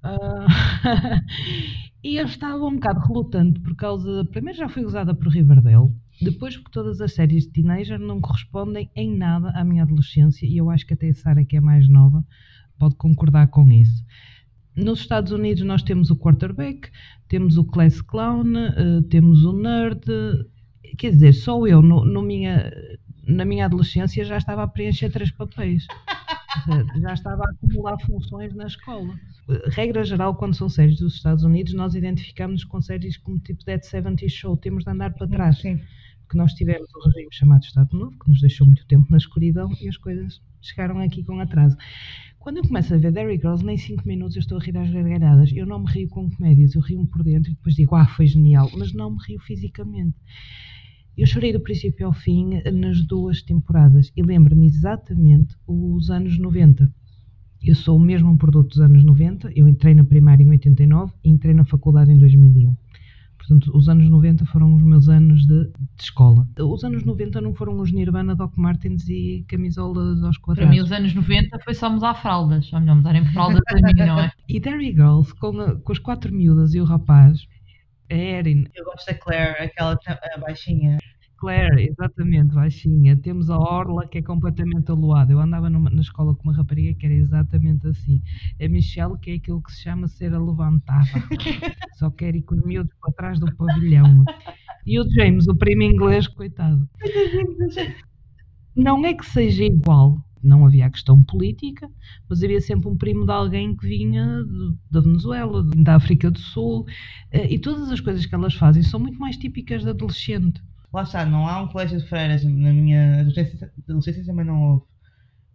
Ah, 0.03 0.47
e 2.03 2.17
eu 2.17 2.25
estava 2.27 2.65
um 2.65 2.75
bocado 2.75 3.01
relutante 3.01 3.61
por 3.61 3.75
causa. 3.75 4.25
Primeiro 4.31 4.59
já 4.59 4.69
fui 4.69 4.85
usada 4.85 5.15
por 5.15 5.29
Riverdale, 5.29 5.91
depois 6.21 6.57
porque 6.57 6.71
todas 6.73 7.01
as 7.01 7.15
séries 7.15 7.45
de 7.45 7.51
teenager 7.53 7.99
não 7.99 8.21
correspondem 8.21 8.91
em 8.95 9.17
nada 9.17 9.51
à 9.51 9.65
minha 9.65 9.83
adolescência 9.83 10.47
e 10.47 10.57
eu 10.57 10.71
acho 10.71 10.87
que 10.87 10.95
até 10.95 11.09
a 11.09 11.15
Sara, 11.15 11.45
que 11.45 11.57
é 11.57 11.61
mais 11.61 11.89
nova, 11.89 12.25
pode 12.79 12.97
concordar 12.97 13.49
com 13.49 13.71
isso. 13.71 14.05
Nos 14.77 15.01
Estados 15.01 15.31
Unidos 15.31 15.63
nós 15.65 15.83
temos 15.83 16.11
o 16.11 16.17
quarterback, 16.17 16.91
temos 17.29 17.57
o 17.57 17.65
class 17.65 18.01
clown, 18.01 18.57
eh, 18.57 19.03
temos 19.09 19.45
o 19.45 19.53
nerd. 19.53 20.05
Quer 20.99 21.13
dizer, 21.13 21.33
só 21.33 21.65
eu 21.67 21.81
no, 21.81 22.05
no 22.05 22.23
minha, 22.23 22.73
na 23.27 23.45
minha 23.45 23.67
adolescência 23.67 24.25
já 24.25 24.37
estava 24.37 24.65
a 24.65 24.69
preencher 24.69 25.11
três 25.11 25.31
papéis. 25.31 25.87
Já 27.03 27.13
estava 27.13 27.43
a 27.45 27.51
acumular 27.51 27.99
funções 28.01 28.55
na 28.55 28.67
escola. 28.67 29.13
Eh, 29.49 29.71
Regra 29.71 30.05
geral, 30.05 30.37
quando 30.37 30.55
são 30.55 30.69
séries 30.69 30.99
dos 30.99 31.15
Estados 31.15 31.43
Unidos, 31.43 31.75
nós 31.75 31.95
identificamos 31.97 32.65
com 32.65 32.81
séries 32.81 33.17
como 33.17 33.41
tipo 33.41 33.65
Dead 33.65 33.83
70 33.83 34.29
Show, 34.29 34.57
temos 34.57 34.85
de 34.85 34.91
andar 34.91 35.13
para 35.15 35.27
trás 35.27 35.59
Sim. 35.59 35.81
porque 36.21 36.39
nós 36.39 36.53
tivemos 36.55 36.89
um 36.95 37.09
regime 37.09 37.29
chamado 37.33 37.65
Estado 37.65 37.99
Novo, 37.99 38.17
que 38.19 38.31
nos 38.31 38.41
deixou 38.41 38.67
muito 38.67 38.87
tempo 38.87 39.07
na 39.11 39.17
escuridão 39.17 39.69
e 39.81 39.89
as 39.89 39.97
coisas 39.97 40.41
chegaram 40.63 41.01
aqui 41.01 41.25
com 41.25 41.41
atraso. 41.41 41.77
Quando 42.45 42.59
eu 42.59 42.63
começo 42.65 42.93
a 42.93 42.99
ver 42.99 43.11
Derry 43.11 43.39
Girls, 43.39 43.65
nem 43.65 43.79
5 43.79 44.07
minutos 44.07 44.37
eu 44.37 44.41
estou 44.41 44.59
a 44.59 44.61
rir 44.61 44.77
às 44.77 44.91
gargalhadas. 44.91 45.51
Eu 45.51 45.65
não 45.65 45.79
me 45.79 45.91
rio 45.91 46.11
com 46.11 46.29
comédias, 46.29 46.75
eu 46.75 46.83
rio-me 46.83 47.07
por 47.07 47.25
dentro 47.25 47.51
e 47.51 47.55
depois 47.55 47.75
digo, 47.75 47.95
ah, 47.95 48.05
foi 48.05 48.27
genial, 48.27 48.71
mas 48.77 48.93
não 48.93 49.13
me 49.13 49.17
rio 49.27 49.41
fisicamente. 49.41 50.15
Eu 51.17 51.27
chorei 51.27 51.55
do 51.55 51.61
princípio 51.61 52.07
ao 52.07 52.13
fim 52.13 52.61
nas 52.71 53.01
duas 53.01 53.41
temporadas 53.41 54.13
e 54.15 54.23
lembro-me 54.23 54.67
exatamente 54.67 55.57
os 55.67 56.11
anos 56.11 56.39
90. 56.39 56.93
Eu 57.63 57.75
sou 57.75 57.97
o 57.97 58.05
mesmo 58.05 58.37
produto 58.37 58.69
dos 58.69 58.81
anos 58.81 59.03
90, 59.03 59.51
eu 59.57 59.67
entrei 59.67 59.95
na 59.95 60.05
primária 60.05 60.45
em 60.45 60.51
89 60.51 61.15
e 61.25 61.31
entrei 61.31 61.55
na 61.55 61.65
faculdade 61.65 62.13
em 62.13 62.19
2001. 62.19 62.77
Portanto, 63.47 63.71
os 63.77 63.89
anos 63.91 64.09
90 64.09 64.47
foram 64.47 64.75
os 64.75 64.83
meus 64.83 65.07
anos 65.09 65.47
de, 65.47 65.65
de 65.65 66.03
escola. 66.03 66.47
Os 66.59 66.83
anos 66.83 67.05
90 67.05 67.41
não 67.43 67.53
foram 67.55 67.79
os 67.79 67.93
Nirvana, 67.93 68.35
Doc 68.35 68.57
Martens 68.57 69.07
e 69.09 69.45
camisolas 69.47 70.23
aos 70.23 70.37
Para 70.39 70.45
quadrados. 70.47 70.75
mim, 70.75 70.81
os 70.83 70.91
anos 70.91 71.15
90 71.15 71.59
foi 71.61 71.75
só 71.75 71.91
mudar 71.91 72.15
fraldas. 72.15 72.73
Ou 72.73 72.81
melhor, 72.81 72.97
mudarem 72.97 73.25
fraldas 73.27 73.61
a 73.69 73.75
mim, 73.75 73.93
não 74.07 74.19
é? 74.21 74.33
E 74.49 74.59
Derry 74.61 74.93
Girls, 74.93 75.35
com, 75.35 75.61
a- 75.61 75.77
com 75.77 75.93
as 75.93 75.99
quatro 75.99 76.33
miúdas 76.35 76.75
e 76.75 76.81
o 76.81 76.85
rapaz, 76.85 77.47
a 78.11 78.15
Erin, 78.15 78.67
Eu 78.75 78.85
gosto 78.85 79.07
da 79.07 79.15
Claire, 79.15 79.63
aquela 79.63 79.93
a 80.35 80.39
baixinha. 80.39 80.99
Claire, 81.45 81.89
exatamente, 81.91 82.55
baixinha. 82.55 83.17
Temos 83.17 83.51
a 83.51 83.59
Orla, 83.59 84.07
que 84.09 84.19
é 84.19 84.23
completamente 84.23 84.91
aluada. 84.91 85.31
Eu 85.33 85.39
andava 85.41 85.69
numa- 85.69 85.91
na 85.91 86.01
escola 86.01 86.35
com 86.35 86.45
uma 86.45 86.57
rapariga 86.57 86.95
que 86.99 87.05
era 87.05 87.15
exatamente 87.15 87.87
assim. 87.87 88.23
A 88.61 88.67
Michelle, 88.69 89.19
que 89.21 89.31
é 89.31 89.35
aquilo 89.35 89.63
que 89.63 89.71
se 89.73 89.83
chama 89.83 90.09
ser 90.09 90.33
a 90.33 90.39
levantada. 90.39 91.05
Só 91.99 92.11
quer 92.11 92.35
ir 92.35 92.43
com 92.43 92.55
os 92.55 92.65
miúdos 92.65 92.93
para 93.01 93.13
trás 93.13 93.39
do 93.39 93.55
pavilhão. 93.57 94.25
E 94.87 94.99
o 94.99 95.05
James, 95.11 95.47
o 95.49 95.55
primo 95.55 95.83
inglês, 95.83 96.27
coitado. 96.27 96.89
Não 98.75 99.05
é 99.05 99.15
que 99.15 99.25
seja 99.27 99.65
igual. 99.65 100.19
Não 100.43 100.67
havia 100.67 100.85
a 100.87 100.91
questão 100.91 101.23
política, 101.23 101.89
mas 102.29 102.43
havia 102.43 102.61
sempre 102.61 102.89
um 102.89 102.97
primo 102.97 103.25
de 103.25 103.33
alguém 103.33 103.75
que 103.75 103.87
vinha 103.87 104.45
da 104.91 105.01
Venezuela, 105.01 105.65
da 105.77 105.95
África 105.97 106.31
do 106.31 106.39
Sul. 106.39 106.85
Eh, 107.31 107.55
E 107.55 107.59
todas 107.59 107.91
as 107.91 108.01
coisas 108.01 108.27
que 108.27 108.35
elas 108.35 108.53
fazem 108.55 108.83
são 108.83 109.01
muito 109.01 109.19
mais 109.19 109.37
típicas 109.39 109.83
de 109.83 109.89
adolescente. 109.91 110.63
Lá 110.95 111.03
está, 111.03 111.27
não 111.27 111.49
há 111.49 111.61
um 111.61 111.67
colégio 111.67 111.99
de 111.99 112.09
freiras 112.09 112.45
na 112.45 112.73
minha 112.73 113.21
adolescência, 113.23 113.69
adolescência 113.83 114.25
também 114.25 114.47
não 114.47 114.63
houve. 114.63 114.85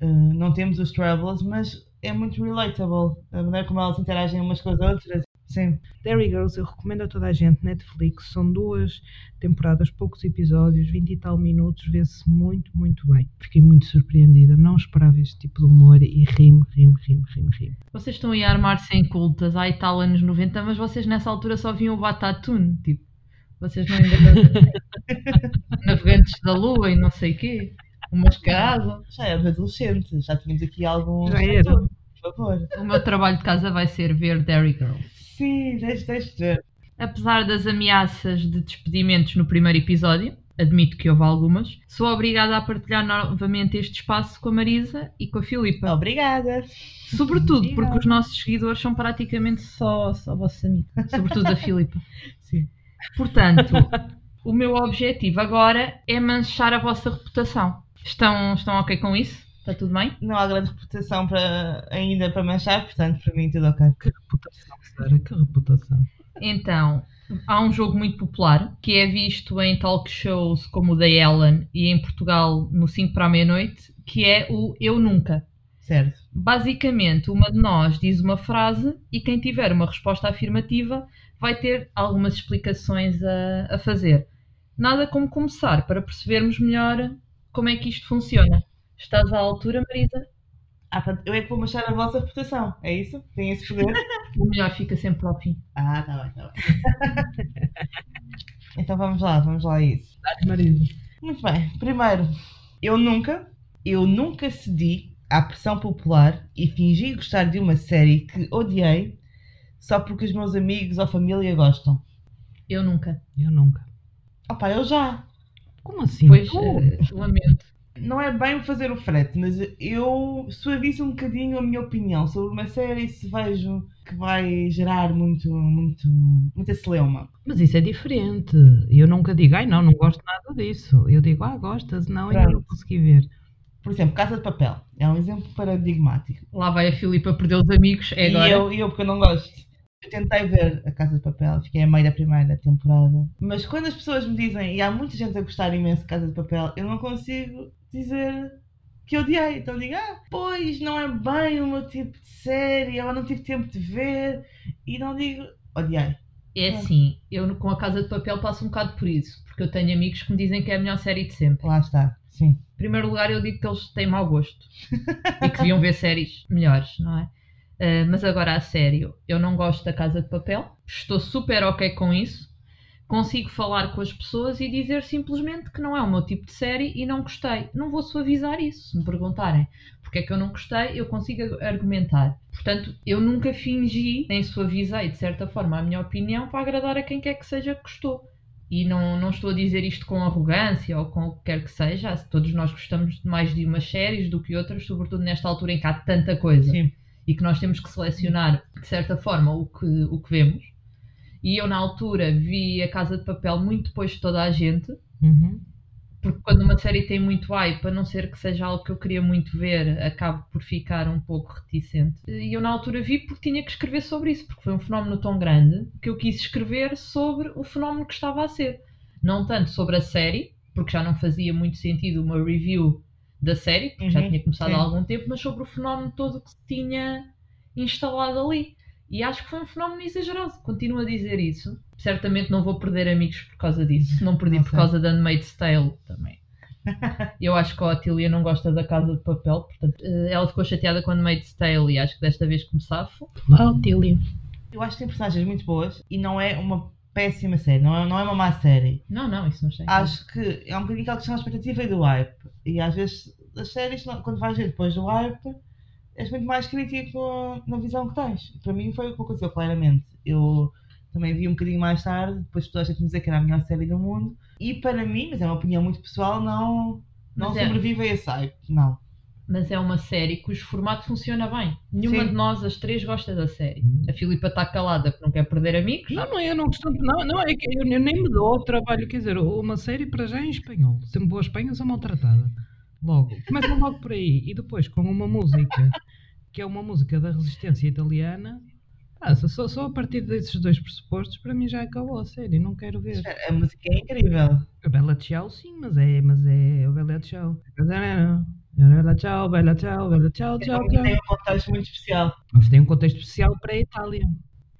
Uh, 0.01 0.33
não 0.33 0.51
temos 0.53 0.79
os 0.79 0.91
Troubles, 0.91 1.41
mas 1.43 1.87
é 2.01 2.11
muito 2.11 2.43
relatable. 2.43 3.15
A 3.31 3.41
maneira 3.41 3.65
como 3.65 3.79
elas 3.79 3.97
interagem 3.97 4.41
umas 4.41 4.61
com 4.61 4.71
as 4.71 4.79
outras. 4.81 5.23
Sim. 5.45 5.79
Derry 6.03 6.29
Girls 6.29 6.59
eu 6.59 6.65
recomendo 6.65 7.03
a 7.03 7.07
toda 7.07 7.27
a 7.27 7.31
gente, 7.31 7.63
Netflix, 7.63 8.31
são 8.33 8.51
duas 8.51 9.01
temporadas, 9.39 9.89
poucos 9.89 10.25
episódios, 10.25 10.89
20 10.91 11.09
e 11.09 11.17
tal 11.17 11.37
minutos, 11.37 11.87
vê-se 11.87 12.29
muito, 12.29 12.69
muito 12.77 13.07
bem. 13.07 13.27
Fiquei 13.39 13.61
muito 13.61 13.85
surpreendida, 13.85 14.57
não 14.57 14.75
esperava 14.75 15.17
este 15.21 15.39
tipo 15.39 15.61
de 15.61 15.65
humor 15.65 16.03
e 16.03 16.25
rime, 16.37 16.63
rime, 16.75 16.93
rime, 17.07 17.23
rime, 17.33 17.49
rime. 17.57 17.77
Vocês 17.93 18.17
estão 18.17 18.31
aí 18.31 18.43
a 18.43 18.51
armar-se 18.51 18.93
em 18.93 19.07
cultas, 19.07 19.55
ai 19.55 19.77
tal, 19.77 20.01
anos 20.01 20.21
90, 20.21 20.61
mas 20.63 20.77
vocês 20.77 21.05
nessa 21.05 21.29
altura 21.29 21.55
só 21.55 21.71
viam 21.71 21.95
o 21.95 21.99
Batatune, 21.99 22.77
tipo. 22.83 23.08
Vocês 23.59 23.87
não 23.89 23.97
ainda 23.97 24.71
navegantes 25.85 26.33
da 26.43 26.53
lua 26.53 26.91
e 26.91 26.95
não 26.95 27.11
sei 27.11 27.33
o 27.33 27.37
quê. 27.37 27.73
O 28.11 28.17
mascarado. 28.17 29.03
Já 29.09 29.27
éramos 29.27 29.47
adolescentes, 29.47 30.25
já 30.25 30.35
tínhamos 30.37 30.63
aqui 30.63 30.85
alguns. 30.85 31.31
Já 31.31 31.43
era. 31.43 31.75
Por 32.21 32.35
favor. 32.35 32.67
O 32.77 32.83
meu 32.83 33.03
trabalho 33.03 33.37
de 33.37 33.43
casa 33.43 33.69
vai 33.69 33.87
ser 33.87 34.13
ver 34.13 34.43
Derry 34.43 34.73
Girls. 34.73 35.03
Sim, 35.13 35.77
deixa, 35.77 36.05
deixa 36.05 36.31
de 36.31 36.37
ver. 36.37 36.65
Apesar 36.97 37.45
das 37.45 37.65
ameaças 37.65 38.41
de 38.41 38.61
despedimentos 38.61 39.35
no 39.35 39.45
primeiro 39.45 39.77
episódio, 39.77 40.35
admito 40.57 40.97
que 40.97 41.09
houve 41.09 41.23
algumas, 41.23 41.79
sou 41.87 42.07
obrigada 42.07 42.57
a 42.57 42.61
partilhar 42.61 43.05
novamente 43.05 43.77
este 43.77 44.01
espaço 44.01 44.39
com 44.41 44.49
a 44.49 44.51
Marisa 44.51 45.09
e 45.17 45.27
com 45.27 45.39
a 45.39 45.43
Filipa. 45.43 45.93
Obrigada. 45.93 46.63
Sobretudo 47.15 47.73
porque 47.73 47.99
os 47.99 48.05
nossos 48.05 48.41
seguidores 48.41 48.79
são 48.81 48.93
praticamente 48.93 49.61
só, 49.61 50.13
só 50.13 50.35
vossos 50.35 50.65
amigos. 50.65 50.91
Sobretudo 51.09 51.47
a 51.47 51.55
Filipa. 51.55 52.01
Sim. 52.41 52.67
Portanto, 53.15 53.73
o 54.43 54.53
meu 54.53 54.75
objetivo 54.75 55.39
agora 55.39 55.99
é 56.07 56.19
manchar 56.19 56.73
a 56.73 56.79
vossa 56.79 57.09
reputação. 57.09 57.81
Estão, 58.03 58.53
estão 58.53 58.75
ok 58.75 58.97
com 58.97 59.15
isso? 59.15 59.47
Está 59.59 59.73
tudo 59.73 59.93
bem? 59.93 60.15
Não 60.21 60.35
há 60.35 60.47
grande 60.47 60.71
reputação 60.71 61.27
para, 61.27 61.87
ainda 61.91 62.31
para 62.31 62.43
manchar, 62.43 62.85
portanto, 62.85 63.21
para 63.23 63.33
mim 63.35 63.51
tudo 63.51 63.67
ok. 63.67 63.87
Que 63.99 64.09
reputação, 64.09 64.77
Sara, 64.95 65.19
que 65.19 65.35
reputação. 65.35 65.99
Então, 66.41 67.03
há 67.45 67.61
um 67.61 67.71
jogo 67.71 67.97
muito 67.97 68.17
popular 68.17 68.77
que 68.81 68.95
é 68.97 69.07
visto 69.07 69.61
em 69.61 69.77
talk 69.77 70.09
shows 70.09 70.65
como 70.67 70.93
o 70.93 70.95
da 70.95 71.07
Ellen 71.07 71.67
e 71.73 71.87
em 71.87 72.01
Portugal 72.01 72.69
no 72.71 72.87
5 72.87 73.13
para 73.13 73.25
a 73.25 73.29
meia-noite, 73.29 73.93
que 74.05 74.25
é 74.25 74.47
o 74.49 74.73
Eu 74.79 74.97
Nunca. 74.99 75.45
Certo. 75.79 76.19
Basicamente, 76.31 77.31
uma 77.31 77.51
de 77.51 77.57
nós 77.57 77.99
diz 77.99 78.19
uma 78.21 78.37
frase 78.37 78.95
e 79.11 79.19
quem 79.19 79.39
tiver 79.39 79.71
uma 79.71 79.87
resposta 79.87 80.29
afirmativa 80.29 81.07
vai 81.39 81.59
ter 81.59 81.89
algumas 81.95 82.33
explicações 82.35 83.21
a, 83.23 83.75
a 83.75 83.79
fazer. 83.79 84.27
Nada 84.77 85.07
como 85.07 85.29
começar 85.29 85.85
para 85.87 86.01
percebermos 86.01 86.59
melhor 86.59 87.11
como 87.51 87.69
é 87.69 87.75
que 87.75 87.89
isto 87.89 88.07
funciona. 88.07 88.63
Estás 88.97 89.31
à 89.33 89.39
altura, 89.39 89.83
Marisa? 89.87 90.27
Ah, 90.91 91.01
portanto, 91.01 91.27
eu 91.27 91.33
é 91.33 91.41
que 91.41 91.49
vou 91.49 91.59
manchar 91.59 91.83
a 91.87 91.93
vossa 91.93 92.19
reputação, 92.19 92.73
é 92.81 92.93
isso? 92.93 93.23
Tem 93.35 93.51
esse 93.51 93.67
poder? 93.67 93.85
O 94.37 94.45
melhor 94.45 94.73
fica 94.75 94.95
sempre 94.95 95.25
ao 95.27 95.39
fim. 95.39 95.61
ah, 95.75 96.01
tá 96.03 96.23
bem, 96.23 96.31
tá 96.31 96.53
bem. 96.53 97.69
então 98.77 98.97
vamos 98.97 99.21
lá, 99.21 99.39
vamos 99.39 99.63
lá 99.63 99.75
a 99.75 99.81
isso. 99.81 100.17
Marido. 100.45 100.79
Muito 101.21 101.41
bem. 101.41 101.69
Primeiro, 101.77 102.27
eu 102.81 102.97
nunca, 102.97 103.51
eu 103.83 104.07
nunca 104.07 104.49
cedi 104.49 105.15
à 105.29 105.41
pressão 105.41 105.79
popular 105.79 106.47
e 106.55 106.67
fingi 106.67 107.15
gostar 107.15 107.45
de 107.45 107.59
uma 107.59 107.75
série 107.75 108.21
que 108.21 108.47
odiei 108.51 109.18
só 109.79 109.99
porque 109.99 110.25
os 110.25 110.33
meus 110.33 110.55
amigos 110.55 110.97
ou 110.97 111.07
família 111.07 111.55
gostam. 111.55 112.01
Eu 112.67 112.83
nunca. 112.83 113.21
Eu 113.37 113.49
nunca. 113.49 113.83
Opa, 114.49 114.69
eu 114.69 114.83
já. 114.83 115.23
Como 115.83 116.03
assim? 116.03 116.27
Pois, 116.27 116.49
eh, 116.53 116.99
lamento. 117.11 117.65
Não 117.99 118.21
é 118.21 118.31
bem 118.31 118.63
fazer 118.63 118.91
o 118.91 118.95
frete, 118.95 119.37
mas 119.37 119.59
eu 119.79 120.47
suavizo 120.49 121.03
um 121.03 121.09
bocadinho 121.09 121.57
a 121.57 121.61
minha 121.61 121.81
opinião 121.81 122.27
sobre 122.27 122.53
uma 122.53 122.67
série 122.67 123.09
se 123.09 123.29
vejo 123.29 123.85
que 124.05 124.15
vai 124.15 124.69
gerar 124.69 125.13
muito, 125.13 125.51
muito, 125.53 126.07
muita 126.55 126.73
celeuma. 126.73 127.29
Mas 127.45 127.59
isso 127.59 127.75
é 127.77 127.81
diferente. 127.81 128.55
Eu 128.89 129.07
nunca 129.07 129.35
digo, 129.35 129.55
ai 129.55 129.65
não, 129.65 129.81
não 129.81 129.93
gosto 129.93 130.23
nada 130.25 130.55
disso. 130.55 131.05
Eu 131.09 131.21
digo, 131.21 131.43
ah, 131.43 131.57
gostas? 131.57 132.07
Não, 132.07 132.29
ainda 132.29 132.49
não 132.49 132.61
consegui 132.63 132.99
ver. 132.99 133.29
Por 133.83 133.91
exemplo, 133.91 134.15
Casa 134.15 134.37
de 134.37 134.43
Papel 134.43 134.75
é 134.97 135.07
um 135.07 135.17
exemplo 135.17 135.49
paradigmático. 135.55 136.45
Lá 136.53 136.69
vai 136.69 136.89
a 136.89 136.95
Filipa 136.95 137.33
perder 137.33 137.55
os 137.55 137.69
amigos. 137.69 138.11
É 138.13 138.29
e 138.29 138.35
agora. 138.35 138.51
eu, 138.51 138.73
e 138.73 138.79
eu, 138.79 138.89
porque 138.89 139.01
eu 139.01 139.07
não 139.07 139.19
gosto. 139.19 139.68
Eu 140.01 140.09
tentei 140.09 140.47
ver 140.47 140.81
A 140.85 140.91
Casa 140.91 141.15
de 141.15 141.21
Papel, 141.21 141.61
fiquei 141.61 141.81
a 141.81 141.87
meio 141.87 142.05
da 142.05 142.11
primeira 142.11 142.55
temporada. 142.57 143.27
Mas 143.37 143.65
quando 143.65 143.87
as 143.87 143.93
pessoas 143.93 144.25
me 144.25 144.35
dizem, 144.35 144.75
e 144.75 144.81
há 144.81 144.89
muita 144.89 145.17
gente 145.17 145.37
a 145.37 145.41
gostar 145.41 145.73
imenso 145.75 146.03
de 146.03 146.07
Casa 146.07 146.27
de 146.27 146.33
Papel, 146.33 146.71
eu 146.77 146.85
não 146.85 146.97
consigo 146.97 147.71
dizer 147.91 148.53
que 149.05 149.17
odiei. 149.17 149.57
Então 149.57 149.77
digo, 149.77 149.95
ah, 149.95 150.21
pois 150.31 150.79
não 150.79 150.97
é 150.97 151.07
bem 151.07 151.61
o 151.61 151.67
meu 151.67 151.87
tipo 151.87 152.17
de 152.17 152.27
série, 152.27 152.97
eu 152.97 153.13
não 153.13 153.25
tive 153.25 153.41
tempo 153.41 153.67
de 153.67 153.77
ver. 153.77 154.45
E 154.87 154.97
não 154.97 155.15
digo, 155.15 155.43
odiei. 155.75 156.15
É 156.55 156.69
assim, 156.69 157.19
eu 157.29 157.53
com 157.57 157.69
a 157.69 157.77
Casa 157.77 158.01
de 158.01 158.09
Papel 158.09 158.39
passo 158.39 158.63
um 158.63 158.69
bocado 158.69 158.93
por 158.93 159.07
isso, 159.07 159.43
porque 159.45 159.63
eu 159.63 159.71
tenho 159.71 159.93
amigos 159.93 160.23
que 160.23 160.31
me 160.31 160.37
dizem 160.37 160.63
que 160.63 160.71
é 160.71 160.75
a 160.75 160.79
melhor 160.79 160.97
série 160.97 161.25
de 161.25 161.33
sempre. 161.33 161.67
Lá 161.67 161.79
está, 161.79 162.17
sim. 162.29 162.57
Em 162.75 162.77
primeiro 162.77 163.07
lugar, 163.07 163.29
eu 163.29 163.41
digo 163.41 163.59
que 163.59 163.67
eles 163.67 163.89
têm 163.89 164.07
mau 164.07 164.27
gosto 164.27 164.65
e 165.43 165.49
que 165.49 165.57
deviam 165.57 165.79
ver 165.79 165.93
séries 165.93 166.45
melhores, 166.49 166.97
não 166.99 167.19
é? 167.19 167.29
Ah, 167.79 168.05
mas 168.09 168.23
agora, 168.23 168.55
a 168.55 168.59
sério, 168.59 169.15
eu 169.27 169.39
não 169.39 169.55
gosto 169.55 169.83
da 169.85 169.93
Casa 169.93 170.21
de 170.21 170.29
Papel, 170.29 170.69
estou 170.85 171.19
super 171.19 171.63
ok 171.63 171.89
com 171.91 172.13
isso, 172.13 172.49
consigo 173.07 173.49
falar 173.49 173.93
com 173.93 174.01
as 174.01 174.13
pessoas 174.13 174.59
e 174.59 174.69
dizer 174.69 175.01
simplesmente 175.03 175.71
que 175.71 175.81
não 175.81 175.95
é 175.95 176.01
o 176.01 176.09
meu 176.09 176.25
tipo 176.25 176.45
de 176.45 176.51
série 176.51 176.91
e 176.95 177.05
não 177.05 177.21
gostei. 177.23 177.69
Não 177.73 177.89
vou 177.89 178.03
suavizar 178.03 178.59
isso, 178.61 178.89
se 178.89 178.97
me 178.97 179.03
perguntarem 179.03 179.67
porque 180.01 180.19
é 180.19 180.23
que 180.23 180.33
eu 180.33 180.37
não 180.37 180.49
gostei, 180.49 180.99
eu 180.99 181.05
consigo 181.05 181.55
argumentar. 181.63 182.35
Portanto, 182.51 182.95
eu 183.05 183.21
nunca 183.21 183.53
fingi, 183.53 184.25
nem 184.27 184.41
suavizei 184.43 185.09
de 185.09 185.17
certa 185.17 185.47
forma 185.47 185.77
a 185.77 185.83
minha 185.83 185.99
opinião 185.99 186.47
para 186.49 186.61
agradar 186.61 186.97
a 186.97 187.03
quem 187.03 187.21
quer 187.21 187.35
que 187.35 187.45
seja 187.45 187.75
que 187.75 187.83
gostou. 187.83 188.23
E 188.71 188.85
não, 188.85 189.17
não 189.19 189.29
estou 189.29 189.51
a 189.51 189.53
dizer 189.53 189.83
isto 189.83 190.05
com 190.05 190.21
arrogância 190.23 190.97
ou 190.97 191.05
com 191.11 191.27
o 191.27 191.35
que 191.37 191.43
quer 191.45 191.63
que 191.63 191.71
seja. 191.71 192.15
Todos 192.29 192.53
nós 192.53 192.71
gostamos 192.71 193.21
mais 193.23 193.53
de 193.53 193.65
umas 193.65 193.87
séries 193.89 194.29
do 194.29 194.41
que 194.41 194.55
outras, 194.55 194.85
sobretudo 194.85 195.23
nesta 195.23 195.47
altura 195.47 195.73
em 195.73 195.79
que 195.79 195.87
há 195.87 195.93
tanta 195.93 196.35
coisa 196.35 196.71
Sim. 196.71 196.91
E 197.29 197.35
que 197.35 197.43
nós 197.43 197.59
temos 197.59 197.79
que 197.79 197.89
selecionar 197.89 198.63
de 198.81 198.87
certa 198.87 199.17
forma 199.17 199.53
o 199.53 199.67
que, 199.67 199.85
o 200.11 200.19
que 200.21 200.31
vemos. 200.31 200.63
E 201.43 201.61
eu, 201.61 201.67
na 201.67 201.77
altura, 201.77 202.31
vi 202.33 202.81
a 202.81 202.89
Casa 202.91 203.17
de 203.17 203.25
Papel 203.25 203.59
muito 203.59 203.89
depois 203.89 204.11
de 204.13 204.21
toda 204.21 204.43
a 204.43 204.51
gente, 204.51 204.91
Uhum. 205.21 205.59
porque 206.21 206.41
quando 206.41 206.63
uma 206.63 206.77
série 206.77 207.05
tem 207.07 207.19
muito 207.19 207.53
hype, 207.53 207.85
a 207.87 207.91
não 207.91 208.05
ser 208.05 208.29
que 208.31 208.37
seja 208.39 208.65
algo 208.65 208.83
que 208.83 208.91
eu 208.91 208.97
queria 208.97 209.21
muito 209.21 209.57
ver, 209.57 210.01
acabo 210.01 210.45
por 210.51 210.61
ficar 210.61 211.07
um 211.09 211.19
pouco 211.19 211.53
reticente. 211.53 212.21
E 212.27 212.55
eu 212.55 212.61
na 212.61 212.69
altura 212.69 213.01
vi 213.01 213.19
porque 213.19 213.49
tinha 213.49 213.63
que 213.63 213.71
escrever 213.71 214.01
sobre 214.01 214.31
isso, 214.31 214.45
porque 214.47 214.63
foi 214.63 214.73
um 214.73 214.79
fenómeno 214.79 215.19
tão 215.19 215.37
grande 215.39 215.87
que 216.01 216.09
eu 216.09 216.17
quis 216.17 216.35
escrever 216.37 216.97
sobre 216.97 217.49
o 217.55 217.63
fenómeno 217.63 218.05
que 218.05 218.13
estava 218.13 218.43
a 218.43 218.47
ser. 218.49 218.81
Não 219.23 219.45
tanto 219.45 219.69
sobre 219.71 219.95
a 219.97 220.01
série, 220.01 220.51
porque 220.73 220.91
já 220.91 221.03
não 221.03 221.15
fazia 221.15 221.53
muito 221.53 221.77
sentido 221.77 222.21
uma 222.23 222.43
review 222.43 223.03
da 223.41 223.55
série, 223.55 223.91
porque 223.91 224.09
já 224.11 224.21
Uhum, 224.21 224.29
tinha 224.29 224.43
começado 224.43 224.69
sim. 224.69 224.75
há 224.75 224.77
algum 224.77 225.03
tempo, 225.03 225.25
mas 225.27 225.41
sobre 225.41 225.63
o 225.63 225.65
fenómeno 225.65 226.11
todo 226.15 226.41
que 226.41 226.49
se 226.51 226.57
tinha 226.67 227.31
instalado 227.75 228.39
ali. 228.39 228.75
E 229.09 229.23
acho 229.23 229.43
que 229.43 229.49
foi 229.49 229.61
um 229.61 229.65
fenómeno 229.67 230.01
exagerado. 230.01 230.53
Continuo 230.63 230.99
a 230.99 231.05
dizer 231.05 231.39
isso. 231.39 231.79
Certamente 231.97 232.51
não 232.51 232.63
vou 232.63 232.79
perder 232.79 233.07
amigos 233.07 233.41
por 233.41 233.57
causa 233.57 233.85
disso. 233.85 234.23
Não 234.23 234.37
perdi 234.37 234.57
Não 234.57 234.63
por 234.63 234.71
causa 234.71 234.99
da 234.99 235.11
Handmaid's 235.11 235.55
Tale 235.55 235.93
também. 236.07 236.37
Eu 237.41 237.55
acho 237.55 237.75
que 237.75 237.83
a 237.83 237.87
Otília 237.87 238.29
não 238.29 238.43
gosta 238.43 238.71
da 238.71 238.83
Casa 238.83 239.15
de 239.15 239.23
Papel, 239.23 239.63
portanto, 239.63 239.95
eh, 240.03 240.31
ela 240.31 240.47
ficou 240.47 240.63
chateada 240.63 241.01
com 241.01 241.11
a 241.11 241.13
Handmaid's 241.15 241.53
Tale 241.53 241.93
e 241.93 241.99
acho 241.99 242.15
que 242.15 242.21
desta 242.21 242.47
vez. 242.47 242.63
Lá, 243.49 243.71
Otília. 243.71 244.17
Eu 244.71 244.81
acho 244.81 244.93
que 244.95 244.99
tem 244.99 245.07
personagens 245.07 245.45
muito 245.45 245.65
boas 245.65 246.03
e 246.09 246.17
não 246.17 246.39
é 246.39 246.57
uma 246.57 246.91
péssima 247.13 247.57
série, 247.57 247.83
não 247.83 247.95
é, 247.95 248.07
não 248.07 248.19
é 248.19 248.23
uma 248.23 248.35
má 248.35 248.51
série. 248.53 249.03
Não, 249.09 249.27
não, 249.27 249.47
isso 249.47 249.63
não 249.63 249.71
sei. 249.71 249.85
Acho 249.87 250.25
que 250.27 250.63
é 250.65 250.77
um 250.77 250.81
bocadinho 250.81 251.01
aquela 251.03 251.17
questão 251.17 251.35
da 251.35 251.41
expectativa 251.41 251.83
e 251.83 251.87
do 251.87 252.01
hype. 252.01 252.35
E 252.65 252.79
às 252.79 252.95
vezes 252.95 253.35
as 253.57 253.71
séries, 253.73 254.03
quando 254.03 254.39
vais 254.39 254.57
ver 254.57 254.67
depois 254.67 254.95
do 254.95 255.05
hype, 255.05 255.55
és 256.15 256.29
muito 256.31 256.45
mais 256.45 256.67
crítico 256.67 257.61
na 257.67 257.77
visão 257.77 258.07
que 258.09 258.15
tens. 258.15 258.51
Para 258.63 258.73
mim 258.73 258.93
foi 258.93 259.07
o 259.07 259.15
que 259.15 259.21
aconteceu, 259.21 259.49
claramente. 259.49 260.05
Eu 260.25 260.71
também 261.11 261.33
vi 261.33 261.47
um 261.47 261.51
bocadinho 261.51 261.79
mais 261.79 262.03
tarde, 262.03 262.39
depois 262.39 262.67
toda 262.67 262.81
a 262.81 262.85
gente 262.85 262.99
me 262.99 263.05
dizer 263.07 263.21
que 263.21 263.29
era 263.29 263.39
a 263.39 263.41
melhor 263.41 263.61
série 263.63 263.85
do 263.85 263.97
mundo. 263.97 264.37
E 264.59 264.75
para 264.75 265.05
mim, 265.05 265.29
mas 265.31 265.41
é 265.41 265.45
uma 265.45 265.55
opinião 265.55 265.81
muito 265.81 266.01
pessoal, 266.01 266.39
não, 266.41 267.01
não 267.35 267.49
Mas 267.49 267.57
é- 267.57 267.65
sobrevive 267.65 268.01
a 268.03 268.05
esse 268.13 268.29
hype. 268.29 268.55
Não. 268.67 268.97
Mas 269.49 269.71
é 269.71 269.79
uma 269.79 269.97
série 269.97 270.37
cujo 270.37 270.63
formato 270.67 271.07
funciona 271.07 271.47
bem. 271.47 271.75
Nenhuma 271.91 272.21
Sim. 272.21 272.27
de 272.29 272.33
nós, 272.35 272.63
as 272.63 272.77
três, 272.77 273.03
gosta 273.03 273.33
da 273.33 273.47
série. 273.47 273.81
A 274.07 274.13
Filipa 274.13 274.47
está 274.47 274.63
calada 274.63 275.09
porque 275.11 275.25
não 275.25 275.31
quer 275.31 275.43
perder 275.49 275.75
amigos. 275.75 276.11
Não, 276.11 276.29
não, 276.29 276.39
eu 276.39 276.55
não 276.55 276.65
gosto 276.65 276.81
tanto. 276.83 277.01
Não, 277.01 277.25
não, 277.25 277.41
é 277.41 277.55
que 277.55 277.65
eu, 277.67 277.91
eu 277.91 277.99
nem 277.99 278.21
me 278.21 278.29
dou 278.29 278.45
ao 278.53 278.63
trabalho. 278.63 279.07
Quer 279.07 279.17
dizer, 279.17 279.39
uma 279.39 279.75
série 279.75 280.05
para 280.05 280.27
já 280.27 280.39
em 280.39 280.51
espanhol. 280.51 280.99
Se 281.01 281.17
me 281.19 281.27
vou 281.27 281.39
a 281.39 281.41
Espanha, 281.41 281.73
sou 281.73 281.83
maltratada. 281.85 282.47
Logo. 283.01 283.31
Começa 283.47 283.73
logo 283.73 283.99
por 283.99 284.11
aí. 284.11 284.43
E 284.45 284.53
depois 284.53 284.87
com 284.87 285.01
uma 285.01 285.27
música, 285.27 285.89
que 286.53 286.61
é 286.61 286.65
uma 286.65 286.83
música 286.83 287.19
da 287.19 287.31
resistência 287.31 287.87
italiana. 287.87 288.61
Ah, 289.19 289.35
só, 289.35 289.67
só- 289.67 289.85
a 289.87 289.91
partir 289.91 290.21
desses 290.21 290.61
dois 290.61 290.79
pressupostos, 290.79 291.37
para 291.39 291.53
mim 291.55 291.67
já 291.67 291.81
acabou 291.81 292.19
a 292.19 292.25
série. 292.25 292.59
Não 292.59 292.75
quero 292.75 293.01
ver. 293.01 293.21
A 293.47 293.51
música 293.51 293.81
é 293.91 293.97
incrível. 293.97 294.59
A 294.85 294.89
Bela 294.89 295.15
Tchau, 295.15 295.49
sim, 295.49 295.75
mas 295.81 295.97
é, 295.97 296.21
mas 296.21 296.45
é 296.45 296.87
o 296.87 296.93
Bela 296.93 297.19
Tchau. 297.19 297.57
Bela 297.75 298.45
Tchau, 298.79 299.49
Bela 299.49 299.75
Tchau, 299.75 300.09
Bela 300.09 300.29
Tchau, 300.31 300.57
tchau, 300.59 300.87
Tem 300.87 301.03
tchau. 301.03 301.13
um 301.13 301.17
contexto 301.27 301.69
muito 301.69 301.83
especial. 301.83 302.33
Mas 302.53 302.69
tem 302.69 302.79
um 302.79 302.85
contexto 302.85 303.17
especial 303.17 303.59
para 303.59 303.73
a 303.73 303.77
Itália. 303.77 304.21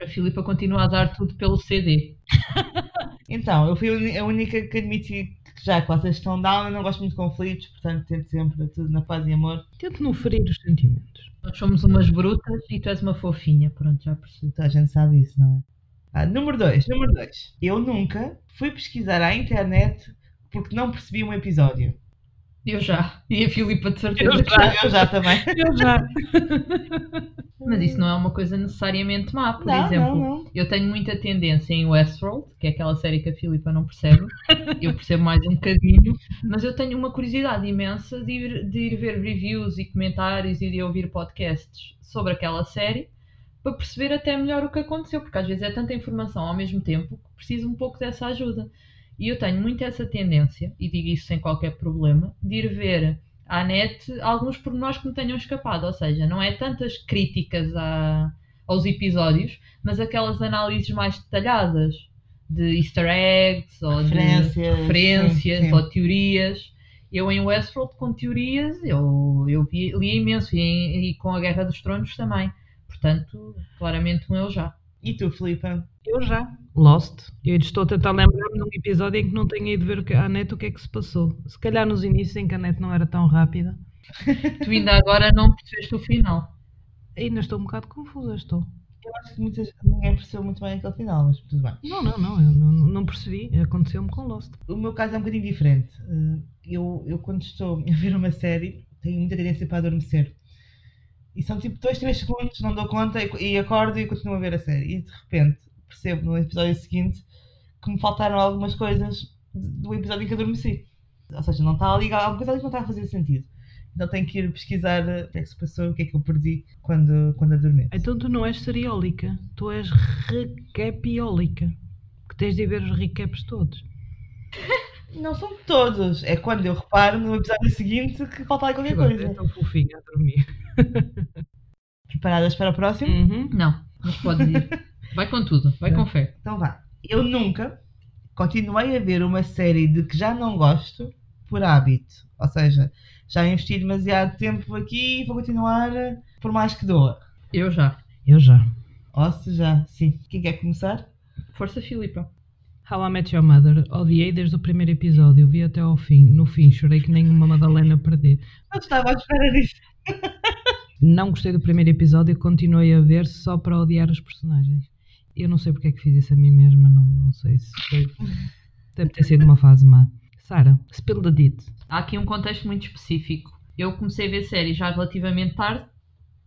A 0.01 0.07
Filipa 0.07 0.41
continua 0.41 0.85
a 0.85 0.87
dar 0.87 1.13
tudo 1.13 1.35
pelo 1.35 1.57
CD. 1.57 2.15
Então, 3.31 3.67
eu 3.67 3.75
fui 3.75 4.17
a 4.17 4.25
única 4.25 4.59
que 4.59 4.79
admiti 4.79 5.37
que 5.55 5.63
já 5.63 5.81
que 5.83 5.87
vocês 5.87 6.15
estão 6.15 6.41
down, 6.41 6.65
eu 6.65 6.71
não 6.71 6.81
gosto 6.81 6.97
muito 6.97 7.11
de 7.11 7.17
conflitos, 7.17 7.67
portanto 7.67 8.07
tento 8.07 8.27
sempre 8.27 8.67
tudo 8.69 8.89
na 8.89 9.03
paz 9.03 9.27
e 9.27 9.33
amor. 9.33 9.63
Tento 9.77 10.01
não 10.01 10.15
ferir 10.15 10.41
os 10.41 10.57
sentimentos. 10.57 11.31
Nós 11.43 11.55
somos 11.55 11.83
umas 11.83 12.09
brutas 12.09 12.63
e 12.71 12.79
tu 12.79 12.89
és 12.89 13.03
uma 13.03 13.13
fofinha. 13.13 13.69
Pronto, 13.69 14.03
já 14.03 14.15
percebi. 14.15 14.51
Toda 14.51 14.67
a 14.67 14.71
gente 14.71 14.89
sabe 14.89 15.21
isso, 15.21 15.39
não 15.39 15.57
é? 15.57 16.21
Ah, 16.21 16.25
número 16.25 16.57
2, 16.57 16.87
número 16.87 17.13
2. 17.13 17.55
Eu 17.61 17.77
nunca 17.77 18.35
fui 18.57 18.71
pesquisar 18.71 19.21
à 19.21 19.35
internet 19.35 20.11
porque 20.51 20.75
não 20.75 20.89
percebi 20.89 21.23
um 21.23 21.31
episódio. 21.31 21.93
Eu 22.65 22.79
já. 22.81 23.23
E 23.29 23.45
a 23.45 23.49
Filipa 23.49 23.89
de 23.89 23.99
certeza 23.99 24.31
Eu 24.31 24.43
que 24.43 24.49
já. 24.49 24.69
já. 24.69 24.83
Eu 24.83 24.89
já 24.89 25.07
também. 25.07 25.39
Eu 25.57 25.77
já. 25.77 26.07
Mas 27.59 27.81
isso 27.83 27.99
não 27.99 28.07
é 28.07 28.15
uma 28.15 28.31
coisa 28.31 28.57
necessariamente 28.57 29.33
má. 29.33 29.53
Por 29.53 29.65
não, 29.65 29.85
exemplo, 29.85 30.15
não, 30.15 30.37
não. 30.43 30.51
eu 30.53 30.67
tenho 30.67 30.87
muita 30.87 31.15
tendência 31.19 31.73
em 31.73 31.85
Westworld, 31.85 32.47
que 32.59 32.67
é 32.67 32.69
aquela 32.71 32.95
série 32.95 33.19
que 33.21 33.29
a 33.29 33.35
Filipa 33.35 33.71
não 33.71 33.85
percebe. 33.85 34.25
Eu 34.81 34.93
percebo 34.93 35.23
mais 35.23 35.41
um 35.45 35.55
bocadinho. 35.55 36.13
Mas 36.43 36.63
eu 36.63 36.75
tenho 36.75 36.97
uma 36.97 37.11
curiosidade 37.11 37.65
imensa 37.67 38.23
de 38.23 38.31
ir, 38.31 38.69
de 38.69 38.79
ir 38.79 38.95
ver 38.95 39.21
reviews 39.21 39.77
e 39.77 39.85
comentários 39.85 40.61
e 40.61 40.69
de 40.69 40.81
ouvir 40.81 41.11
podcasts 41.11 41.95
sobre 42.01 42.33
aquela 42.33 42.63
série 42.63 43.09
para 43.61 43.73
perceber 43.73 44.13
até 44.13 44.35
melhor 44.37 44.63
o 44.63 44.71
que 44.71 44.79
aconteceu, 44.79 45.21
porque 45.21 45.37
às 45.37 45.47
vezes 45.47 45.63
é 45.63 45.71
tanta 45.71 45.93
informação 45.93 46.43
ao 46.43 46.55
mesmo 46.55 46.81
tempo 46.81 47.17
que 47.17 47.35
preciso 47.35 47.67
um 47.67 47.75
pouco 47.75 47.99
dessa 47.99 48.27
ajuda. 48.27 48.69
E 49.19 49.27
eu 49.27 49.37
tenho 49.37 49.61
muito 49.61 49.83
essa 49.83 50.05
tendência, 50.05 50.73
e 50.79 50.89
digo 50.89 51.09
isso 51.09 51.27
sem 51.27 51.39
qualquer 51.39 51.77
problema, 51.77 52.33
de 52.41 52.55
ir 52.55 52.73
ver 52.73 53.19
à 53.45 53.65
net 53.65 54.19
alguns 54.21 54.57
pormenores 54.57 54.97
que 54.97 55.07
me 55.07 55.13
tenham 55.13 55.35
escapado. 55.35 55.85
Ou 55.85 55.93
seja, 55.93 56.25
não 56.25 56.41
é 56.41 56.53
tantas 56.53 56.97
críticas 56.99 57.75
a, 57.75 58.31
aos 58.65 58.85
episódios, 58.85 59.59
mas 59.83 59.99
aquelas 59.99 60.41
análises 60.41 60.89
mais 60.91 61.19
detalhadas 61.19 61.95
de 62.49 62.77
easter 62.77 63.05
eggs 63.07 63.83
ou 63.83 63.97
Referências, 63.97 64.53
de 64.53 64.61
referências 64.61 65.59
sim, 65.59 65.67
sim. 65.67 65.73
ou 65.73 65.89
teorias. 65.89 66.73
Eu 67.11 67.31
em 67.31 67.41
Westworld 67.41 67.95
com 67.95 68.13
teorias, 68.13 68.77
eu, 68.83 69.45
eu 69.49 69.63
vi, 69.65 69.91
li 69.97 70.17
imenso 70.17 70.55
e, 70.55 71.09
e 71.09 71.15
com 71.15 71.31
a 71.31 71.39
Guerra 71.39 71.63
dos 71.63 71.81
Tronos 71.81 72.15
também. 72.15 72.51
Portanto, 72.87 73.55
claramente 73.77 74.31
um 74.31 74.35
eu 74.35 74.49
já. 74.49 74.73
E 75.01 75.13
tu, 75.15 75.31
Filipa? 75.31 75.87
Eu 76.05 76.21
já. 76.21 76.51
Lost. 76.75 77.29
Eu 77.43 77.55
estou 77.57 77.83
a 77.83 77.87
tentar 77.87 78.11
lembrar-me 78.11 78.53
de 78.57 78.63
um 78.63 78.67
episódio 78.73 79.19
em 79.19 79.27
que 79.29 79.33
não 79.33 79.47
tenha 79.47 79.73
ido 79.73 79.85
ver 79.85 79.99
o 79.99 80.03
que- 80.03 80.13
à 80.13 80.27
net 80.29 80.53
o 80.53 80.57
que 80.57 80.67
é 80.67 80.71
que 80.71 80.81
se 80.81 80.89
passou. 80.89 81.37
Se 81.47 81.57
calhar 81.59 81.85
nos 81.85 82.03
inícios 82.03 82.35
em 82.35 82.47
que 82.47 82.55
a 82.55 82.57
net 82.57 82.79
não 82.81 82.93
era 82.93 83.05
tão 83.05 83.27
rápida. 83.27 83.77
Tu 84.65 84.69
ainda 84.71 84.93
agora 84.97 85.31
não 85.31 85.53
percebeste 85.55 85.95
o 85.95 85.99
final. 85.99 86.53
Ainda 87.17 87.39
estou 87.39 87.59
um 87.59 87.63
bocado 87.63 87.87
confusa, 87.87 88.35
estou. 88.35 88.65
Eu 89.05 89.11
acho 89.23 89.35
que 89.35 89.41
muitas, 89.41 89.69
ninguém 89.83 90.15
percebeu 90.15 90.43
muito 90.43 90.61
bem 90.61 90.73
aquele 90.77 90.93
final, 90.93 91.25
mas 91.25 91.39
tudo 91.41 91.63
bem. 91.63 91.73
Não, 91.83 92.03
não, 92.03 92.17
não, 92.17 92.41
eu 92.41 92.51
não, 92.51 92.71
não 92.71 93.05
percebi. 93.05 93.49
Aconteceu-me 93.59 94.09
com 94.09 94.23
Lost. 94.23 94.53
O 94.67 94.75
meu 94.75 94.93
caso 94.93 95.15
é 95.15 95.17
um 95.17 95.21
bocadinho 95.21 95.43
diferente. 95.43 95.89
Eh, 96.09 96.39
Eu, 96.65 97.03
eu 97.07 97.17
quando 97.19 97.41
estou 97.41 97.79
a 97.79 97.93
ver 97.95 98.15
uma 98.15 98.31
série, 98.31 98.85
tenho 99.01 99.19
muita 99.19 99.35
tendência 99.37 99.65
para 99.67 99.79
adormecer. 99.79 100.35
E 101.35 101.43
são 101.43 101.59
tipo 101.59 101.79
2, 101.79 101.99
3 101.99 102.17
segundos, 102.17 102.59
não 102.59 102.73
dou 102.73 102.87
conta 102.87 103.23
e, 103.23 103.53
e 103.53 103.57
acordo 103.57 103.97
e 103.99 104.07
continuo 104.07 104.35
a 104.35 104.39
ver 104.39 104.55
a 104.55 104.59
série. 104.59 104.95
E 104.95 105.01
de 105.01 105.11
repente 105.11 105.59
percebo 105.87 106.25
no 106.25 106.37
episódio 106.37 106.75
seguinte 106.75 107.25
que 107.83 107.91
me 107.91 107.99
faltaram 107.99 108.39
algumas 108.39 108.75
coisas 108.75 109.33
do 109.53 109.93
episódio 109.93 110.23
em 110.23 110.27
que 110.27 110.33
adormeci. 110.33 110.85
Ou 111.31 111.43
seja, 111.43 111.63
não 111.63 111.73
está 111.73 111.93
ali, 111.93 112.11
alguma 112.11 112.37
coisa 112.37 112.51
ali 112.51 112.59
que 112.59 112.63
não 112.63 112.69
está 112.69 112.81
a 112.81 112.87
fazer 112.87 113.07
sentido. 113.07 113.45
Então 113.95 114.07
tenho 114.07 114.25
que 114.25 114.39
ir 114.39 114.51
pesquisar 114.51 115.07
eh, 115.07 115.23
o 115.23 115.27
que 115.29 115.39
é 115.39 115.41
que 115.41 115.49
se 115.49 115.57
passou, 115.57 115.89
o 115.89 115.93
que 115.93 116.03
é 116.03 116.05
que 116.05 116.15
eu 116.15 116.21
perdi 116.21 116.65
quando, 116.81 117.33
quando 117.37 117.53
adormeço. 117.53 117.89
Então 117.93 118.17
tu 118.17 118.29
não 118.29 118.45
és 118.45 118.61
seriólica, 118.61 119.37
tu 119.55 119.71
és 119.71 119.89
recapiólica. 120.27 121.71
Que 122.29 122.35
tens 122.35 122.55
de 122.55 122.65
ver 122.65 122.81
os 122.83 122.97
recaps 122.97 123.43
todos. 123.43 123.83
Não 125.15 125.33
são 125.33 125.57
todos, 125.65 126.23
é 126.23 126.37
quando 126.37 126.67
eu 126.67 126.75
reparo 126.75 127.17
no 127.19 127.33
episódio 127.35 127.71
seguinte 127.71 128.23
que 128.27 128.45
falta 128.45 128.67
ali 128.67 128.75
qualquer 128.75 128.95
coisa. 128.95 129.23
É 129.23 129.33
tão 129.33 129.49
fofinha 129.49 129.97
a 129.97 130.01
dormir. 130.01 130.45
Preparadas 132.19 132.55
para 132.55 132.71
o 132.71 132.73
próximo? 132.73 133.15
Uhum. 133.15 133.49
Não, 133.53 133.81
mas 134.03 134.15
pode 134.17 134.43
ir. 134.43 134.89
Vai 135.15 135.27
com 135.27 135.43
tudo, 135.43 135.73
vai 135.79 135.91
com 135.91 136.05
fé. 136.05 136.35
Então 136.39 136.59
vá. 136.59 136.83
Eu 137.03 137.23
nunca 137.23 137.81
continuei 138.35 138.95
a 138.95 138.99
ver 138.99 139.23
uma 139.23 139.41
série 139.41 139.87
de 139.87 140.03
que 140.03 140.15
já 140.15 140.35
não 140.35 140.55
gosto 140.55 141.11
por 141.47 141.63
hábito. 141.63 142.13
Ou 142.37 142.47
seja, 142.47 142.91
já 143.27 143.45
investi 143.45 143.79
demasiado 143.79 144.37
tempo 144.37 144.75
aqui 144.75 145.21
e 145.21 145.25
vou 145.25 145.35
continuar 145.37 145.95
eh, 145.95 146.17
por 146.39 146.51
mais 146.51 146.75
que 146.75 146.85
doa. 146.85 147.19
Eu 147.51 147.71
já. 147.71 147.97
Eu 148.25 148.39
já. 148.39 148.63
Ou 149.13 149.31
seja, 149.31 149.83
sim. 149.87 150.19
Quem 150.29 150.43
quer 150.43 150.53
começar? 150.53 151.09
Força 151.53 151.81
Filipa. 151.81 152.29
How 152.89 153.05
I 153.07 153.09
Met 153.09 153.35
Your 153.35 153.43
Mother. 153.43 153.83
Odiei 153.91 154.31
desde 154.31 154.55
o 154.55 154.59
primeiro 154.59 154.91
episódio, 154.91 155.47
vi 155.47 155.63
até 155.63 155.81
ao 155.81 155.97
fim. 155.97 156.25
No 156.25 156.45
fim, 156.45 156.71
chorei 156.71 157.01
que 157.01 157.11
nem 157.11 157.27
uma 157.27 157.47
Madalena 157.47 157.97
perder. 157.97 158.39
Não 158.71 158.79
estava 158.79 159.09
à 159.09 159.13
espera 159.13 159.51
disso. 159.51 159.75
Não 161.01 161.29
gostei 161.29 161.51
do 161.51 161.59
primeiro 161.59 161.89
episódio 161.89 162.33
e 162.33 162.35
continuei 162.35 162.93
a 162.93 162.99
ver 163.01 163.25
só 163.25 163.57
para 163.57 163.79
odiar 163.79 164.09
os 164.09 164.19
personagens. 164.19 164.89
Eu 165.35 165.47
não 165.47 165.57
sei 165.57 165.71
porque 165.71 165.87
é 165.87 165.91
que 165.91 166.01
fiz 166.01 166.15
isso 166.15 166.33
a 166.33 166.35
mim 166.37 166.51
mesma, 166.51 166.89
não, 166.89 167.03
não 167.05 167.31
sei 167.31 167.57
se 167.57 167.71
foi. 167.89 168.07
Deve 168.95 169.11
ter 169.11 169.23
sido 169.23 169.45
uma 169.45 169.55
fase 169.55 169.85
má. 169.85 170.07
Sara, 170.39 170.77
spill 170.91 171.21
the 171.21 171.31
deed. 171.31 171.55
Há 171.87 171.99
aqui 171.99 172.17
um 172.17 172.25
contexto 172.25 172.65
muito 172.67 172.85
específico. 172.87 173.51
Eu 173.77 173.93
comecei 173.93 174.27
a 174.27 174.31
ver 174.31 174.43
séries 174.43 174.75
já 174.75 174.91
relativamente 174.91 175.55
tarde. 175.55 175.85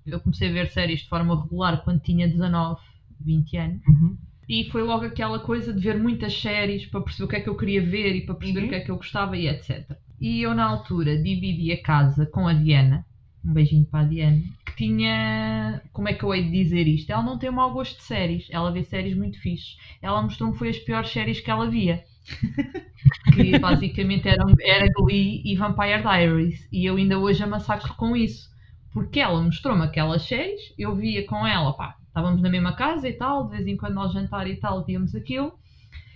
Eu 0.04 0.20
comecei 0.20 0.50
a 0.50 0.52
ver 0.52 0.68
séries 0.68 1.00
de 1.00 1.08
forma 1.08 1.40
regular 1.40 1.82
quando 1.82 2.00
tinha 2.00 2.28
19, 2.28 2.80
20 3.24 3.56
anos. 3.56 3.86
Uhum. 3.86 4.16
E 4.48 4.68
foi 4.70 4.82
logo 4.82 5.04
aquela 5.06 5.38
coisa 5.38 5.72
de 5.72 5.80
ver 5.80 5.98
muitas 5.98 6.38
séries 6.38 6.84
para 6.86 7.00
perceber 7.00 7.24
o 7.24 7.28
que 7.28 7.36
é 7.36 7.40
que 7.40 7.48
eu 7.48 7.56
queria 7.56 7.80
ver 7.80 8.14
e 8.16 8.26
para 8.26 8.34
perceber 8.34 8.60
Uhum. 8.60 8.66
o 8.66 8.68
que 8.68 8.74
é 8.74 8.80
que 8.80 8.90
eu 8.90 8.96
gostava 8.96 9.36
e 9.36 9.46
etc. 9.48 9.96
E 10.20 10.42
eu, 10.42 10.54
na 10.54 10.64
altura, 10.64 11.16
dividi 11.22 11.72
a 11.72 11.80
casa 11.80 12.26
com 12.26 12.46
a 12.46 12.52
Diana. 12.52 13.06
Um 13.44 13.52
beijinho 13.52 13.84
para 13.86 14.00
a 14.00 14.08
Diana. 14.08 14.42
Que 14.64 14.76
tinha. 14.76 15.82
Como 15.92 16.08
é 16.08 16.14
que 16.14 16.24
eu 16.24 16.34
hei 16.34 16.44
de 16.44 16.50
dizer 16.50 16.86
isto? 16.86 17.10
Ela 17.10 17.22
não 17.22 17.38
tem 17.38 17.50
um 17.50 17.54
mau 17.54 17.72
gosto 17.72 17.96
de 17.96 18.02
séries. 18.04 18.48
Ela 18.50 18.70
vê 18.70 18.82
séries 18.82 19.16
muito 19.16 19.40
fixes. 19.40 19.76
Ela 20.00 20.22
mostrou-me 20.22 20.56
foi 20.56 20.68
as 20.68 20.78
piores 20.78 21.10
séries 21.10 21.40
que 21.40 21.50
ela 21.50 21.68
via. 21.68 22.04
que 23.34 23.58
basicamente 23.58 24.28
eram, 24.28 24.46
era 24.60 24.86
Glee 24.94 25.42
e 25.44 25.56
Vampire 25.56 26.02
Diaries. 26.02 26.68
E 26.72 26.84
eu 26.84 26.96
ainda 26.96 27.18
hoje 27.18 27.42
a 27.42 27.46
massacro 27.46 27.94
com 27.96 28.16
isso. 28.16 28.52
Porque 28.92 29.20
ela 29.20 29.42
mostrou-me 29.42 29.82
aquelas 29.82 30.22
séries, 30.22 30.60
eu 30.78 30.94
via 30.94 31.26
com 31.26 31.46
ela, 31.46 31.72
pá, 31.72 31.96
estávamos 32.06 32.42
na 32.42 32.50
mesma 32.50 32.74
casa 32.74 33.08
e 33.08 33.14
tal, 33.14 33.48
de 33.48 33.56
vez 33.56 33.66
em 33.66 33.76
quando 33.76 33.98
ao 33.98 34.12
jantar 34.12 34.46
e 34.46 34.56
tal, 34.56 34.84
víamos 34.84 35.14
aquilo. 35.14 35.58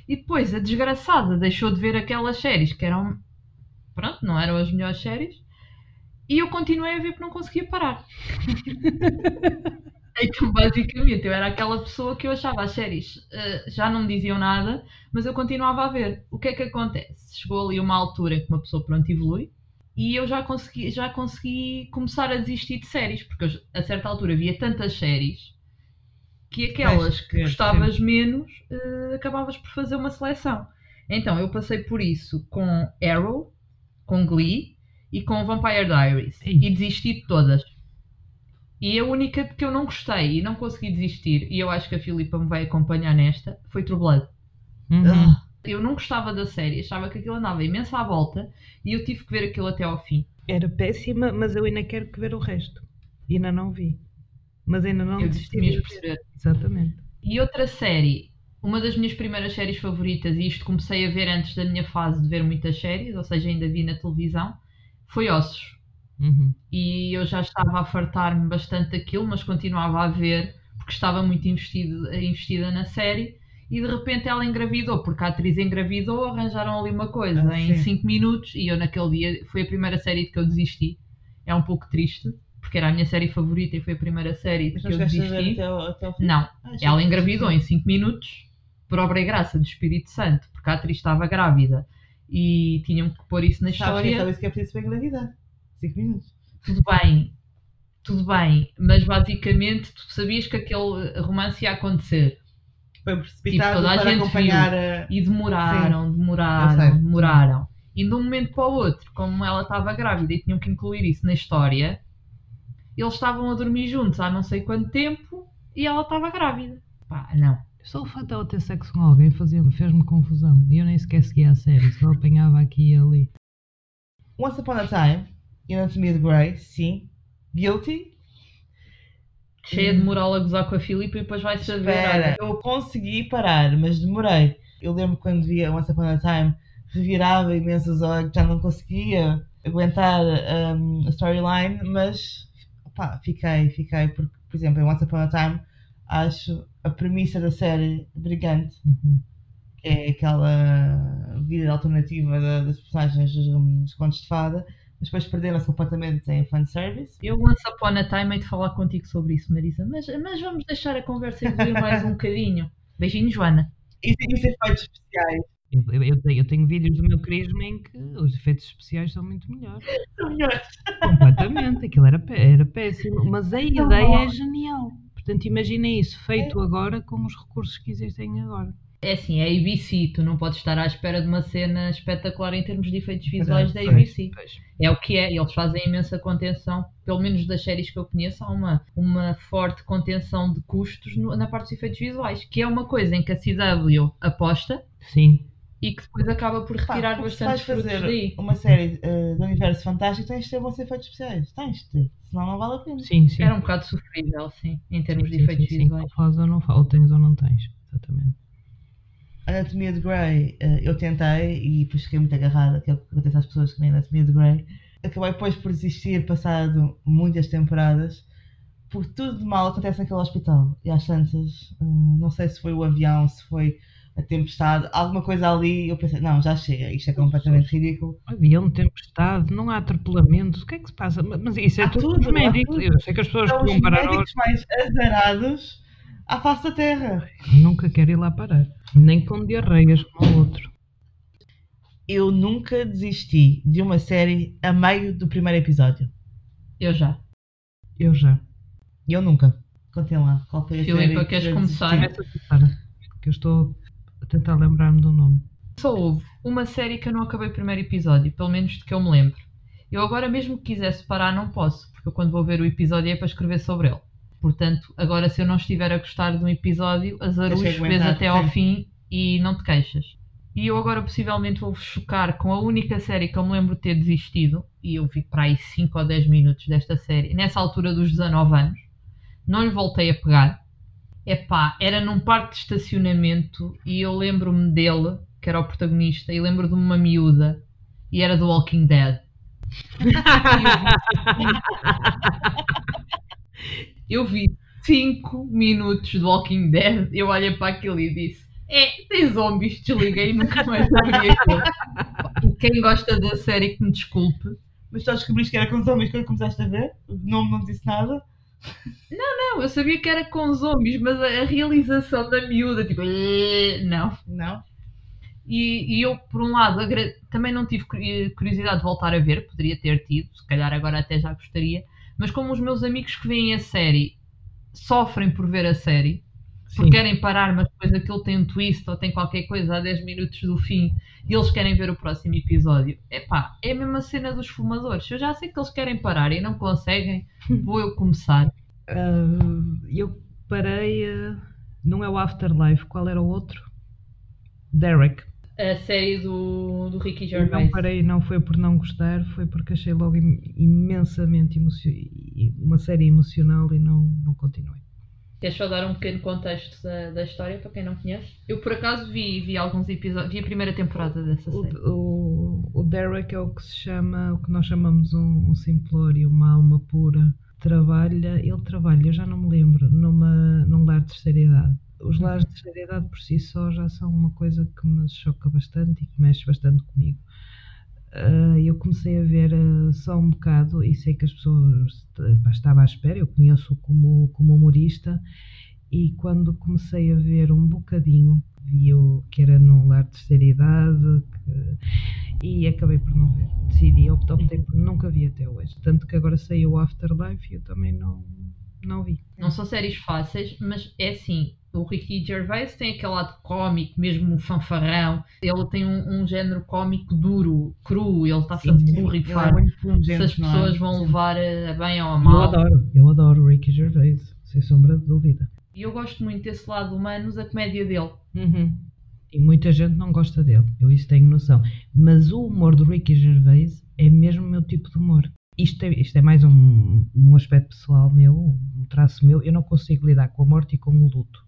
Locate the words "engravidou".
74.45-75.03, 75.59-76.25, 87.05-87.51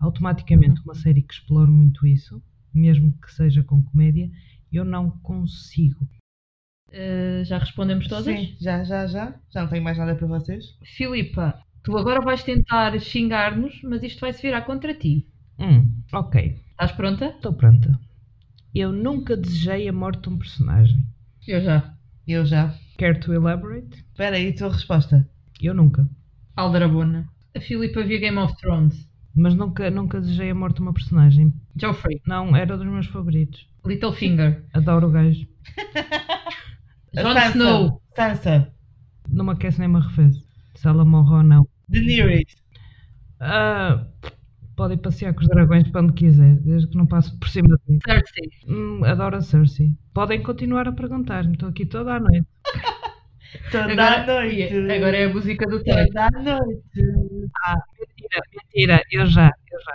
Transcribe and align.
Automaticamente, 0.00 0.80
uma 0.80 0.94
série 0.94 1.22
que 1.22 1.32
explora 1.32 1.70
muito 1.70 2.04
isso, 2.04 2.42
mesmo 2.74 3.12
que 3.20 3.32
seja 3.32 3.62
com 3.62 3.80
comédia, 3.80 4.28
eu 4.72 4.84
não 4.84 5.10
consigo. 5.10 6.08
Uh, 6.88 7.44
já 7.44 7.58
respondemos 7.58 8.08
todas? 8.08 8.24
Sim, 8.24 8.56
já, 8.60 8.82
já, 8.82 9.06
já. 9.06 9.34
Já 9.48 9.62
não 9.62 9.68
tenho 9.68 9.84
mais 9.84 9.96
nada 9.96 10.16
para 10.16 10.26
vocês. 10.26 10.76
Filipa, 10.82 11.62
tu 11.84 11.96
agora 11.96 12.20
vais 12.20 12.42
tentar 12.42 12.98
xingar-nos, 12.98 13.80
mas 13.82 14.02
isto 14.02 14.20
vai 14.20 14.32
se 14.32 14.42
virar 14.42 14.62
contra 14.62 14.92
ti. 14.92 15.28
Hum, 15.58 16.02
ok. 16.12 16.60
Estás 16.72 16.92
pronta? 16.92 17.26
Estou 17.26 17.52
pronta. 17.52 17.98
Eu 18.74 18.90
nunca 18.90 19.36
desejei 19.36 19.88
a 19.88 19.92
morte 19.92 20.22
de 20.22 20.30
um 20.30 20.38
personagem. 20.38 21.06
Eu 21.46 21.60
já. 21.60 21.94
Eu 22.26 22.44
já. 22.44 22.74
Quer 23.02 23.18
to 23.18 23.34
elaborate? 23.34 23.96
Espera 24.12 24.36
aí, 24.36 24.52
tua 24.52 24.70
resposta. 24.70 25.28
Eu 25.60 25.74
nunca. 25.74 26.08
Aldrabona. 26.54 27.28
A 27.52 27.58
Filipa 27.58 28.00
via 28.04 28.20
Game 28.20 28.38
of 28.38 28.56
Thrones. 28.58 29.10
Mas 29.34 29.56
nunca, 29.56 29.90
nunca 29.90 30.20
desejei 30.20 30.50
a 30.50 30.54
morte 30.54 30.76
de 30.76 30.82
uma 30.82 30.92
personagem. 30.92 31.52
Joffrey. 31.74 32.22
Não, 32.24 32.54
era 32.54 32.76
dos 32.76 32.86
meus 32.86 33.08
favoritos. 33.08 33.68
Littlefinger. 33.84 34.64
Adoro 34.72 35.08
o 35.08 35.10
gajo. 35.10 35.48
A 37.16 37.22
Jon 37.26 37.32
Sansa. 37.32 37.48
Snow. 37.50 38.02
Sansa. 38.14 38.72
Não 39.28 39.46
me 39.46 39.50
aquece 39.50 39.80
nem 39.80 39.88
me 39.88 39.96
arrefece. 39.96 40.40
Se 40.76 40.86
ela 40.86 41.04
morre 41.04 41.34
ou 41.34 41.42
não. 41.42 41.66
Daenerys. 41.88 42.54
Ah, 43.40 44.06
pode 44.76 44.94
ir 44.94 44.98
passear 44.98 45.34
com 45.34 45.40
os 45.42 45.48
dragões 45.48 45.88
para 45.90 46.02
onde 46.02 46.12
quiser, 46.14 46.56
desde 46.56 46.88
que 46.88 46.96
não 46.96 47.06
passe 47.06 47.36
por 47.38 47.48
cima 47.48 47.68
de 47.76 47.92
mim. 47.94 47.98
Cersei. 48.04 48.50
Hum, 48.68 49.04
adoro 49.04 49.36
a 49.36 49.40
Cersei. 49.40 49.96
Podem 50.14 50.42
continuar 50.42 50.88
a 50.88 50.92
perguntar-me, 50.92 51.52
estou 51.54 51.68
aqui 51.68 51.86
toda 51.86 52.14
a 52.14 52.20
noite. 52.20 52.46
Toda 53.70 53.84
a 53.84 53.92
Agora, 54.22 54.42
noite. 54.42 54.72
e- 54.74 54.92
agora 54.92 55.14
é 55.16 55.24
a 55.26 55.28
música 55.28 55.66
do 55.66 55.82
Tay. 55.84 56.06
Toda 56.06 56.24
a 56.26 56.30
noite. 56.30 56.82
Mentira, 57.98 58.42
mentira, 58.52 59.02
eu 59.10 59.26
já, 59.26 59.50
eu 59.70 59.80
já. 59.80 59.94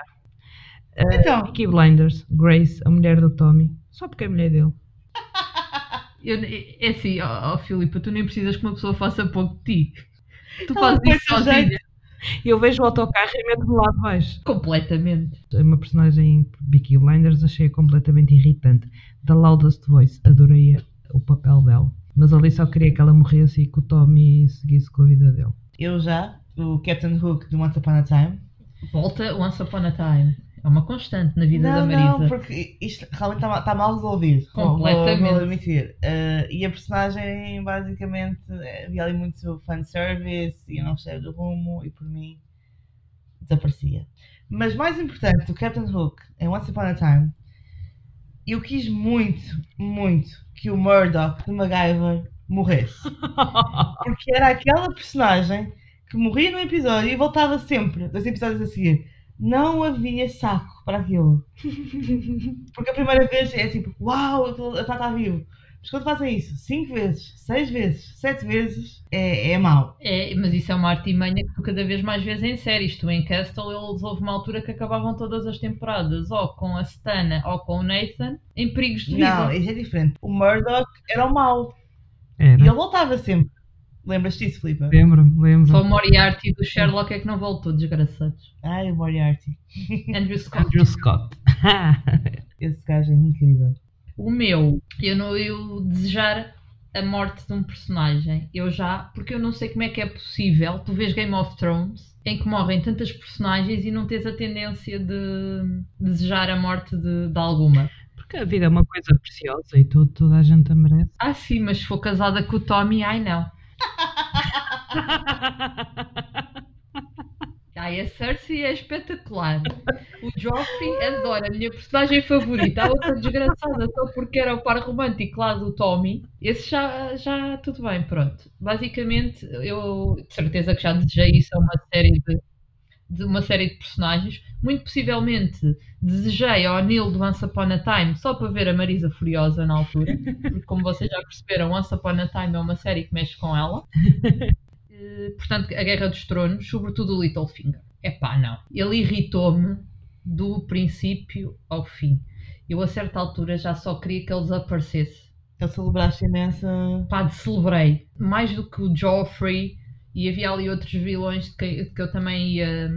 Ah, 0.98 1.16
Então. 1.16 1.44
Peaky 1.46 1.68
Blinders, 1.68 2.26
Grace, 2.30 2.82
a 2.86 2.90
mulher 2.90 3.20
do 3.20 3.30
Tommy. 3.30 3.76
Só 3.90 4.08
porque 4.08 4.26
é 4.26 4.28
mulher 4.30 4.50
dele. 4.52 4.72
Eu, 6.24 6.38
é 6.44 6.90
assim, 6.90 7.20
ó 7.22 7.54
ó, 7.54 7.58
Filipa, 7.60 8.00
tu 8.00 8.12
nem 8.12 8.26
precisas 8.26 8.58
que 8.58 8.64
uma 8.66 8.74
pessoa 8.74 8.94
faça 8.94 9.26
pouco 9.28 9.56
de 9.64 9.92
ti. 9.92 9.94
Tu 10.68 10.74
Ela 10.78 11.00
fazes 11.00 11.16
isso 11.24 11.34
a 11.34 11.38
sozinha. 11.38 11.80
Jeito. 12.22 12.42
Eu 12.48 12.60
vejo 12.60 12.82
o 12.82 12.86
autocarro 12.86 13.32
e 13.34 13.48
meto-me 13.48 13.76
lá 13.76 13.92
de 13.92 14.02
baixo. 14.02 14.42
Completamente. 14.44 15.40
É 15.54 15.62
Uma 15.62 15.78
personagem 15.78 16.40
em 16.40 16.44
Peaky 16.70 16.98
Blinders 16.98 17.44
achei 17.44 17.70
completamente 17.70 18.34
irritante. 18.34 18.90
The 19.26 19.34
Loudest 19.34 19.86
Voice, 19.88 20.20
adorei 20.24 20.78
o 21.12 21.20
papel 21.20 21.62
dela. 21.62 21.92
Mas 22.16 22.34
ali 22.34 22.50
só 22.50 22.66
queria 22.66 22.94
que 22.94 23.00
ela 23.00 23.14
morresse 23.14 23.62
e 23.62 23.68
que 23.68 23.80
o 23.80 23.82
Tommy 23.82 24.50
seguisse 24.50 24.90
com 24.92 25.04
a 25.04 25.06
vida 25.06 25.32
dele. 25.32 25.54
Eu 25.78 26.00
já. 26.00 26.40
O 26.58 26.80
Captain 26.80 27.18
Hook 27.18 27.48
de 27.50 27.56
Once 27.56 27.78
Upon 27.78 27.92
a 27.92 28.04
Time. 28.04 28.40
Volta 28.92 29.36
Once 29.36 29.62
Upon 29.62 29.86
a 29.86 29.92
Time. 29.92 30.36
É 30.64 30.68
uma 30.68 30.86
constante 30.86 31.38
na 31.38 31.46
vida 31.46 31.70
da 31.70 31.86
não, 31.86 31.88
Marisa. 31.88 32.18
não, 32.18 32.28
porque 32.28 32.78
isto 32.82 33.08
realmente 33.12 33.38
está 33.38 33.48
mal, 33.48 33.64
tá 33.64 33.76
mal 33.76 33.96
resolvido. 33.96 34.52
Completamente. 34.52 35.22
Vou, 35.22 35.30
vou 35.32 35.40
admitir. 35.42 35.96
Eh, 36.02 36.48
e 36.52 36.66
a 36.66 36.70
personagem, 36.70 37.64
basicamente, 37.64 38.42
eh, 38.50 38.86
havia 38.86 39.04
ali 39.04 39.14
muito 39.14 39.62
fanservice 39.66 40.60
e 40.68 40.82
não 40.82 40.98
sei 40.98 41.20
do 41.20 41.32
rumo 41.32 41.86
e 41.86 41.92
por 41.92 42.10
mim 42.10 42.40
desaparecia. 43.42 44.08
Mas 44.50 44.76
mais 44.76 45.00
importante, 45.00 45.52
o 45.52 45.56
Captain 45.56 45.84
Hook 45.84 46.22
em 46.40 46.48
Once 46.48 46.72
Upon 46.72 46.82
a 46.82 46.94
Time, 46.94 47.32
eu 48.46 48.62
quis 48.62 48.88
muito, 48.88 49.62
muito 49.78 50.30
que 50.56 50.72
o 50.72 50.78
Murdoch 50.78 51.44
de 51.46 51.52
MacGyver 51.52 52.32
morresse. 52.48 52.98
Porque 54.04 54.34
era 54.34 54.48
aquela 54.50 54.88
personagem 54.94 55.74
que 56.10 56.18
morria 56.18 56.52
num 56.52 56.60
episódio 56.60 57.10
e 57.10 57.16
voltava 57.16 57.60
sempre, 57.60 58.08
dois 58.08 58.26
episódios 58.26 58.62
a 58.62 58.68
seguir. 58.68 59.06
Não 59.40 59.84
havia 59.84 60.28
saco 60.28 60.84
para 60.84 60.98
aquilo. 60.98 61.46
Porque 62.74 62.90
a 62.90 62.94
primeira 62.94 63.28
vez 63.28 63.54
é 63.54 63.68
tipo, 63.68 63.94
uau, 64.00 64.48
ele 64.48 64.82
está 64.82 65.10
vivo. 65.12 65.46
Mas 65.80 65.92
quando 65.92 66.04
fazem 66.04 66.38
isso 66.38 66.56
cinco 66.58 66.96
vezes, 66.96 67.34
seis 67.38 67.70
vezes, 67.70 68.20
sete 68.20 68.46
vezes, 68.46 69.04
é, 69.12 69.52
é 69.52 69.58
mau. 69.58 69.96
É, 70.02 70.34
mas 70.36 70.54
isso 70.54 70.72
é 70.72 70.76
uma 70.76 70.90
artimanha 70.90 71.36
que 71.36 71.54
tu 71.54 71.62
cada 71.62 71.86
vez 71.86 72.02
mais 72.02 72.24
vês 72.24 72.42
em 72.44 72.58
séries. 72.58 72.98
Tu 72.98 73.10
em 73.10 73.24
Castle, 73.24 73.72
eles 73.72 74.04
houve 74.04 74.22
uma 74.22 74.34
altura 74.34 74.62
que 74.62 74.72
acabavam 74.72 75.16
todas 75.16 75.46
as 75.46 75.60
temporadas, 75.60 76.32
ou 76.32 76.50
com 76.56 76.76
a 76.76 76.82
Stana 76.82 77.42
ou 77.46 77.60
com 77.60 77.80
o 77.80 77.84
Nathan, 77.84 78.38
em 78.56 78.74
perigos 78.74 79.04
de 79.04 79.16
vida. 79.16 79.30
Não, 79.30 79.52
isso 79.52 79.70
é 79.70 79.74
diferente. 79.74 80.16
O 80.22 80.30
Murdoch 80.30 80.90
era 81.10 81.26
o 81.26 81.34
mau. 81.34 81.74
Era. 82.40 82.60
E 82.60 82.68
ele 82.68 82.72
voltava 82.72 83.18
sempre. 83.18 83.57
Lembras-te 84.08 84.46
disso, 84.46 84.62
Filipe? 84.62 84.86
Lembro-me, 84.86 85.42
lembro. 85.42 85.70
Só 85.70 85.82
o 85.82 85.86
Moriarty 85.86 86.54
do 86.54 86.64
Sherlock 86.64 87.14
é 87.14 87.20
que 87.20 87.28
não 87.28 87.38
voltou, 87.38 87.74
desgraçados. 87.74 88.56
Ai, 88.64 88.90
o 88.90 88.96
Moriarty. 88.96 89.58
Andrew 90.16 90.40
Scott. 90.40 90.66
Andrew 90.66 90.86
Scott. 90.86 91.38
Esse 92.60 92.82
gajo 92.88 93.12
é 93.12 93.16
incrível. 93.16 93.74
O 94.18 94.32
meu, 94.32 94.82
eu 95.02 95.16
não 95.16 95.36
eu 95.36 95.82
desejar 95.82 96.56
a 96.96 97.02
morte 97.06 97.46
de 97.46 97.54
um 97.54 97.62
personagem. 97.62 98.50
Eu 98.54 98.72
já, 98.72 99.12
porque 99.14 99.34
eu 99.34 99.40
não 99.40 99.52
sei 99.52 99.70
como 99.70 99.84
é 99.84 99.90
que 99.90 100.02
é 100.02 100.06
possível. 100.06 100.80
Tu 100.80 100.94
vês 100.94 101.14
Game 101.14 101.34
of 101.34 101.58
Thrones 101.58 102.16
em 102.26 102.38
que 102.38 102.48
morrem 102.48 102.82
tantas 102.82 103.12
personagens 103.12 103.86
e 103.86 103.92
não 103.92 104.08
tens 104.08 104.26
a 104.26 104.34
tendência 104.34 105.00
de 105.00 105.84
desejar 106.00 106.50
a 106.50 106.56
morte 106.56 106.96
de, 106.96 107.28
de 107.28 107.40
alguma. 107.40 107.90
Porque 108.16 108.38
a 108.38 108.46
vida 108.46 108.66
é 108.66 108.70
uma 108.70 108.86
coisa 108.86 109.18
preciosa 109.22 109.78
e 109.78 109.86
tudo, 109.86 110.12
toda 110.12 110.38
a 110.38 110.44
gente 110.44 110.72
a 110.72 110.76
merece. 110.76 111.12
Ah, 111.20 111.34
sim, 111.34 111.60
mas 111.60 111.78
se 111.78 111.86
for 111.86 112.00
casada 112.00 112.44
com 112.44 112.58
o 112.58 112.60
Tommy, 112.60 113.04
ai 113.04 113.24
não. 113.24 113.50
Ai, 117.76 118.02
a 118.02 118.08
Cersei 118.08 118.64
é 118.66 118.74
espetacular. 118.74 119.62
O 120.22 120.30
Joffrey 120.36 121.04
adora 121.06 121.48
a 121.48 121.52
minha 121.52 121.70
personagem 121.70 122.22
favorita. 122.24 122.84
A 122.84 122.90
outra 122.90 123.14
desgraçada, 123.16 123.88
só 123.94 124.08
porque 124.14 124.40
era 124.40 124.56
o 124.56 124.62
par 124.62 124.80
romântico 124.80 125.40
lá 125.40 125.54
do 125.54 125.74
Tommy. 125.74 126.24
Esse 126.42 126.70
já, 126.70 127.16
já 127.16 127.58
tudo 127.58 127.84
bem, 127.84 128.04
pronto. 128.04 128.50
Basicamente, 128.60 129.46
eu 129.62 130.16
de 130.28 130.34
certeza 130.34 130.76
que 130.76 130.82
já 130.82 130.94
desejei 130.94 131.32
isso 131.38 131.50
a 131.56 131.60
uma 131.60 131.74
série 131.94 132.12
de, 132.12 132.40
de 133.10 133.24
uma 133.24 133.42
série 133.42 133.70
de 133.70 133.76
personagens. 133.76 134.42
Muito 134.62 134.84
possivelmente 134.84 135.78
desejei 136.02 136.66
ao 136.66 136.84
Neil 136.84 137.12
do 137.12 137.22
Once 137.22 137.44
Upon 137.44 137.72
a 137.72 137.80
Time 137.80 138.16
só 138.16 138.34
para 138.34 138.52
ver 138.52 138.68
a 138.70 138.74
Marisa 138.74 139.10
Furiosa 139.10 139.66
na 139.66 139.78
altura. 139.78 140.18
Porque, 140.42 140.62
como 140.62 140.84
vocês 140.84 141.10
já 141.10 141.22
perceberam, 141.22 141.72
Once 141.72 141.94
Upon 141.94 142.20
a 142.20 142.28
Time 142.28 142.56
é 142.56 142.60
uma 142.60 142.76
série 142.76 143.04
que 143.04 143.14
mexe 143.14 143.38
com 143.38 143.56
ela. 143.56 143.84
Eh, 145.00 145.30
portanto, 145.38 145.72
a 145.76 145.84
Guerra 145.84 146.08
dos 146.08 146.26
Tronos, 146.26 146.68
sobretudo 146.68 147.16
o 147.16 147.22
Littlefinger. 147.22 147.80
Epá, 148.02 148.36
não. 148.36 148.58
Ele 148.74 148.98
irritou-me 148.98 149.78
do 150.26 150.62
princípio 150.62 151.56
ao 151.70 151.86
fim. 151.86 152.20
Eu, 152.68 152.82
a 152.82 152.88
certa 152.88 153.20
altura, 153.20 153.58
já 153.58 153.76
só 153.76 154.00
queria 154.00 154.26
que 154.26 154.34
ele 154.34 154.42
desaparecesse. 154.42 155.32
Ele 155.60 155.70
celebraste 155.70 156.26
imensa. 156.26 156.68
Pá, 157.10 157.30
celebrei. 157.30 158.08
Mais 158.20 158.54
do 158.56 158.70
que 158.70 158.82
o 158.82 158.96
Joffrey, 158.96 159.78
e 160.18 160.30
havia 160.30 160.52
ali 160.52 160.70
outros 160.70 160.92
vilões 160.92 161.50
que, 161.50 161.86
que 161.88 162.02
eu 162.02 162.12
também 162.12 162.50
ia, 162.54 162.90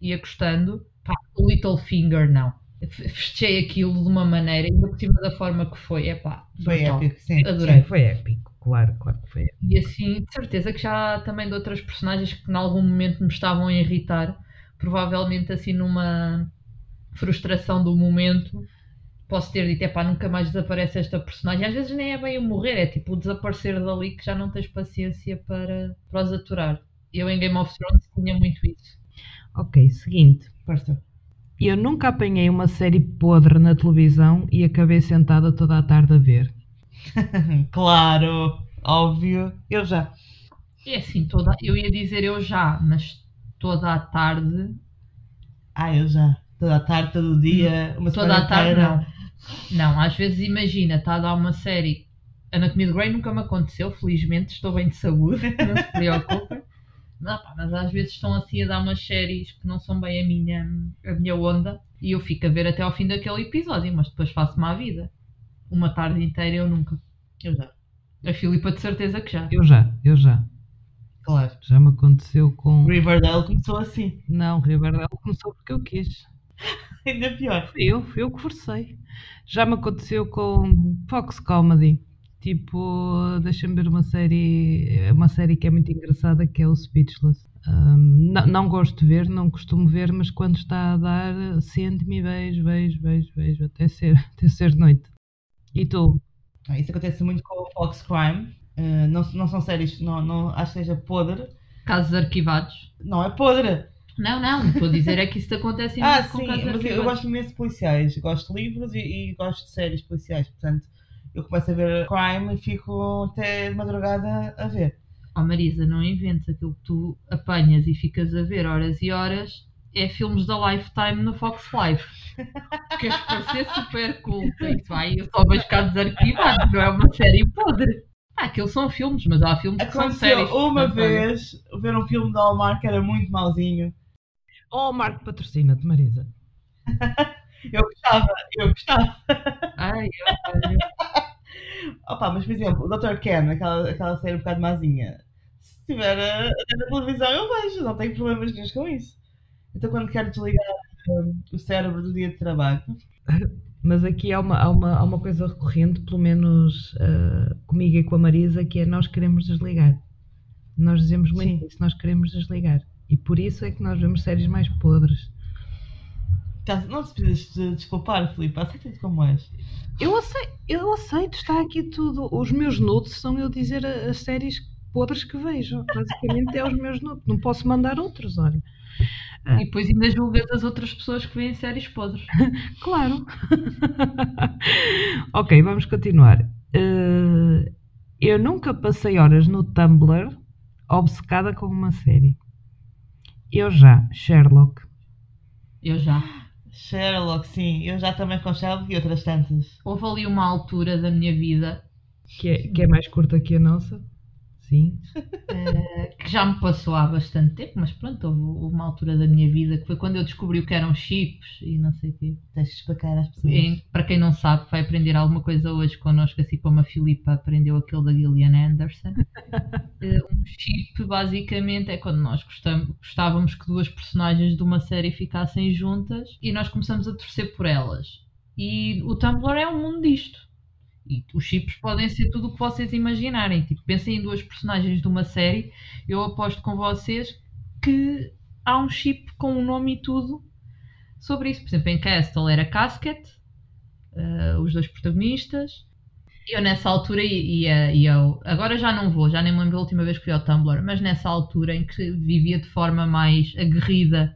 ia 0.00 0.18
gostando. 0.18 0.86
Pá, 1.04 1.14
o 1.36 1.48
Littlefinger, 1.50 2.30
não. 2.30 2.52
F- 2.82 3.08
Festejei 3.08 3.64
aquilo 3.64 3.92
de 3.94 4.08
uma 4.08 4.24
maneira, 4.24 4.68
ainda 4.68 4.88
por 4.88 4.98
cima 4.98 5.20
da 5.20 5.30
forma 5.36 5.70
que 5.70 5.78
foi. 5.78 6.08
Epá, 6.08 6.46
Foi 6.64 6.78
brutal. 6.78 6.88
épico, 6.90 7.18
sim. 7.26 7.42
Adorei. 7.44 7.82
Foi 7.88 8.00
épico, 8.02 8.52
claro, 8.60 8.92
claro 9.02 9.18
que 9.22 9.30
foi 9.32 9.42
épico. 9.44 9.58
E 9.62 9.78
assim, 9.78 10.20
de 10.24 10.32
certeza 10.32 10.72
que 10.72 10.78
já 10.78 11.20
também 11.20 11.48
de 11.48 11.54
outras 11.54 11.80
personagens 11.80 12.32
que 12.32 12.50
em 12.50 12.54
algum 12.54 12.82
momento 12.82 13.20
me 13.22 13.28
estavam 13.28 13.66
a 13.68 13.72
irritar, 13.72 14.38
provavelmente 14.78 15.52
assim 15.52 15.72
numa 15.72 16.50
frustração 17.14 17.82
do 17.84 17.96
momento, 17.96 18.66
posso 19.28 19.52
ter 19.52 19.66
dito, 19.66 19.82
epá, 19.82 20.02
nunca 20.04 20.28
mais 20.28 20.48
desaparece 20.48 20.98
esta 20.98 21.20
personagem. 21.20 21.66
Às 21.66 21.74
vezes 21.74 21.96
nem 21.96 22.12
é 22.12 22.18
bem 22.18 22.38
o 22.38 22.42
morrer, 22.42 22.72
é 22.78 22.86
tipo 22.86 23.12
o 23.14 23.16
desaparecer 23.16 23.82
dali 23.84 24.16
que 24.16 24.24
já 24.24 24.34
não 24.34 24.50
tens 24.50 24.66
paciência 24.68 25.36
para, 25.46 25.96
para 26.10 26.22
os 26.24 26.32
aturar. 26.32 26.82
Eu 27.12 27.28
em 27.30 27.38
Game 27.38 27.56
of 27.56 27.72
Thrones 27.76 28.08
tinha 28.14 28.36
muito 28.38 28.66
isso. 28.66 28.98
Ok, 29.54 29.76
seguinte. 29.90 30.50
Força. 30.64 31.02
Eu 31.60 31.76
nunca 31.76 32.08
apanhei 32.08 32.48
uma 32.48 32.66
série 32.66 32.98
podre 32.98 33.58
na 33.58 33.74
televisão 33.74 34.48
e 34.50 34.64
acabei 34.64 35.00
sentada 35.02 35.52
toda 35.52 35.76
a 35.76 35.82
tarde 35.82 36.14
a 36.14 36.18
ver. 36.18 36.54
claro, 37.70 38.62
óbvio. 38.84 39.52
Eu 39.70 39.84
já. 39.84 40.12
É 40.84 40.96
assim, 40.96 41.28
toda, 41.28 41.56
eu 41.62 41.76
ia 41.76 41.88
dizer 41.90 42.24
eu 42.24 42.40
já, 42.40 42.80
mas 42.80 43.24
toda 43.60 43.92
a 43.94 43.98
tarde, 44.00 44.74
Ah, 45.74 45.94
eu 45.96 46.06
já. 46.08 46.36
Toda 46.58 46.76
a 46.76 46.80
tarde, 46.80 47.12
todo 47.12 47.32
o 47.34 47.40
dia, 47.40 47.94
uma 47.98 48.10
toda 48.10 48.36
a 48.36 48.46
tarde 48.46 48.80
não. 48.80 49.06
Não, 49.70 50.00
às 50.00 50.16
vezes 50.16 50.40
imagina, 50.40 50.96
está 50.96 51.14
a 51.14 51.20
dar 51.20 51.34
uma 51.34 51.52
série. 51.52 52.06
Anatomia 52.50 52.86
de 52.86 52.92
Grey 52.92 53.12
nunca 53.12 53.32
me 53.32 53.40
aconteceu, 53.40 53.90
felizmente, 53.92 54.54
estou 54.54 54.72
bem 54.72 54.88
de 54.88 54.96
saúde, 54.96 55.42
não 55.58 55.76
se 55.76 55.92
preocupem. 55.92 56.62
Não, 57.20 57.36
pá, 57.36 57.54
mas 57.56 57.72
às 57.72 57.92
vezes 57.92 58.12
estão 58.12 58.32
assim 58.34 58.62
a 58.62 58.68
dar 58.68 58.80
umas 58.80 59.04
séries 59.04 59.52
que 59.52 59.66
não 59.66 59.78
são 59.78 60.00
bem 60.00 60.22
a 60.22 60.26
minha, 60.26 60.68
a 61.04 61.12
minha 61.14 61.34
onda 61.34 61.80
e 62.00 62.12
eu 62.12 62.20
fico 62.20 62.46
a 62.46 62.48
ver 62.48 62.66
até 62.66 62.82
ao 62.82 62.94
fim 62.94 63.06
daquele 63.06 63.42
episódio, 63.42 63.94
mas 63.94 64.08
depois 64.08 64.30
faço-me 64.30 64.64
à 64.64 64.74
vida. 64.74 65.10
Uma 65.70 65.92
tarde 65.92 66.22
inteira 66.22 66.56
eu 66.56 66.68
nunca. 66.68 66.98
Eu 67.42 67.54
já. 67.54 67.70
A 68.24 68.32
Filipa 68.32 68.72
de 68.72 68.80
certeza 68.80 69.20
que 69.20 69.32
já. 69.32 69.48
Eu 69.50 69.64
já, 69.64 69.92
eu 70.04 70.16
já. 70.16 70.42
Claro. 71.22 71.56
Já 71.60 71.78
me 71.78 71.88
aconteceu 71.88 72.52
com. 72.52 72.86
Riverdale 72.86 73.46
começou 73.46 73.78
assim. 73.78 74.22
Não, 74.28 74.60
Riverdale 74.60 75.08
começou 75.08 75.54
porque 75.54 75.72
eu 75.72 75.82
quis. 75.82 76.26
Ainda 77.06 77.30
pior. 77.36 77.70
Eu, 77.76 78.04
eu 78.16 78.30
que 78.30 78.40
forcei. 78.40 78.98
Já 79.46 79.64
me 79.64 79.74
aconteceu 79.74 80.26
com 80.26 80.96
Fox 81.08 81.40
Comedy. 81.40 82.00
Tipo, 82.40 83.40
deixa-me 83.42 83.74
ver 83.74 83.88
uma 83.88 84.02
série, 84.02 85.10
uma 85.10 85.28
série 85.28 85.56
que 85.56 85.66
é 85.66 85.70
muito 85.70 85.90
engraçada 85.90 86.46
que 86.46 86.62
é 86.62 86.68
o 86.68 86.76
Speechless. 86.76 87.48
Um, 87.66 88.30
não, 88.32 88.46
não 88.46 88.68
gosto 88.68 89.00
de 89.00 89.06
ver, 89.06 89.28
não 89.28 89.50
costumo 89.50 89.88
ver, 89.88 90.12
mas 90.12 90.30
quando 90.30 90.56
está 90.56 90.92
a 90.92 90.96
dar, 90.96 91.60
sento-me 91.60 92.18
e 92.18 92.22
vejo, 92.22 92.62
vejo, 92.62 93.00
vejo, 93.00 93.32
vejo, 93.34 93.64
até 93.64 93.88
ser, 93.88 94.16
até 94.36 94.48
ser 94.48 94.74
noite. 94.76 95.10
E 95.74 95.84
tu? 95.84 96.20
Ah, 96.68 96.78
Isso 96.78 96.90
acontece 96.90 97.24
muito 97.24 97.42
com 97.42 97.62
o 97.62 97.70
Fox 97.72 98.02
Crime. 98.02 98.54
Uh, 98.78 99.08
não, 99.08 99.22
não 99.32 99.48
são 99.48 99.60
séries, 99.60 100.00
não, 100.00 100.22
não, 100.22 100.50
acho 100.50 100.72
que 100.74 100.78
seja 100.78 100.94
podre. 100.94 101.48
Casos 101.84 102.14
arquivados. 102.14 102.94
Não 103.02 103.24
é 103.24 103.30
podre. 103.30 103.86
Não, 104.18 104.40
não, 104.40 104.68
estou 104.68 104.88
a 104.88 104.92
dizer 104.92 105.18
é 105.18 105.26
que 105.26 105.38
isso 105.38 105.54
acontece 105.54 106.02
Ah, 106.02 106.22
sim, 106.24 106.46
mas 106.46 106.84
eu, 106.84 106.90
eu 106.90 107.04
gosto 107.04 107.26
imenso 107.26 107.50
de 107.50 107.54
policiais. 107.54 108.18
Gosto 108.18 108.52
de 108.52 108.62
livros 108.62 108.94
e, 108.94 108.98
e 108.98 109.34
gosto 109.34 109.64
de 109.64 109.70
séries 109.70 110.02
policiais. 110.02 110.48
Portanto, 110.48 110.86
eu 111.34 111.44
começo 111.44 111.70
a 111.70 111.74
ver 111.74 112.06
crime 112.06 112.54
e 112.54 112.58
fico 112.58 113.30
até 113.32 113.70
de 113.70 113.76
madrugada 113.76 114.54
a 114.58 114.66
ver. 114.66 114.98
Oh 115.36 115.42
Marisa, 115.42 115.86
não 115.86 116.02
inventes 116.02 116.48
aquilo 116.48 116.74
que 116.74 116.82
tu 116.84 117.16
apanhas 117.30 117.86
e 117.86 117.94
ficas 117.94 118.34
a 118.34 118.42
ver 118.42 118.66
horas 118.66 119.00
e 119.00 119.12
horas 119.12 119.68
é 119.94 120.08
filmes 120.08 120.46
da 120.46 120.72
Lifetime 120.72 121.22
no 121.22 121.34
Fox 121.34 121.64
Life. 121.72 122.06
Queres 122.98 123.16
parecer 123.18 123.68
super 123.70 124.22
culta 124.22 124.70
e 124.70 124.82
tu 124.82 124.88
vai, 124.88 125.14
eu 125.16 125.28
só 125.30 125.44
vejo 125.44 125.66
casos 125.68 125.96
arquivados, 125.96 126.72
não 126.72 126.80
é 126.80 126.88
uma 126.90 127.14
série 127.14 127.46
podre. 127.46 128.04
Ah, 128.36 128.44
aqueles 128.46 128.70
são 128.70 128.88
filmes, 128.88 129.24
mas 129.26 129.42
há 129.42 129.56
filmes 129.56 129.82
que 129.84 129.92
são 129.92 130.02
Aconteceu 130.02 130.36
séries. 130.36 130.50
uma 130.50 130.86
vez 130.86 131.52
ver 131.80 131.96
um 131.96 132.06
filme 132.06 132.32
da 132.32 132.40
Hallmark 132.40 132.80
que 132.80 132.86
era 132.86 133.02
muito 133.02 133.30
mauzinho. 133.30 133.92
Oh, 134.70 134.92
Marco 134.92 135.24
patrocina-te, 135.24 135.86
Marisa. 135.86 136.26
Eu 137.72 137.82
gostava, 137.82 138.28
eu 138.56 138.68
gostava. 138.68 139.16
Ai, 139.76 140.08
olha. 140.54 140.78
Opa, 142.08 142.30
mas 142.30 142.44
por 142.44 142.52
exemplo, 142.52 142.84
o 142.84 142.88
Dr. 142.88 143.18
Ken, 143.20 143.50
aquela, 143.50 143.90
aquela 143.90 144.16
série 144.18 144.36
um 144.36 144.38
bocado 144.38 144.60
mazinha. 144.60 145.18
Se 145.60 145.80
estiver 145.80 146.18
a, 146.18 146.44
na 146.44 146.86
televisão, 146.86 147.30
eu 147.30 147.48
vejo, 147.48 147.82
não 147.82 147.96
tenho 147.96 148.14
problemas 148.14 148.52
nenhum 148.54 148.68
com 148.68 148.88
isso. 148.88 149.18
Então 149.74 149.90
quando 149.90 150.10
quero 150.10 150.30
desligar 150.30 150.64
hum, 151.08 151.42
o 151.52 151.58
cérebro 151.58 152.00
do 152.00 152.12
dia 152.12 152.28
de 152.28 152.36
trabalho, 152.36 152.82
Mas 153.82 154.04
aqui 154.04 154.32
há 154.32 154.40
uma, 154.40 154.58
há 154.58 154.70
uma, 154.70 154.96
há 154.96 155.02
uma 155.02 155.18
coisa 155.20 155.46
recorrente, 155.46 156.00
pelo 156.00 156.18
menos 156.18 156.94
ah, 157.00 157.56
comigo 157.66 157.96
e 157.96 158.04
com 158.04 158.14
a 158.16 158.18
Marisa, 158.18 158.64
que 158.64 158.80
é 158.80 158.86
nós 158.86 159.06
queremos 159.06 159.46
desligar. 159.46 159.98
Nós 160.76 161.00
dizemos 161.00 161.32
muito 161.32 161.60
Sim. 161.60 161.66
isso, 161.66 161.76
nós 161.80 161.94
queremos 161.94 162.30
desligar. 162.30 162.80
E 163.08 163.16
por 163.16 163.38
isso 163.38 163.64
é 163.64 163.70
que 163.70 163.82
nós 163.82 163.98
vemos 164.00 164.22
séries 164.22 164.46
mais 164.46 164.68
podres. 164.68 165.30
tá- 166.64 166.84
não 166.84 167.02
se 167.02 167.14
precisas 167.14 167.52
de 167.54 167.74
desculpar, 167.76 168.34
Filipe, 168.34 168.60
aceita-te 168.60 168.98
como 169.00 169.24
és. 169.24 169.50
Eu 169.98 170.14
aceito, 170.16 170.52
eu 170.68 170.92
aceito, 170.92 171.34
está 171.34 171.60
aqui 171.62 171.82
tudo. 171.84 172.28
Os 172.30 172.52
meus 172.52 172.78
nudes 172.78 173.12
são 173.14 173.38
eu 173.38 173.48
dizer 173.48 173.84
as 173.86 174.18
séries 174.18 174.60
podres 174.92 175.24
que 175.24 175.36
vejo. 175.38 175.82
Basicamente 175.94 176.56
é 176.58 176.64
os 176.66 176.74
meus 176.74 177.00
nudes. 177.00 177.24
Não 177.26 177.38
posso 177.40 177.66
mandar 177.66 177.98
outros, 177.98 178.36
olha. 178.38 178.62
E 179.46 179.64
depois 179.64 179.88
ainda 179.88 180.10
julgas 180.10 180.50
as 180.52 180.62
outras 180.62 180.92
pessoas 180.92 181.24
que 181.24 181.34
veem 181.36 181.54
séries 181.54 181.88
podres. 181.88 182.26
Claro. 182.82 183.24
ok, 185.32 185.62
vamos 185.62 185.84
continuar. 185.86 186.46
Eh, 186.74 187.72
eu 188.20 188.38
nunca 188.38 188.74
passei 188.74 189.18
horas 189.18 189.46
no 189.48 189.62
Tumblr 189.64 190.36
obcecada 190.90 191.54
com 191.54 191.66
uma 191.66 191.92
série. 191.92 192.36
Eu 193.52 193.70
já, 193.70 194.08
Sherlock. 194.10 194.82
Eu 195.82 195.98
já. 195.98 196.22
Sherlock, 196.70 197.46
sim, 197.48 197.82
eu 197.82 197.98
já 197.98 198.12
também 198.12 198.40
com 198.40 198.54
Sherlock 198.54 198.92
e 198.92 198.96
outras 198.96 199.24
tantas. 199.24 199.78
Houve 199.84 200.04
ali 200.06 200.26
uma 200.26 200.44
altura 200.46 200.96
da 201.00 201.10
minha 201.10 201.32
vida 201.34 201.84
Que 202.26 202.48
é, 202.48 202.68
que 202.68 202.82
é 202.82 202.86
mais 202.86 203.08
curta 203.08 203.40
que 203.40 203.56
a 203.56 203.58
nossa. 203.60 204.00
Sim. 204.68 205.00
eh, 205.50 206.14
que 206.18 206.28
já 206.30 206.44
me 206.46 206.60
passou 206.60 206.94
há 206.94 207.06
bastante 207.06 207.54
tempo, 207.54 207.74
mas 207.76 207.92
pronto, 207.92 208.26
houve, 208.26 208.40
houve 208.40 208.74
uma 208.74 208.84
altura 208.86 209.16
da 209.16 209.26
minha 209.26 209.50
vida 209.50 209.78
que 209.78 209.86
foi 209.86 209.96
quando 209.96 210.16
eu 210.16 210.24
descobri 210.24 210.60
o 210.60 210.66
que 210.66 210.74
eram 210.74 210.94
chips 210.94 211.60
e 211.62 211.78
não 211.78 211.92
sei 211.94 212.10
o 212.10 212.18
quê. 212.18 212.36
Tens 212.54 212.68
de 212.68 212.74
explicar 212.74 213.18
às 213.18 213.28
pessoas. 213.30 213.54
Em- 213.54 213.82
para 213.92 214.04
quem 214.04 214.18
não 214.18 214.32
sabe, 214.32 214.70
vai 214.70 214.80
aprender 214.82 215.16
alguma 215.16 215.42
coisa 215.42 215.72
hoje 215.72 215.98
connosco, 215.98 216.40
assim 216.40 216.58
como 216.58 216.80
a 216.80 216.84
Filipa 216.84 217.32
aprendeu 217.34 217.76
aquele 217.76 218.04
da 218.04 218.12
Gillian 218.14 218.54
Anderson. 218.54 219.14
Eh, 220.02 220.18
um 220.32 220.44
chip, 220.46 221.04
basicamente, 221.06 221.90
é 221.90 221.96
quando 221.98 222.20
nós 222.20 222.42
gostávamos 223.00 223.54
que 223.54 223.66
duas 223.66 223.88
personagens 223.88 224.56
de 224.56 224.62
uma 224.62 224.80
série 224.80 225.10
ficassem 225.12 225.72
juntas 225.74 226.28
e 226.42 226.52
nós 226.52 226.68
começamos 226.68 227.08
a 227.08 227.16
torcer 227.16 227.56
por 227.56 227.66
elas. 227.66 228.06
E 228.56 229.02
o 229.04 229.16
Tumblr 229.16 229.56
é 229.58 229.68
um 229.68 229.80
mundo 229.82 230.02
disto. 230.02 230.47
E 231.08 231.24
os 231.34 231.44
chips 231.44 231.76
podem 231.76 232.08
ser 232.08 232.30
tudo 232.30 232.48
o 232.48 232.52
que 232.52 232.58
vocês 232.58 232.92
imaginarem. 232.92 233.62
Tipo, 233.62 233.82
pensem 233.84 234.16
em 234.16 234.22
duas 234.22 234.42
personagens 234.42 235.00
de 235.00 235.08
uma 235.08 235.24
série. 235.24 235.72
Eu 236.08 236.22
aposto 236.22 236.60
com 236.62 236.76
vocês 236.76 237.34
que 237.82 238.32
há 238.64 238.78
um 238.78 238.88
chip 238.88 239.32
com 239.36 239.52
um 239.52 239.64
nome 239.64 239.94
e 239.94 240.02
tudo 240.02 240.42
sobre 241.18 241.50
isso. 241.50 241.62
Por 241.62 241.68
exemplo, 241.68 241.88
em 241.88 241.98
Castle 241.98 242.48
era 242.48 242.64
Casket, 242.64 243.20
eh, 244.16 244.56
os 244.58 244.72
dois 244.72 244.86
protagonistas. 244.88 245.86
Eu 246.48 246.62
nessa 246.62 246.88
altura 246.88 247.22
ia, 247.22 247.92
ia 247.92 248.14
agora 248.44 248.78
já 248.78 248.90
não 248.90 249.10
vou, 249.10 249.28
já 249.28 249.42
nem 249.42 249.52
me 249.52 249.58
lembro 249.58 249.72
da 249.72 249.80
última 249.80 250.02
vez 250.02 250.16
que 250.18 250.24
fui 250.24 250.32
ao 250.32 250.42
Tumblr, 250.42 250.82
mas 250.82 251.00
nessa 251.00 251.28
altura 251.28 251.74
em 251.74 251.86
que 251.86 252.10
vivia 252.12 252.58
de 252.58 252.66
forma 252.68 253.06
mais 253.06 253.54
aguerrida 253.58 254.34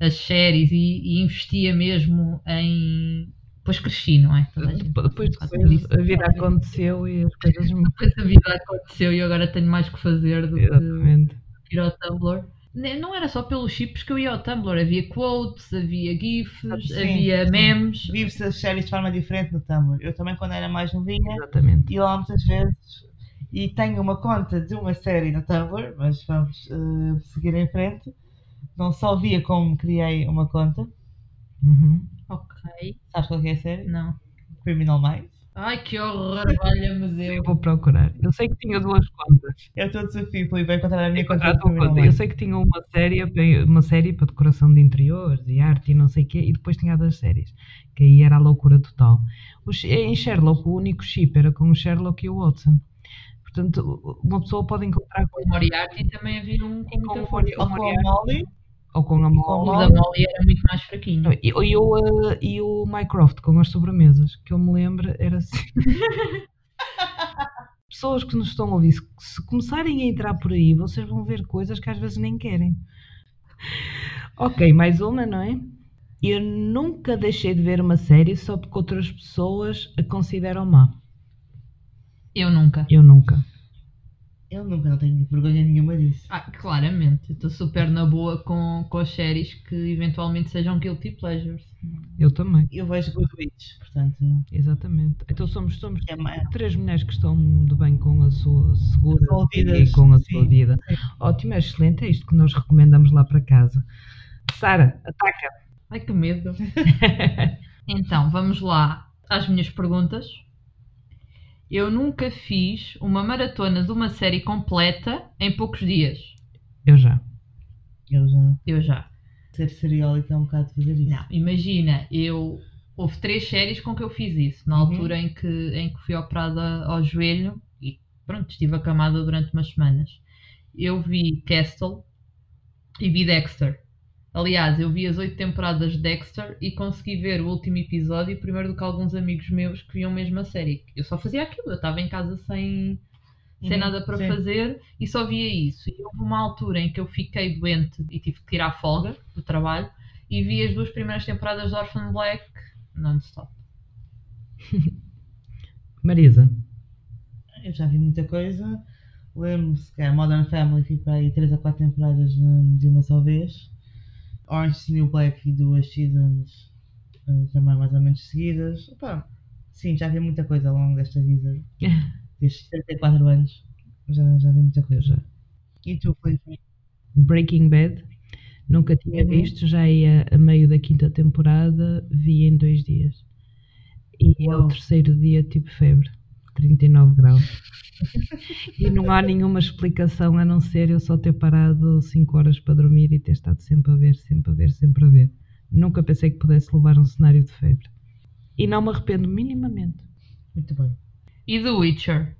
as 0.00 0.14
séries 0.14 0.70
e, 0.72 0.76
e 0.76 1.22
investia 1.22 1.74
mesmo 1.74 2.40
em. 2.46 3.32
Depois 3.68 3.80
cresci, 3.80 4.18
não 4.18 4.34
é? 4.36 4.46
Toda 4.54 4.68
a 4.68 4.72
gente 4.72 4.84
Depois, 4.84 5.30
depois 5.40 5.86
a 5.90 6.02
vida 6.02 6.24
aconteceu 6.26 7.06
e 7.06 7.24
as 7.24 7.34
coisas 7.36 7.68
Depois 7.68 8.12
a 8.18 8.22
vida 8.24 8.54
aconteceu 8.54 9.12
e 9.12 9.18
eu 9.18 9.26
agora 9.26 9.46
tenho 9.52 9.66
mais 9.66 9.88
que 9.88 9.98
fazer 9.98 10.46
do 10.46 10.56
que 10.56 10.62
Exatamente. 10.64 11.36
ir 11.70 11.78
ao 11.78 11.90
Tumblr. 11.90 12.44
Ne- 12.74 12.98
Não 12.98 13.14
era 13.14 13.28
só 13.28 13.42
pelos 13.42 13.72
chips 13.72 14.02
que 14.02 14.12
eu 14.12 14.18
ia 14.18 14.30
ao 14.30 14.42
Tumblr, 14.42 14.80
havia 14.80 15.08
quotes, 15.08 15.72
havia 15.72 16.18
GIFs, 16.18 16.62
Sim, 16.88 16.94
havia 17.02 17.44
sim. 17.44 17.50
memes. 17.50 18.06
Vive-se 18.08 18.44
as 18.44 18.56
séries 18.60 18.84
de 18.84 18.90
forma 18.90 19.10
diferente 19.10 19.52
no 19.52 19.60
Tumblr. 19.60 19.98
Eu 20.00 20.14
também, 20.14 20.36
quando 20.36 20.52
era 20.52 20.68
mais 20.68 20.92
novinha, 20.92 21.36
Exatamente. 21.36 21.92
ia 21.92 22.04
lá 22.04 22.16
muitas 22.16 22.42
vezes 22.44 23.06
e 23.52 23.68
tenho 23.68 24.00
uma 24.00 24.16
conta 24.20 24.60
de 24.60 24.74
uma 24.74 24.94
série 24.94 25.30
no 25.32 25.42
Tumblr, 25.42 25.94
mas 25.98 26.24
vamos 26.26 26.68
eh, 26.70 27.20
seguir 27.34 27.54
em 27.54 27.68
frente. 27.68 28.14
Não 28.76 28.92
só 28.92 29.16
via 29.16 29.42
como 29.42 29.76
criei 29.76 30.26
uma 30.26 30.48
conta. 30.48 30.86
Uhum. 31.64 32.00
Ok, 32.28 32.96
Sabes 33.10 33.28
qual 33.28 33.40
que 33.40 33.48
é 33.48 33.52
a 33.52 33.56
série? 33.56 33.84
não. 33.84 34.14
Criminal 34.64 35.00
Minds. 35.00 35.38
Ai 35.54 35.82
que 35.82 35.98
horror, 35.98 36.44
valha-me 36.62 37.04
Eu 37.06 37.16
Deus. 37.16 37.46
vou 37.46 37.56
procurar. 37.56 38.12
Eu 38.22 38.30
sei 38.32 38.48
que 38.48 38.54
tinha 38.56 38.78
duas 38.78 39.08
contas. 39.08 39.70
É 39.74 39.86
o 39.86 39.90
teu 39.90 40.06
desafio, 40.06 40.48
Filipe, 40.48 40.70
é 40.70 40.76
encontrar 40.76 41.04
a 41.06 41.10
minha 41.10 41.26
conta 41.26 41.34
Encontrar 41.34 41.48
a 41.48 41.52
de 41.54 41.58
tua 41.58 41.70
Criminal 41.70 41.88
conta. 41.94 42.06
Eu 42.06 42.12
sei 42.12 42.28
que 42.28 42.36
tinha 42.36 42.56
uma 42.56 42.84
série, 42.94 43.64
uma 43.64 43.82
série 43.82 44.12
para 44.12 44.26
decoração 44.26 44.72
de 44.72 44.80
interiores 44.80 45.42
e 45.48 45.58
arte 45.58 45.90
e 45.90 45.94
não 45.94 46.08
sei 46.08 46.22
o 46.24 46.26
quê, 46.28 46.40
e 46.40 46.52
depois 46.52 46.76
tinha 46.76 46.94
a 46.94 46.96
das 46.96 47.16
séries, 47.18 47.52
que 47.96 48.04
aí 48.04 48.22
era 48.22 48.36
a 48.36 48.38
loucura 48.38 48.78
total. 48.78 49.18
O 49.66 49.70
em 49.86 50.14
Sherlock, 50.14 50.68
o 50.68 50.74
único 50.76 51.02
chip 51.02 51.36
era 51.36 51.50
com 51.50 51.70
o 51.70 51.74
Sherlock 51.74 52.24
e 52.24 52.28
o 52.30 52.38
Watson. 52.38 52.78
Portanto, 53.42 54.20
uma 54.22 54.40
pessoa 54.40 54.64
pode 54.64 54.86
encontrar 54.86 55.26
com, 55.28 55.42
O 55.42 55.48
Moriarty 55.48 56.08
também 56.08 56.38
havia 56.38 56.64
um 56.64 56.84
com 56.84 57.00
com 57.00 57.22
o 57.22 57.26
força. 57.26 57.50
Ou 58.98 59.04
com 59.04 59.24
a. 59.24 59.30
Molly. 59.30 59.38
O 59.38 59.64
da 59.64 59.88
Molly 59.88 60.24
era 60.28 60.44
muito 60.44 60.60
mais 60.68 60.82
fraquinho. 60.82 61.32
E, 61.32 61.48
e, 61.48 61.76
o, 61.76 62.30
eh, 62.30 62.38
e 62.42 62.60
o 62.60 62.84
Mycroft 62.84 63.40
com 63.40 63.60
as 63.60 63.68
sobremesas, 63.68 64.34
que 64.44 64.52
eu 64.52 64.58
me 64.58 64.72
lembro, 64.72 65.14
era 65.20 65.38
assim. 65.38 65.56
Pessoas 67.88 68.24
que 68.24 68.36
nos 68.36 68.48
estão 68.48 68.68
a 68.70 68.74
ouvir, 68.74 68.92
se, 68.92 69.00
se 69.18 69.46
começarem 69.46 70.02
a 70.02 70.06
entrar 70.06 70.34
por 70.34 70.52
aí, 70.52 70.74
vocês 70.74 71.08
vão 71.08 71.24
ver 71.24 71.46
coisas 71.46 71.78
que 71.78 71.88
às 71.88 71.96
vezes 71.98 72.16
nem 72.16 72.36
querem. 72.36 72.76
Ok, 74.36 74.72
mais 74.72 75.00
uma, 75.00 75.24
não 75.24 75.42
é? 75.42 75.58
Eu 76.20 76.40
nunca 76.40 77.16
deixei 77.16 77.54
de 77.54 77.62
ver 77.62 77.80
uma 77.80 77.96
série 77.96 78.36
só 78.36 78.56
porque 78.56 78.76
outras 78.76 79.12
pessoas 79.12 79.94
a 79.96 80.02
consideram 80.02 80.66
má. 80.66 80.92
Eu 82.34 82.50
nunca. 82.50 82.84
Eu 82.90 83.02
nunca. 83.02 83.44
Eu 84.50 84.64
nunca 84.64 84.88
não 84.88 84.96
tenho 84.96 85.26
vergonha 85.30 85.62
nenhuma 85.62 85.96
disso. 85.96 86.26
Ah, 86.30 86.40
claramente, 86.40 87.30
eu 87.30 87.34
estou 87.34 87.50
super 87.50 87.88
na 87.88 88.06
boa 88.06 88.42
com, 88.42 88.86
com 88.88 88.98
as 88.98 89.10
séries 89.10 89.54
que 89.54 89.74
eventualmente 89.74 90.50
sejam 90.50 90.78
guilty 90.78 91.10
pleasures. 91.10 91.62
Eu 92.18 92.30
também, 92.30 92.66
Eu 92.72 92.86
vejo 92.86 93.12
Good 93.12 93.30
Witch, 93.38 93.78
portanto, 93.78 94.16
exatamente. 94.50 95.16
Então 95.30 95.46
somos, 95.46 95.78
somos 95.78 96.00
é 96.08 96.44
três 96.50 96.74
mulheres 96.74 97.04
que 97.04 97.12
estão 97.12 97.64
de 97.66 97.74
bem 97.74 97.96
com 97.98 98.22
a 98.22 98.30
sua 98.30 98.74
segura 98.74 99.20
e 99.54 99.90
com 99.92 100.12
a 100.12 100.18
sim. 100.18 100.32
sua 100.32 100.46
vida. 100.46 100.78
Ótimo, 101.20 101.54
é 101.54 101.58
excelente, 101.58 102.04
é 102.04 102.08
isto 102.08 102.26
que 102.26 102.34
nós 102.34 102.52
recomendamos 102.54 103.12
lá 103.12 103.24
para 103.24 103.40
casa. 103.40 103.84
Sara, 104.54 105.00
ataca! 105.04 105.48
Ai 105.90 106.00
que 106.00 106.12
medo. 106.12 106.54
Então, 107.90 108.28
vamos 108.30 108.60
lá 108.60 109.10
às 109.30 109.48
minhas 109.48 109.70
perguntas. 109.70 110.26
Eu 111.70 111.90
nunca 111.90 112.30
fiz 112.30 112.96
uma 112.96 113.24
maratona 113.24 113.82
de 113.82 113.90
uma 113.92 114.10
série 114.10 114.40
completa 114.40 115.30
em 115.40 115.56
poucos 115.56 115.80
dias. 115.80 116.18
Eu 116.84 116.96
já. 116.96 117.20
eu 118.10 118.28
já 118.28 118.58
Eu 118.66 118.80
já. 118.80 119.10
ser 119.52 119.68
seriólica 119.68 120.32
é 120.34 120.36
um 120.36 120.44
bocado 120.44 120.70
fazer 120.74 120.98
isso. 120.98 121.10
Não, 121.10 121.24
imagina, 121.30 122.06
eu 122.10 122.60
houve 122.96 123.18
três 123.18 123.48
séries 123.48 123.80
com 123.80 123.94
que 123.94 124.02
eu 124.02 124.10
fiz 124.10 124.34
isso, 124.36 124.68
na 124.68 124.76
Uhum. 124.76 124.82
altura 124.82 125.18
em 125.18 125.32
que, 125.32 125.46
em 125.74 125.92
que 125.92 126.00
fui 126.04 126.14
operada 126.14 126.84
ao 126.86 127.02
joelho 127.02 127.60
e 127.80 127.98
pronto, 128.26 128.50
estive 128.50 128.76
acamada 128.76 129.22
durante 129.24 129.52
umas 129.52 129.68
semanas. 129.70 130.20
Eu 130.74 131.02
vi 131.02 131.42
Castle 131.46 132.04
e 133.00 133.08
vi 133.10 133.24
Dexter. 133.24 133.80
Aliás, 134.32 134.78
eu 134.78 134.92
vi 134.92 135.06
as 135.06 135.18
oito 135.18 135.36
temporadas 135.36 135.92
de 135.92 135.98
Dexter 135.98 136.56
e 136.60 136.72
consegui 136.74 137.16
ver 137.20 137.40
o 137.40 137.48
último 137.48 137.78
episódio 137.78 138.38
primeiro 138.40 138.68
do 138.68 138.76
que 138.76 138.84
alguns 138.84 139.14
amigos 139.14 139.48
meus 139.50 139.82
que 139.82 139.94
viam 139.94 140.10
mesmo 140.10 140.38
a 140.40 140.44
série. 140.44 140.84
Eu 140.96 141.04
só 141.04 141.18
fazia 141.18 141.42
aquilo, 141.42 141.70
eu 141.70 141.74
estava 141.76 142.00
em 142.00 142.08
casa 142.08 142.36
sem, 142.38 142.98
sem 143.62 143.76
Uhum, 143.76 143.78
nada 143.78 144.04
para 144.04 144.18
sim. 144.18 144.26
fazer 144.26 144.80
e 145.00 145.06
só 145.06 145.26
via 145.26 145.48
isso. 145.68 145.90
E 145.90 146.04
houve 146.04 146.18
uma 146.22 146.38
altura 146.40 146.80
em 146.80 146.92
que 146.92 147.00
eu 147.00 147.06
fiquei 147.06 147.58
doente 147.58 148.04
e 148.10 148.20
tive 148.20 148.40
que 148.40 148.46
tirar 148.46 148.80
folga 148.80 149.16
do 149.34 149.42
trabalho 149.42 149.90
e 150.30 150.42
vi 150.42 150.62
as 150.66 150.74
duas 150.74 150.90
primeiras 150.90 151.24
temporadas 151.26 151.70
de 151.70 151.76
Orphan 151.76 152.12
Black 152.12 152.44
non-stop. 152.94 153.50
Marisa. 156.02 156.48
Eu 157.64 157.72
já 157.72 157.86
vi 157.86 157.98
muita 157.98 158.24
coisa. 158.24 158.82
Lembro-se 159.34 159.92
que 159.94 160.02
a 160.02 160.12
Modern 160.12 160.44
Family 160.46 160.98
para 160.98 161.14
aí 161.14 161.32
3 161.32 161.52
ou 161.52 161.58
4 161.58 161.78
temporadas 161.86 162.32
de 162.34 162.78
de 162.78 162.88
uma 162.88 163.02
só 163.02 163.20
vez. 163.20 163.70
Orange 164.48 164.76
is 164.78 164.86
the 164.86 164.92
New 164.94 165.08
Black 165.10 165.42
vi 165.44 165.52
duas 165.52 165.92
seasons 165.92 166.72
eh, 167.28 167.46
também 167.52 167.76
mais 167.76 167.92
ou 167.92 168.00
menos 168.00 168.28
seguidas. 168.30 168.88
Opa, 168.90 169.28
sim, 169.72 169.96
já 169.96 170.08
vi 170.08 170.20
muita 170.20 170.44
coisa 170.44 170.68
ao 170.70 170.76
longo 170.76 170.96
desta 170.96 171.20
vida. 171.22 171.62
Destes 172.40 172.68
34 172.70 173.26
anos. 173.28 173.64
Já, 174.08 174.38
já 174.38 174.50
vi 174.52 174.60
muita 174.60 174.82
coisa. 174.82 175.22
E 175.84 175.98
tu, 175.98 176.14
Felipe? 176.22 176.60
Breaking 177.14 177.68
Bad. 177.68 178.02
Nunca 178.68 178.96
tinha 178.96 179.24
Uhum. 179.24 179.26
visto, 179.26 179.66
já 179.66 179.88
ia 179.88 180.26
a 180.30 180.38
meio 180.38 180.68
da 180.68 180.78
quinta 180.78 181.10
temporada, 181.10 182.06
vi 182.10 182.44
em 182.44 182.56
dois 182.56 182.84
dias. 182.84 183.24
E 184.20 184.34
ao 184.52 184.62
Uau. 184.62 184.68
terceiro 184.68 185.16
dia 185.16 185.42
tive 185.42 185.68
febre, 185.70 186.10
39 186.58 187.14
graus. 187.14 187.62
e 188.78 188.90
não 188.90 189.10
há 189.10 189.22
nenhuma 189.22 189.60
explicação 189.60 190.36
a 190.36 190.44
não 190.44 190.60
ser 190.60 190.90
eu 190.90 190.98
só 190.98 191.16
ter 191.16 191.32
parado 191.32 192.02
5 192.02 192.36
horas 192.36 192.58
para 192.58 192.74
dormir 192.74 193.12
e 193.12 193.18
ter 193.20 193.32
estado 193.32 193.60
sempre 193.60 193.92
a 193.92 193.96
ver, 193.96 194.16
sempre 194.16 194.50
a 194.50 194.54
ver, 194.54 194.70
sempre 194.70 195.04
a 195.04 195.08
ver. 195.08 195.32
Nunca 195.70 196.02
pensei 196.02 196.30
que 196.30 196.38
pudesse 196.38 196.74
levar 196.74 196.98
um 196.98 197.04
cenário 197.04 197.44
de 197.44 197.52
febre. 197.52 197.88
E 198.56 198.66
não 198.66 198.82
me 198.82 198.90
arrependo 198.90 199.28
minimamente. 199.28 199.98
Muito 200.54 200.74
bem. 200.74 200.96
E 201.46 201.62
The 201.62 201.70
Witcher? 201.70 202.36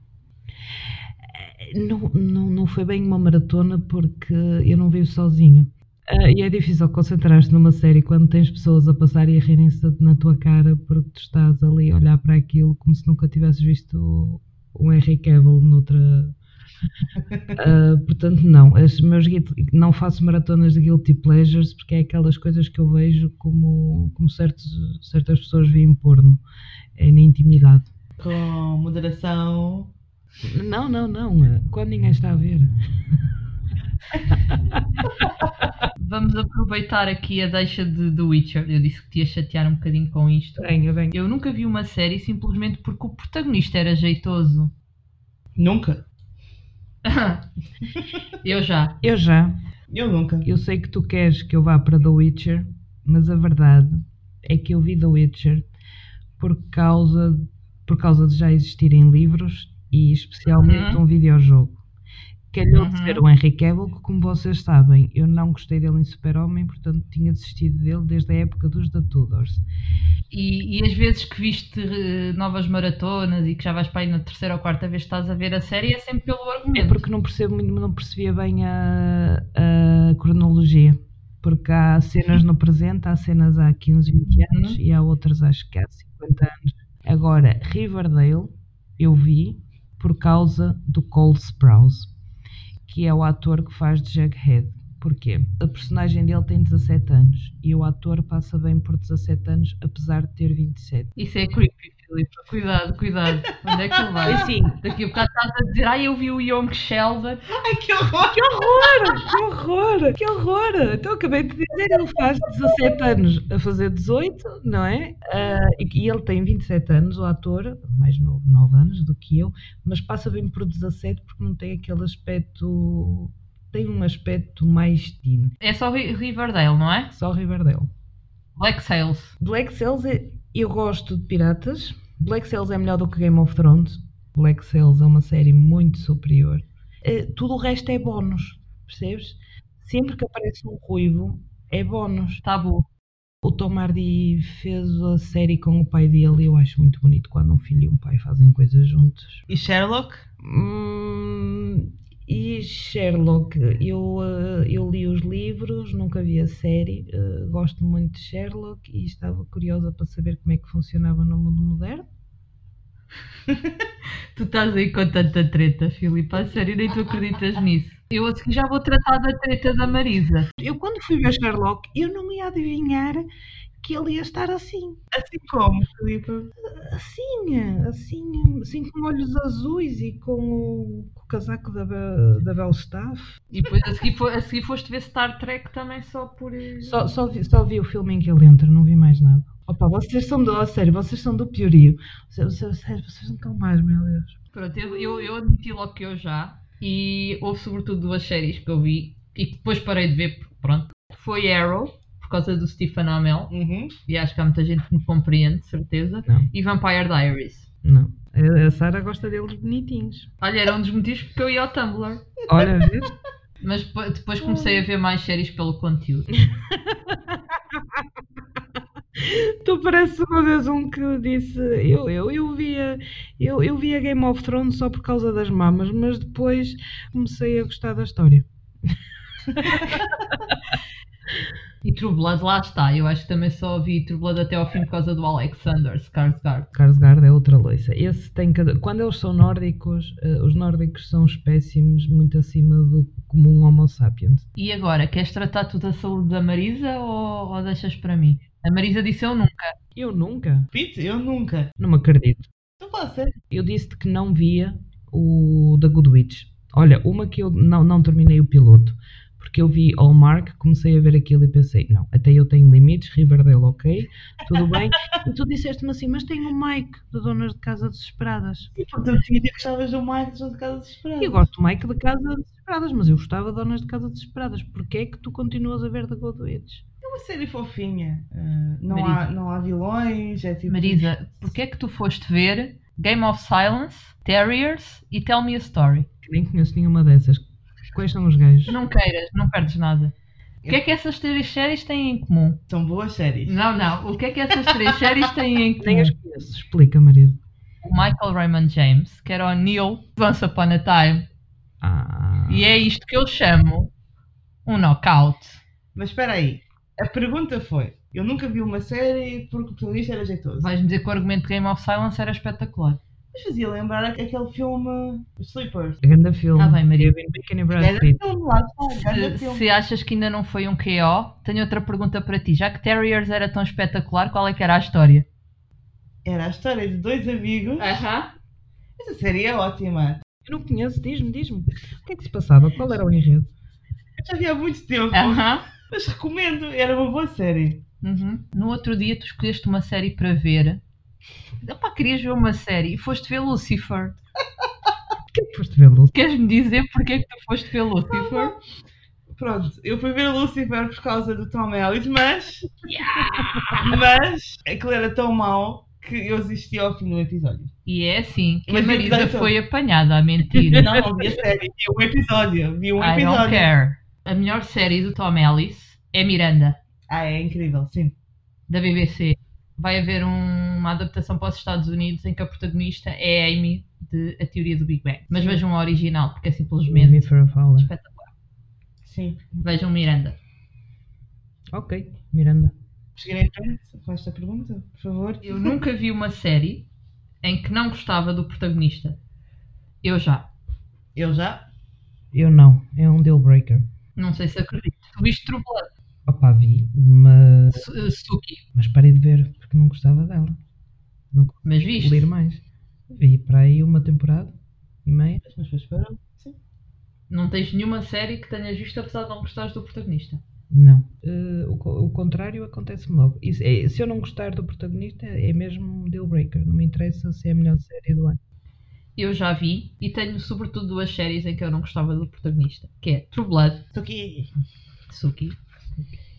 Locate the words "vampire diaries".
206.62-207.72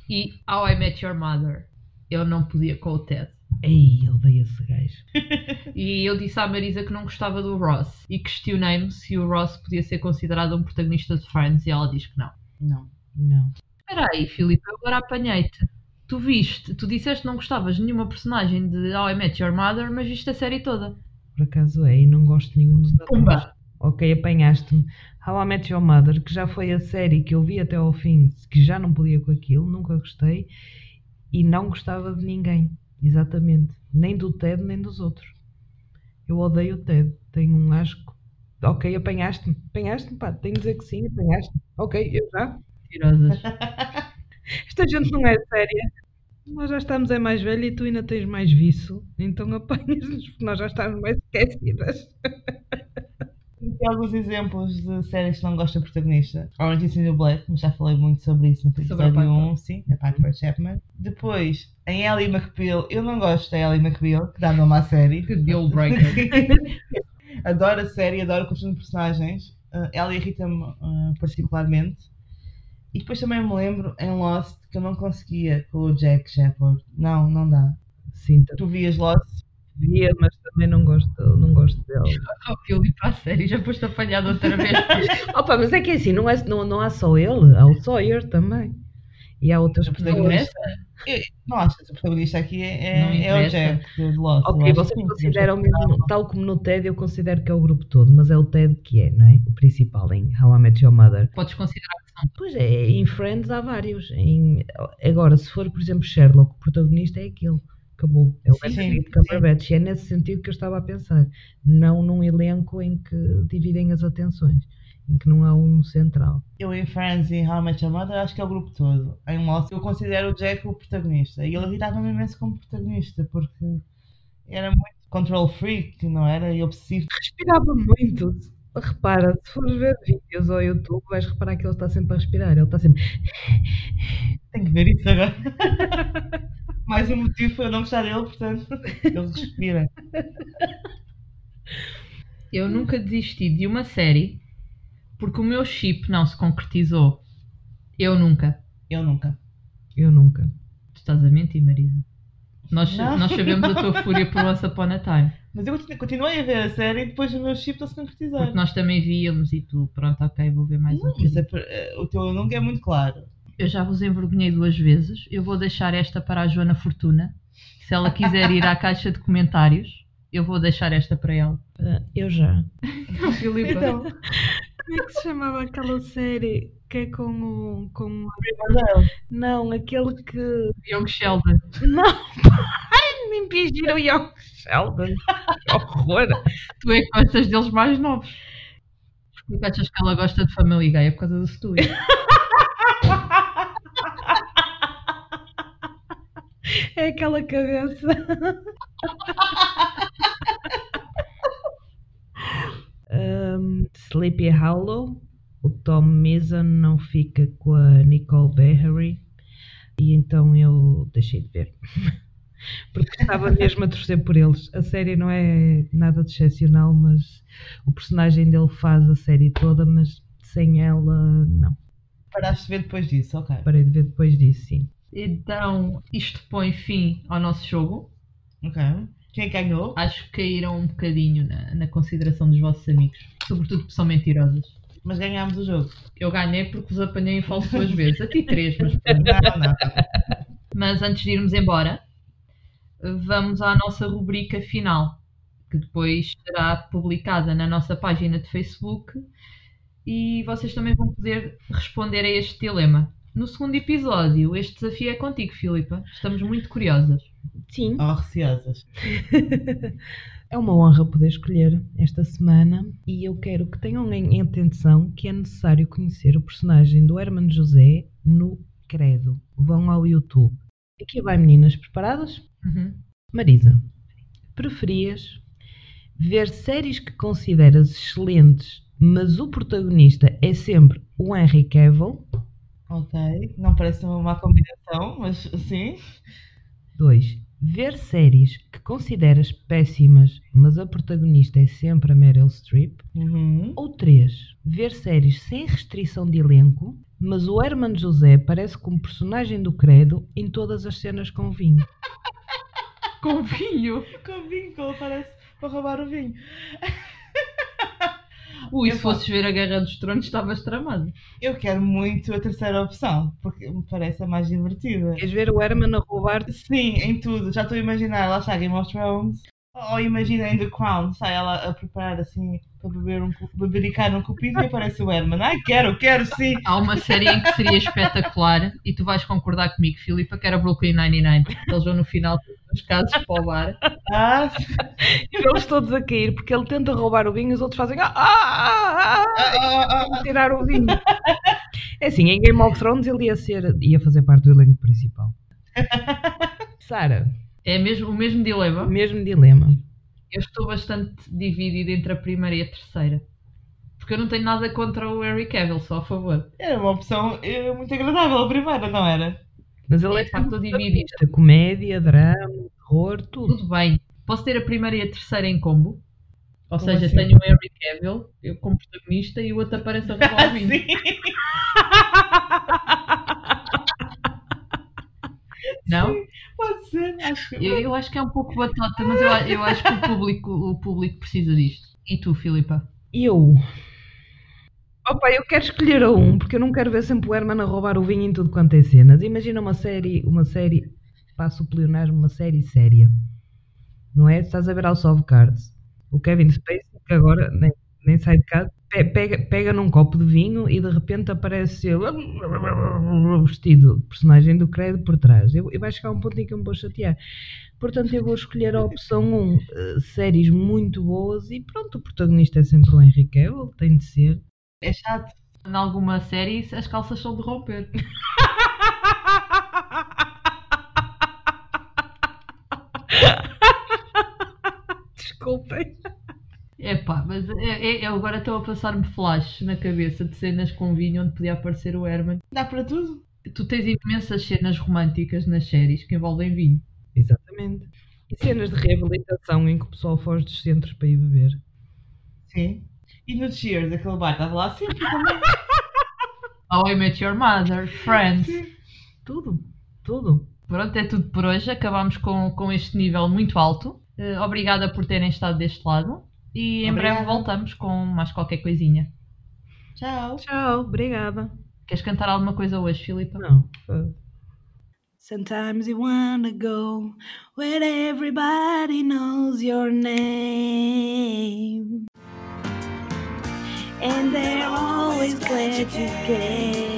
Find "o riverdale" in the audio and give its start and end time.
178.26-179.10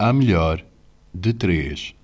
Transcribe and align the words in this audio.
A 0.00 0.12
melhor 0.12 0.64
de 1.12 1.32
três. 1.32 1.92